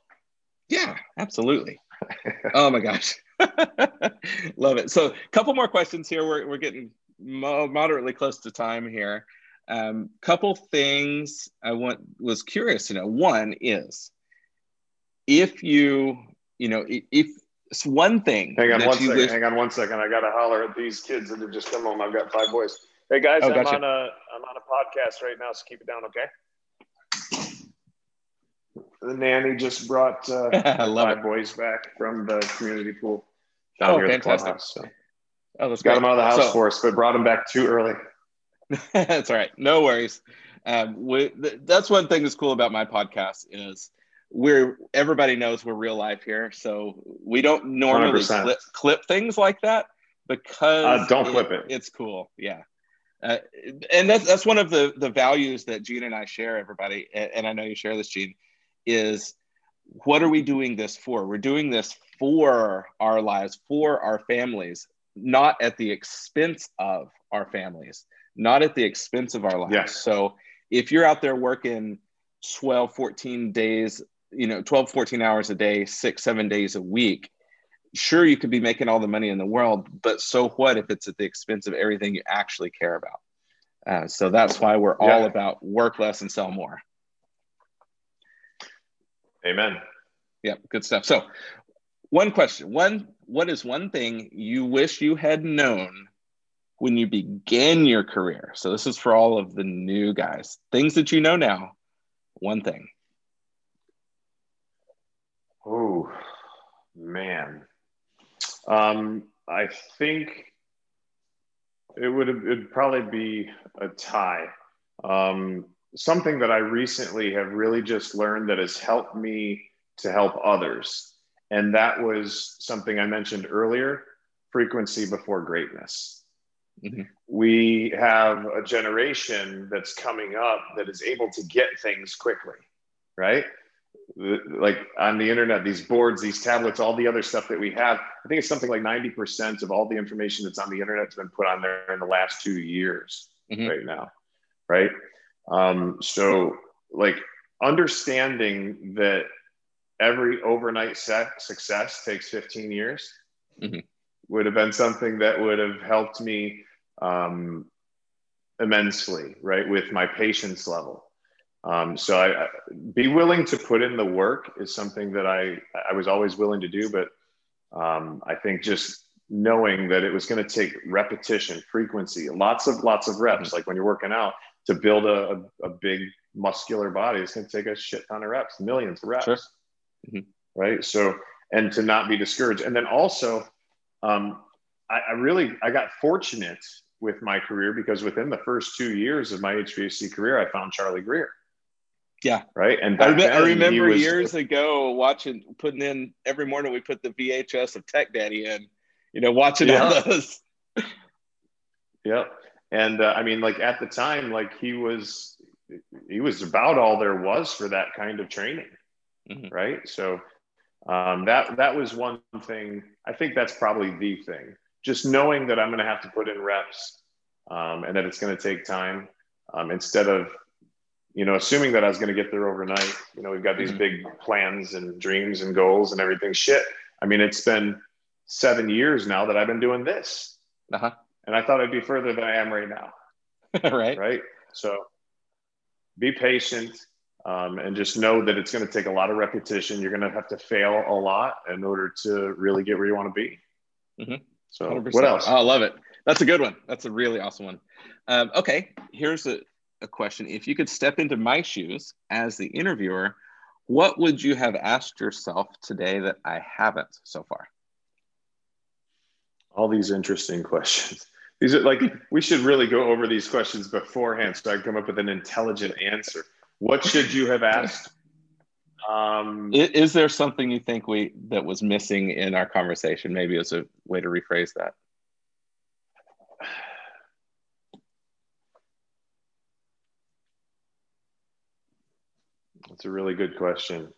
Yeah, 0.70 0.96
absolutely. 1.18 1.80
oh 2.54 2.70
my 2.70 2.80
gosh, 2.80 3.16
love 4.58 4.78
it. 4.78 4.90
So 4.90 5.08
a 5.08 5.14
couple 5.32 5.54
more 5.54 5.68
questions 5.68 6.08
here. 6.08 6.26
We're 6.26 6.48
we're 6.48 6.58
getting 6.58 6.90
mo- 7.20 7.68
moderately 7.68 8.14
close 8.14 8.40
to 8.40 8.52
time 8.52 8.90
here. 8.90 9.26
Um, 9.68 10.10
couple 10.22 10.56
things 10.56 11.50
I 11.64 11.72
want 11.72 12.00
was 12.20 12.44
curious 12.44 12.88
to 12.88 12.94
know. 12.94 13.08
One 13.08 13.56
is 13.60 14.12
if 15.26 15.64
you 15.64 16.18
you 16.58 16.70
know 16.70 16.86
if 16.88 17.28
it's 17.72 17.86
one 17.86 18.22
thing. 18.22 18.56
Hang 18.58 18.72
on 18.74 18.86
one 18.86 18.98
second. 18.98 19.16
Wish- 19.16 19.32
hang 19.32 19.44
on 19.44 19.56
one 19.56 19.72
second. 19.72 20.00
I 20.00 20.08
got 20.08 20.22
to 20.22 20.32
holler 20.32 20.64
at 20.64 20.76
these 20.76 21.02
kids 21.02 21.30
that 21.30 21.40
have 21.40 21.52
just 21.52 21.72
come 21.72 21.84
home. 21.84 22.02
I've 22.02 22.14
got 22.14 22.32
five 22.32 22.52
boys. 22.52 22.78
Hey 23.10 23.20
guys, 23.20 23.42
oh, 23.44 23.50
I'm 23.50 23.64
gotcha. 23.64 23.76
on 23.76 23.84
a 23.84 24.10
I'm 24.36 24.44
on 24.44 24.56
a 24.58 24.62
podcast 24.62 25.22
right 25.24 25.36
now, 25.40 25.52
so 25.52 25.64
keep 25.68 25.82
it 25.82 25.88
down, 25.88 26.04
okay? 26.06 26.26
The 29.02 29.14
nanny 29.14 29.56
just 29.56 29.88
brought 29.88 30.28
uh, 30.30 30.50
five 30.62 31.18
it. 31.18 31.24
boys 31.24 31.54
back 31.54 31.96
from 31.98 32.26
the 32.26 32.40
community 32.58 32.94
pool. 32.94 33.24
Down 33.80 34.04
oh, 34.04 34.08
fantastic! 34.08 34.60
So. 34.60 34.84
Oh, 35.60 35.70
that's 35.70 35.82
got 35.82 35.92
great. 35.92 35.96
them 35.96 36.06
out 36.06 36.12
of 36.12 36.18
the 36.18 36.24
house 36.24 36.48
so, 36.48 36.52
for 36.52 36.68
us, 36.68 36.80
but 36.82 36.96
brought 36.96 37.14
them 37.14 37.24
back 37.24 37.50
too 37.50 37.66
early. 37.68 37.94
that's 38.94 39.30
all 39.30 39.38
right. 39.38 39.52
No 39.58 39.84
worries. 39.84 40.22
Um, 40.66 41.06
we, 41.06 41.30
th- 41.30 41.60
that's 41.64 41.90
one 41.90 42.08
thing 42.08 42.24
that's 42.24 42.36
cool 42.36 42.52
about 42.52 42.72
my 42.72 42.86
podcast 42.86 43.46
is 43.52 43.92
we're 44.32 44.78
everybody 44.94 45.36
knows 45.36 45.64
we're 45.64 45.74
real 45.74 45.96
life 45.96 46.24
here, 46.24 46.52
so 46.52 46.96
we 47.24 47.42
don't 47.42 47.66
normally 47.66 48.24
clip, 48.24 48.58
clip, 48.74 49.06
things 49.06 49.38
like 49.38 49.62
that 49.62 49.86
because 50.28 51.02
uh, 51.02 51.06
don't 51.08 51.28
it, 51.28 51.32
clip 51.32 51.52
it. 51.52 51.66
It's 51.70 51.90
cool, 51.90 52.32
yeah. 52.38 52.64
Uh, 53.24 53.38
and 53.92 54.10
that's 54.10 54.26
that's 54.26 54.46
one 54.46 54.58
of 54.58 54.70
the 54.70 54.94
the 54.98 55.10
values 55.10 55.66
that 55.66 55.84
Gene 55.84 56.04
and 56.04 56.16
I 56.16 56.26
share. 56.26 56.58
Everybody, 56.58 57.08
and, 57.14 57.32
and 57.32 57.48
I 57.48 57.54
know 57.54 57.64
you 57.64 57.76
share 57.76 57.96
this, 57.96 58.10
Gene, 58.10 58.34
is 58.86 59.36
what 59.86 60.24
are 60.24 60.30
we 60.30 60.42
doing 60.42 60.76
this 60.76 60.98
for? 60.98 61.26
We're 61.28 61.38
doing 61.38 61.70
this 61.70 61.96
for 62.18 62.88
our 63.00 63.22
lives, 63.22 63.60
for 63.68 64.02
our 64.02 64.20
families, 64.28 64.88
not 65.16 65.58
at 65.62 65.78
the 65.78 65.92
expense 65.92 66.70
of 66.80 67.10
our 67.32 67.46
families, 67.52 68.06
not 68.36 68.64
at 68.64 68.76
the 68.76 68.84
expense 68.84 69.36
of 69.36 69.46
our 69.46 69.58
lives. 69.58 69.74
Yes. 69.74 69.96
So 69.96 70.36
if 70.70 70.92
you're 70.92 71.06
out 71.06 71.22
there 71.22 71.36
working 71.36 72.00
12, 72.60 72.96
14 72.96 73.52
days 73.52 74.02
you 74.36 74.48
know 74.48 74.62
12 74.62 74.92
14 74.92 75.22
hours 75.22 75.50
a 75.50 75.56
day 75.56 75.86
six 75.86 76.24
seven 76.24 76.50
days 76.50 76.76
a 76.76 76.82
week 76.82 77.30
sure 77.94 78.26
you 78.26 78.38
could 78.38 78.50
be 78.50 78.60
making 78.60 78.90
all 78.90 79.00
the 79.00 79.08
money 79.08 79.30
in 79.30 79.38
the 79.38 79.46
world 79.46 79.88
but 80.02 80.22
so 80.22 80.50
what 80.50 80.78
if 80.78 80.90
it's 80.90 81.08
at 81.08 81.18
the 81.18 81.24
expense 81.24 81.68
of 81.68 81.74
everything 81.74 82.16
you 82.16 82.22
actually 82.28 82.70
care 82.70 82.96
about 82.96 83.20
uh, 83.88 84.08
so 84.08 84.30
that's 84.30 84.60
why 84.60 84.76
we're 84.78 84.96
yeah. 85.00 85.14
all 85.14 85.26
about 85.26 85.64
work 85.64 86.00
less 86.00 86.22
and 86.22 86.32
sell 86.32 86.52
more 86.52 86.82
amen 89.46 89.78
yep 90.44 90.60
good 90.70 90.84
stuff 90.84 91.06
so 91.06 91.24
one 92.10 92.32
question 92.32 92.72
one 92.72 93.08
what 93.28 93.50
is 93.50 93.66
one 93.66 93.90
thing 93.90 94.30
you 94.32 94.66
wish 94.66 95.02
you 95.02 95.16
had 95.16 95.44
known 95.44 96.08
when 96.78 96.98
you 96.98 97.08
began 97.08 97.86
your 97.86 98.04
career 98.04 98.52
so 98.56 98.72
this 98.72 98.88
is 98.88 98.98
for 98.98 99.14
all 99.14 99.38
of 99.38 99.56
the 99.56 99.64
new 99.64 100.14
guys 100.14 100.58
things 100.72 100.96
that 100.96 101.12
you 101.12 101.22
know 101.22 101.36
now 101.36 101.72
one 102.36 102.62
thing 102.62 102.88
Oh, 105.66 106.12
man. 106.96 107.62
Um, 108.68 109.24
I 109.48 109.68
think 109.98 110.30
it 111.98 112.08
would 112.08 112.30
it'd 112.30 112.72
probably 112.72 113.02
be 113.02 113.50
a 113.80 113.88
tie. 113.88 114.46
Um, 115.04 115.66
something 115.96 116.40
that 116.40 116.52
I 116.52 116.58
recently 116.58 117.34
have 117.34 117.52
really 117.52 117.82
just 117.82 118.16
learned 118.16 118.50
that 118.50 118.60
has 118.60 118.78
helped 118.78 119.16
me 119.16 119.72
to 119.98 120.12
help 120.12 120.36
others. 120.44 121.15
And 121.56 121.74
that 121.74 122.02
was 122.02 122.58
something 122.60 123.00
I 123.00 123.08
mentioned 123.08 123.48
earlier 123.50 124.04
frequency 124.52 125.10
before 125.10 125.42
greatness. 125.42 126.22
Mm-hmm. 126.84 127.04
We 127.30 127.94
have 127.98 128.46
a 128.46 128.62
generation 128.62 129.70
that's 129.72 129.94
coming 129.94 130.36
up 130.36 130.60
that 130.76 130.90
is 130.90 131.02
able 131.02 131.32
to 131.32 131.42
get 131.44 131.80
things 131.82 132.14
quickly, 132.16 132.60
right? 133.18 133.46
like 134.18 134.78
on 135.00 135.18
the 135.18 135.30
internet, 135.30 135.64
these 135.64 135.82
boards, 135.82 136.22
these 136.22 136.44
tablets, 136.44 136.82
all 136.82 136.94
the 136.94 137.08
other 137.08 137.24
stuff 137.24 137.48
that 137.48 137.60
we 137.60 137.72
have. 137.72 137.98
I 137.98 138.28
think 138.28 138.40
it's 138.40 138.50
something 138.50 138.70
like 138.70 138.82
90% 138.82 139.64
of 139.64 139.72
all 139.72 139.88
the 139.88 139.96
information 139.96 140.44
that's 140.44 140.60
on 140.60 140.70
the 140.70 140.82
internet 140.82 141.06
has 141.06 141.16
been 141.16 141.30
put 141.30 141.48
on 141.48 141.62
there 141.62 141.92
in 141.94 142.00
the 142.00 142.06
last 142.06 142.44
two 142.44 142.60
years 142.60 143.30
mm-hmm. 143.50 143.66
right 143.66 143.86
now. 143.86 144.12
Right. 144.68 144.92
Um, 145.50 146.00
so, 146.02 146.58
like, 146.92 147.16
understanding 147.64 148.96
that 148.96 149.24
every 150.00 150.42
overnight 150.42 150.98
set 150.98 151.42
success 151.42 152.04
takes 152.04 152.30
15 152.30 152.72
years 152.72 153.12
mm-hmm. 153.62 153.80
would 154.30 154.46
have 154.46 154.56
been 154.56 154.74
something 154.74 155.20
that 155.20 155.40
would 155.40 155.60
have 155.60 155.82
helped 155.82 156.22
me 156.22 156.64
um, 157.02 157.66
immensely, 158.60 159.36
right, 159.42 159.68
with 159.68 159.92
my 159.92 160.06
patience 160.06 160.68
level. 160.68 161.04
Um, 161.64 161.98
so 161.98 162.20
I, 162.20 162.44
I, 162.44 162.48
be 162.94 163.08
willing 163.08 163.44
to 163.46 163.58
put 163.58 163.82
in 163.82 163.98
the 163.98 164.06
work 164.06 164.54
is 164.60 164.76
something 164.76 165.12
that 165.14 165.26
I 165.26 165.58
I 165.90 165.94
was 165.94 166.08
always 166.08 166.38
willing 166.38 166.62
to 166.62 166.68
do, 166.68 166.90
but 166.90 167.10
um, 167.76 168.22
I 168.26 168.36
think 168.36 168.62
just 168.62 169.06
knowing 169.30 169.88
that 169.88 170.04
it 170.04 170.12
was 170.12 170.28
going 170.28 170.44
to 170.44 170.50
take 170.50 170.74
repetition, 170.86 171.62
frequency, 171.72 172.30
lots 172.30 172.68
of 172.68 172.84
lots 172.84 173.08
of 173.08 173.20
reps. 173.20 173.48
Mm-hmm. 173.48 173.56
Like 173.56 173.68
when 173.68 173.76
you're 173.76 173.86
working 173.86 174.12
out 174.12 174.34
to 174.68 174.76
build 174.76 175.06
a, 175.06 175.44
a, 175.64 175.68
a, 175.68 175.70
big 175.70 176.02
muscular 176.36 176.92
body, 176.92 177.22
it's 177.22 177.34
going 177.34 177.48
to 177.48 177.52
take 177.52 177.66
a 177.66 177.76
shit 177.76 178.04
ton 178.08 178.24
of 178.24 178.30
reps, 178.30 178.60
millions 178.60 179.02
of 179.04 179.10
reps, 179.10 179.26
sure. 179.26 179.38
Mm-hmm. 180.08 180.20
right? 180.60 180.84
So 180.84 181.16
and 181.52 181.72
to 181.74 181.82
not 181.82 182.10
be 182.10 182.18
discouraged, 182.18 182.62
and 182.62 182.76
then 182.76 182.86
also, 182.86 183.48
um, 184.04 184.42
I, 184.90 185.00
I 185.10 185.12
really 185.14 185.52
I 185.62 185.72
got 185.72 185.90
fortunate 186.02 186.64
with 187.00 187.22
my 187.22 187.40
career 187.40 187.74
because 187.74 188.04
within 188.04 188.30
the 188.30 188.40
first 188.40 188.76
two 188.78 188.96
years 188.98 189.32
of 189.32 189.42
my 189.42 189.54
HVAC 189.54 190.14
career, 190.14 190.40
I 190.40 190.52
found 190.52 190.72
Charlie 190.72 191.02
Greer. 191.02 191.30
Yeah. 192.24 192.44
Right. 192.56 192.80
And 192.82 193.02
I, 193.02 193.06
I, 193.06 193.40
remember 193.40 193.90
was, 193.90 194.02
years 194.02 194.34
ago 194.34 194.92
watching, 194.92 195.44
putting 195.58 195.82
in 195.82 196.14
every 196.26 196.46
morning, 196.46 196.74
we 196.74 196.80
put 196.80 197.04
the 197.04 197.12
VHS 197.12 197.76
of 197.76 197.86
Tech 197.86 198.14
Daddy 198.14 198.46
in, 198.46 198.68
you 199.14 199.22
know, 199.22 199.32
watching 199.32 199.68
yeah. 199.68 199.84
all 199.84 200.02
those. 200.02 200.40
yep. 202.06 202.32
And 202.72 203.02
uh, 203.02 203.14
I 203.16 203.22
mean, 203.22 203.42
like 203.42 203.60
at 203.60 203.80
the 203.80 203.86
time, 203.86 204.32
like 204.32 204.58
he 204.60 204.74
was, 204.74 205.38
he 206.10 206.20
was 206.20 206.42
about 206.42 206.80
all 206.80 206.98
there 206.98 207.16
was 207.16 207.54
for 207.54 207.70
that 207.70 207.88
kind 207.96 208.20
of 208.20 208.30
training. 208.30 208.70
Mm-hmm. 209.30 209.54
Right. 209.54 209.88
So 209.88 210.22
um, 210.88 211.26
that, 211.26 211.58
that 211.58 211.76
was 211.76 211.94
one 211.94 212.20
thing. 212.44 212.84
I 213.06 213.14
think 213.14 213.36
that's 213.36 213.56
probably 213.56 213.92
the 213.92 214.24
thing. 214.24 214.56
Just 214.84 215.06
knowing 215.06 215.48
that 215.48 215.60
I'm 215.60 215.70
going 215.70 215.80
to 215.80 215.86
have 215.86 216.02
to 216.02 216.10
put 216.10 216.30
in 216.30 216.42
reps 216.42 217.00
um, 217.50 217.84
and 217.84 217.96
that 217.96 218.06
it's 218.06 218.20
going 218.20 218.36
to 218.36 218.42
take 218.42 218.66
time 218.66 219.08
um, 219.54 219.72
instead 219.72 220.08
of 220.08 220.30
you 221.16 221.24
know, 221.24 221.36
assuming 221.36 221.72
that 221.72 221.84
I 221.84 221.88
was 221.88 221.98
going 221.98 222.10
to 222.10 222.14
get 222.14 222.30
there 222.30 222.50
overnight, 222.50 222.94
you 223.16 223.24
know, 223.24 223.32
we've 223.32 223.42
got 223.42 223.58
these 223.58 223.70
mm-hmm. 223.70 223.78
big 223.78 224.20
plans 224.20 224.74
and 224.74 225.00
dreams 225.00 225.42
and 225.42 225.56
goals 225.56 225.94
and 225.94 226.02
everything. 226.02 226.34
Shit. 226.34 226.62
I 227.02 227.06
mean, 227.06 227.22
it's 227.22 227.40
been 227.40 227.82
seven 228.26 228.70
years 228.70 229.08
now 229.08 229.26
that 229.26 229.38
I've 229.38 229.48
been 229.48 229.62
doing 229.62 229.86
this. 229.86 230.38
Uh-huh. 230.74 230.92
And 231.26 231.34
I 231.34 231.42
thought 231.42 231.62
I'd 231.62 231.72
be 231.72 231.80
further 231.80 232.12
than 232.12 232.24
I 232.24 232.36
am 232.36 232.52
right 232.52 232.68
now. 232.68 232.94
right. 233.72 233.98
Right. 233.98 234.22
So 234.52 234.78
be 235.98 236.12
patient 236.12 236.78
um, 237.26 237.58
and 237.58 237.76
just 237.76 237.98
know 237.98 238.24
that 238.24 238.38
it's 238.38 238.52
going 238.52 238.66
to 238.66 238.72
take 238.72 238.86
a 238.86 238.92
lot 238.92 239.10
of 239.10 239.18
repetition. 239.18 239.82
You're 239.82 239.90
going 239.90 240.02
to 240.02 240.12
have 240.12 240.28
to 240.28 240.38
fail 240.38 240.84
a 240.88 240.94
lot 240.94 241.38
in 241.52 241.64
order 241.64 241.92
to 242.04 242.34
really 242.38 242.64
get 242.64 242.78
where 242.78 242.86
you 242.86 242.96
want 242.96 243.14
to 243.14 243.14
be. 243.14 243.40
Mm-hmm. 244.00 244.24
So 244.52 244.70
100%. 244.70 244.94
what 244.94 245.04
else? 245.04 245.26
Oh, 245.28 245.36
I 245.36 245.42
love 245.42 245.64
it. 245.64 245.74
That's 246.06 246.22
a 246.22 246.26
good 246.26 246.40
one. 246.40 246.56
That's 246.68 246.86
a 246.86 246.92
really 246.92 247.20
awesome 247.20 247.48
one. 247.48 247.60
Um, 248.08 248.32
okay. 248.36 248.70
Here's 248.94 249.26
a, 249.26 249.40
a 249.82 249.88
question. 249.88 250.28
If 250.28 250.48
you 250.48 250.56
could 250.56 250.70
step 250.70 251.00
into 251.00 251.18
my 251.18 251.42
shoes 251.42 251.96
as 252.12 252.38
the 252.38 252.46
interviewer, 252.46 253.16
what 253.66 254.00
would 254.00 254.22
you 254.22 254.36
have 254.36 254.56
asked 254.56 255.00
yourself 255.00 255.48
today 255.64 256.00
that 256.02 256.18
I 256.24 256.40
haven't 256.40 257.00
so 257.04 257.26
far? 257.28 257.50
All 259.56 259.68
these 259.68 259.90
interesting 259.90 260.44
questions. 260.44 261.08
These 261.42 261.56
are 261.56 261.62
like, 261.62 261.82
we 262.12 262.22
should 262.22 262.42
really 262.42 262.68
go 262.68 262.92
over 262.92 263.08
these 263.08 263.28
questions 263.28 263.68
beforehand 263.68 264.38
so 264.38 264.52
I 264.52 264.54
can 264.54 264.64
come 264.64 264.78
up 264.78 264.88
with 264.88 265.00
an 265.00 265.10
intelligent 265.10 265.74
answer. 265.82 266.24
What 266.60 266.84
should 266.84 267.14
you 267.14 267.30
have 267.32 267.44
asked? 267.44 267.90
Um, 268.90 269.52
is, 269.54 269.70
is 269.72 269.94
there 269.94 270.10
something 270.10 270.52
you 270.52 270.60
think 270.60 270.88
we 270.88 271.14
that 271.30 271.44
was 271.44 271.64
missing 271.64 272.12
in 272.12 272.36
our 272.36 272.46
conversation? 272.46 273.14
Maybe 273.14 273.38
as 273.38 273.52
a 273.52 273.66
way 273.88 274.02
to 274.02 274.08
rephrase 274.08 274.52
that. 274.56 274.74
That's 282.70 282.86
a 282.86 282.92
really 282.92 283.14
good 283.14 283.38
question. 283.38 283.94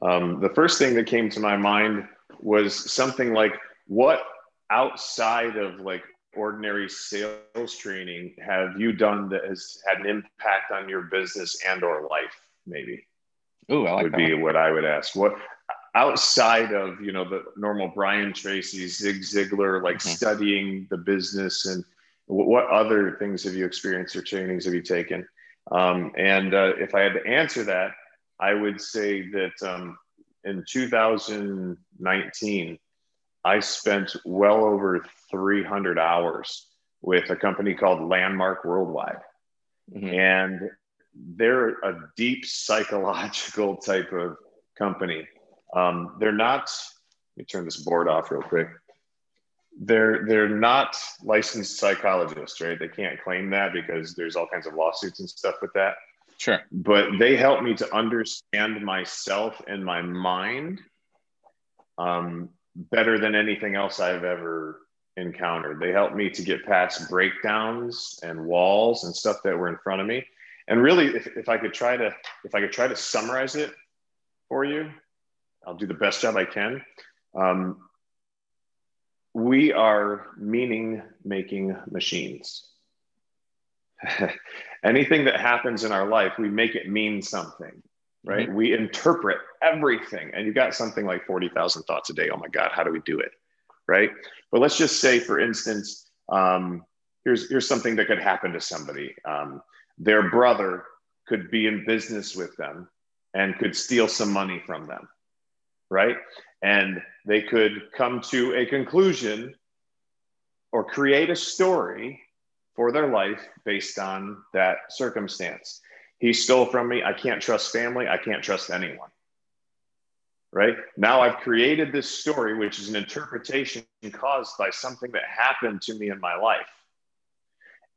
Um, 0.00 0.40
the 0.40 0.50
first 0.50 0.78
thing 0.78 0.94
that 0.94 1.06
came 1.06 1.28
to 1.30 1.40
my 1.40 1.56
mind 1.56 2.06
was 2.40 2.92
something 2.92 3.32
like, 3.32 3.54
what 3.86 4.22
outside 4.70 5.56
of 5.56 5.80
like 5.80 6.02
ordinary 6.34 6.88
sales 6.88 7.76
training 7.76 8.34
have 8.44 8.80
you 8.80 8.92
done 8.92 9.28
that 9.28 9.44
has 9.44 9.78
had 9.88 10.00
an 10.00 10.06
impact 10.06 10.72
on 10.72 10.88
your 10.88 11.02
business 11.02 11.62
and 11.66 11.82
or 11.82 12.08
life? 12.08 12.40
Maybe. 12.66 13.06
Oh, 13.68 13.84
I 13.84 13.92
like 13.92 13.96
that 13.96 14.12
would 14.12 14.16
be 14.16 14.34
one. 14.34 14.42
what 14.42 14.56
I 14.56 14.70
would 14.70 14.84
ask. 14.84 15.14
What 15.14 15.34
outside 15.94 16.72
of 16.72 17.00
you 17.00 17.12
know 17.12 17.28
the 17.28 17.44
normal 17.56 17.88
Brian 17.88 18.32
Tracy, 18.32 18.88
Zig 18.88 19.22
Ziglar, 19.22 19.82
like 19.82 19.98
mm-hmm. 19.98 20.08
studying 20.08 20.86
the 20.90 20.96
business 20.96 21.66
and 21.66 21.84
what 22.26 22.66
other 22.68 23.16
things 23.18 23.44
have 23.44 23.54
you 23.54 23.66
experienced 23.66 24.16
or 24.16 24.22
trainings 24.22 24.64
have 24.64 24.74
you 24.74 24.82
taken? 24.82 25.26
Um, 25.70 26.12
and 26.16 26.54
uh, 26.54 26.72
if 26.78 26.94
I 26.94 27.00
had 27.00 27.14
to 27.14 27.26
answer 27.26 27.64
that, 27.64 27.92
I 28.40 28.54
would 28.54 28.80
say 28.80 29.28
that 29.30 29.62
um, 29.62 29.98
in 30.44 30.64
2019, 30.68 32.78
I 33.44 33.60
spent 33.60 34.14
well 34.24 34.64
over 34.64 35.04
300 35.30 35.98
hours 35.98 36.68
with 37.00 37.30
a 37.30 37.36
company 37.36 37.74
called 37.74 38.08
Landmark 38.08 38.64
Worldwide. 38.64 39.18
Mm-hmm. 39.92 40.08
And 40.08 40.70
they're 41.14 41.70
a 41.80 42.08
deep 42.16 42.46
psychological 42.46 43.76
type 43.84 44.12
of 44.12 44.36
company. 44.78 45.26
Um, 45.74 46.16
they're 46.20 46.32
not, 46.32 46.70
let 47.36 47.42
me 47.42 47.44
turn 47.44 47.64
this 47.64 47.82
board 47.82 48.08
off 48.08 48.30
real 48.30 48.42
quick. 48.42 48.68
They're, 49.80 50.24
they're 50.26 50.48
not 50.48 50.96
licensed 51.24 51.78
psychologists, 51.78 52.60
right? 52.60 52.78
They 52.78 52.88
can't 52.88 53.20
claim 53.22 53.50
that 53.50 53.72
because 53.72 54.14
there's 54.14 54.36
all 54.36 54.46
kinds 54.46 54.66
of 54.66 54.74
lawsuits 54.74 55.20
and 55.20 55.28
stuff 55.28 55.56
with 55.62 55.72
that. 55.74 55.94
Sure. 56.36 56.60
But 56.70 57.18
they 57.18 57.36
help 57.36 57.62
me 57.62 57.74
to 57.74 57.94
understand 57.94 58.82
myself 58.84 59.60
and 59.66 59.84
my 59.84 60.02
mind 60.02 60.80
um, 61.98 62.50
better 62.74 63.18
than 63.18 63.34
anything 63.34 63.74
else 63.74 64.00
I've 64.00 64.24
ever 64.24 64.80
encountered. 65.16 65.80
They 65.80 65.92
helped 65.92 66.14
me 66.14 66.30
to 66.30 66.42
get 66.42 66.64
past 66.64 67.08
breakdowns 67.08 68.18
and 68.22 68.46
walls 68.46 69.04
and 69.04 69.14
stuff 69.14 69.38
that 69.44 69.56
were 69.56 69.68
in 69.68 69.76
front 69.84 70.00
of 70.00 70.06
me. 70.06 70.24
And 70.68 70.82
really, 70.82 71.08
if, 71.08 71.26
if 71.26 71.48
I 71.48 71.58
could 71.58 71.74
try 71.74 71.96
to, 71.96 72.14
if 72.44 72.54
I 72.54 72.60
could 72.60 72.72
try 72.72 72.88
to 72.88 72.96
summarize 72.96 73.56
it 73.56 73.72
for 74.48 74.64
you, 74.64 74.90
I'll 75.66 75.74
do 75.74 75.86
the 75.86 75.94
best 75.94 76.20
job 76.20 76.36
I 76.36 76.44
can. 76.44 76.82
Um, 77.34 77.78
we 79.34 79.72
are 79.72 80.26
meaning 80.36 81.02
making 81.24 81.76
machines. 81.90 82.68
anything 84.84 85.24
that 85.26 85.40
happens 85.40 85.84
in 85.84 85.92
our 85.92 86.06
life, 86.06 86.34
we 86.38 86.48
make 86.48 86.74
it 86.74 86.88
mean 86.88 87.22
something, 87.22 87.82
right? 88.24 88.46
Mm-hmm. 88.46 88.56
We 88.56 88.72
interpret 88.72 89.38
everything. 89.62 90.30
And 90.34 90.46
you've 90.46 90.54
got 90.54 90.74
something 90.74 91.06
like 91.06 91.26
40,000 91.26 91.82
thoughts 91.84 92.10
a 92.10 92.14
day. 92.14 92.30
Oh 92.30 92.36
my 92.36 92.48
God, 92.48 92.70
how 92.72 92.82
do 92.82 92.90
we 92.90 93.00
do 93.00 93.18
it? 93.20 93.32
Right. 93.88 94.10
But 94.50 94.60
let's 94.60 94.78
just 94.78 95.00
say, 95.00 95.18
for 95.18 95.40
instance, 95.40 96.08
um, 96.28 96.84
here's, 97.24 97.48
here's 97.48 97.68
something 97.68 97.96
that 97.96 98.06
could 98.06 98.20
happen 98.20 98.52
to 98.52 98.60
somebody. 98.60 99.14
Um, 99.24 99.62
their 99.98 100.30
brother 100.30 100.84
could 101.26 101.50
be 101.50 101.66
in 101.66 101.84
business 101.86 102.34
with 102.34 102.56
them 102.56 102.88
and 103.34 103.58
could 103.58 103.76
steal 103.76 104.08
some 104.08 104.32
money 104.32 104.62
from 104.66 104.86
them. 104.86 105.08
Right. 105.90 106.16
And 106.62 107.02
they 107.26 107.42
could 107.42 107.88
come 107.96 108.20
to 108.30 108.54
a 108.54 108.66
conclusion 108.66 109.54
or 110.72 110.84
create 110.84 111.30
a 111.30 111.36
story 111.36 112.20
for 112.74 112.92
their 112.92 113.08
life 113.08 113.40
based 113.64 113.98
on 113.98 114.38
that 114.54 114.78
circumstance. 114.90 115.80
He 116.18 116.32
stole 116.32 116.66
from 116.66 116.88
me. 116.88 117.02
I 117.02 117.12
can't 117.12 117.42
trust 117.42 117.72
family. 117.72 118.08
I 118.08 118.16
can't 118.16 118.42
trust 118.42 118.70
anyone. 118.70 119.10
Right 120.52 120.76
now, 120.98 121.22
I've 121.22 121.38
created 121.38 121.92
this 121.92 122.08
story, 122.08 122.54
which 122.54 122.78
is 122.78 122.90
an 122.90 122.96
interpretation 122.96 123.84
caused 124.12 124.58
by 124.58 124.68
something 124.68 125.10
that 125.12 125.22
happened 125.24 125.80
to 125.82 125.94
me 125.94 126.10
in 126.10 126.20
my 126.20 126.36
life. 126.36 126.66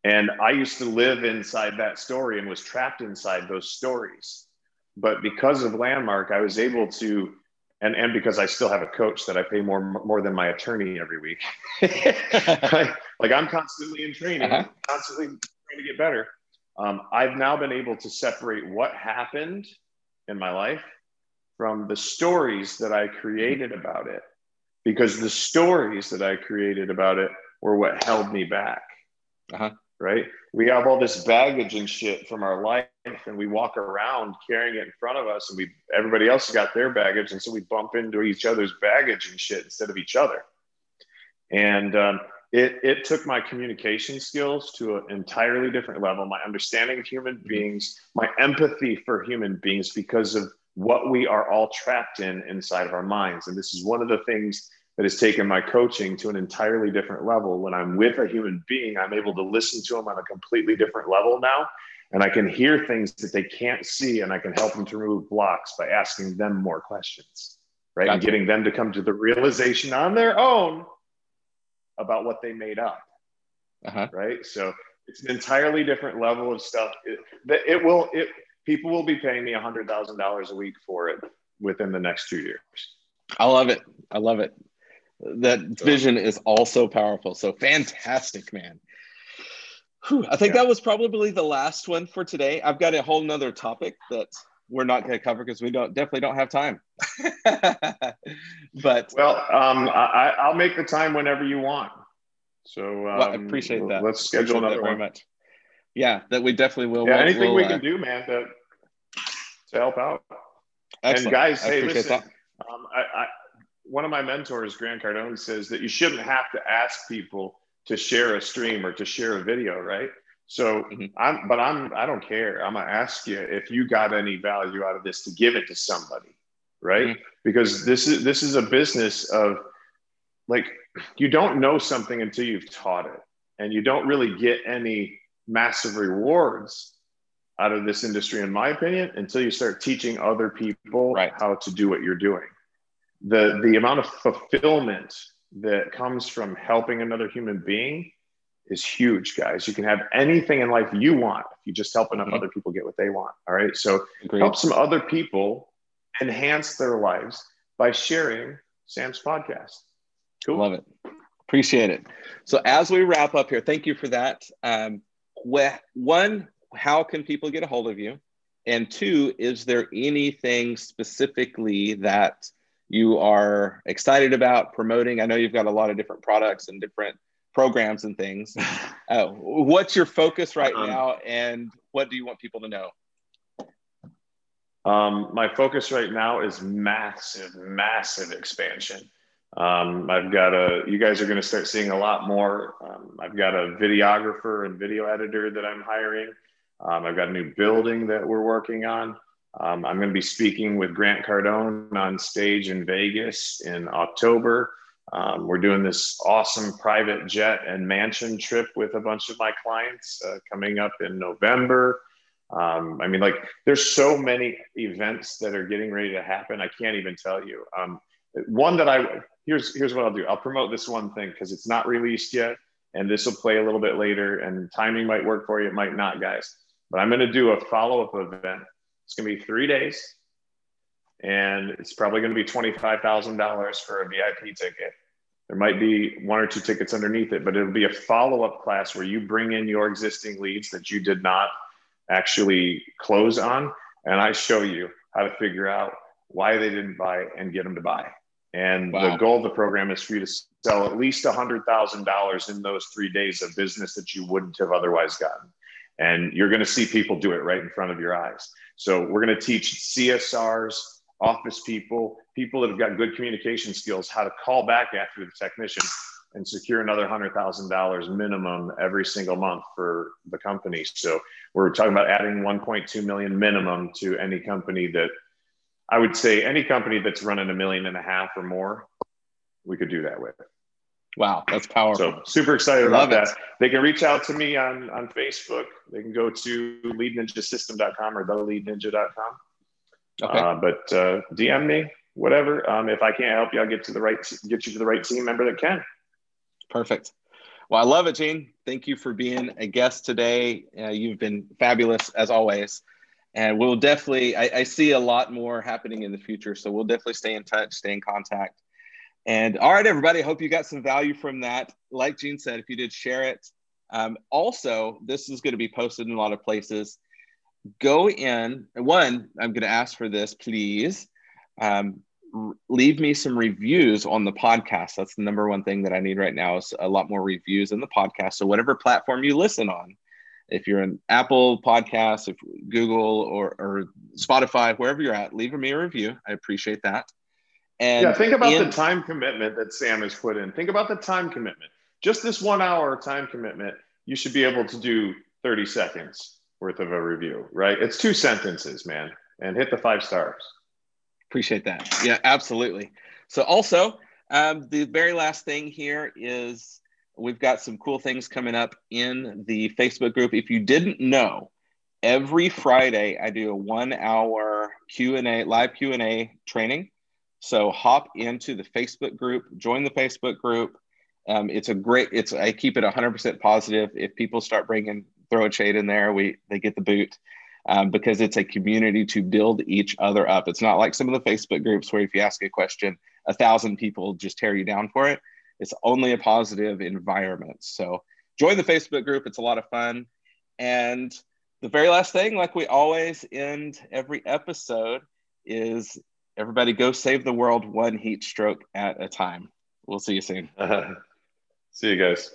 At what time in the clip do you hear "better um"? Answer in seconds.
15.97-17.01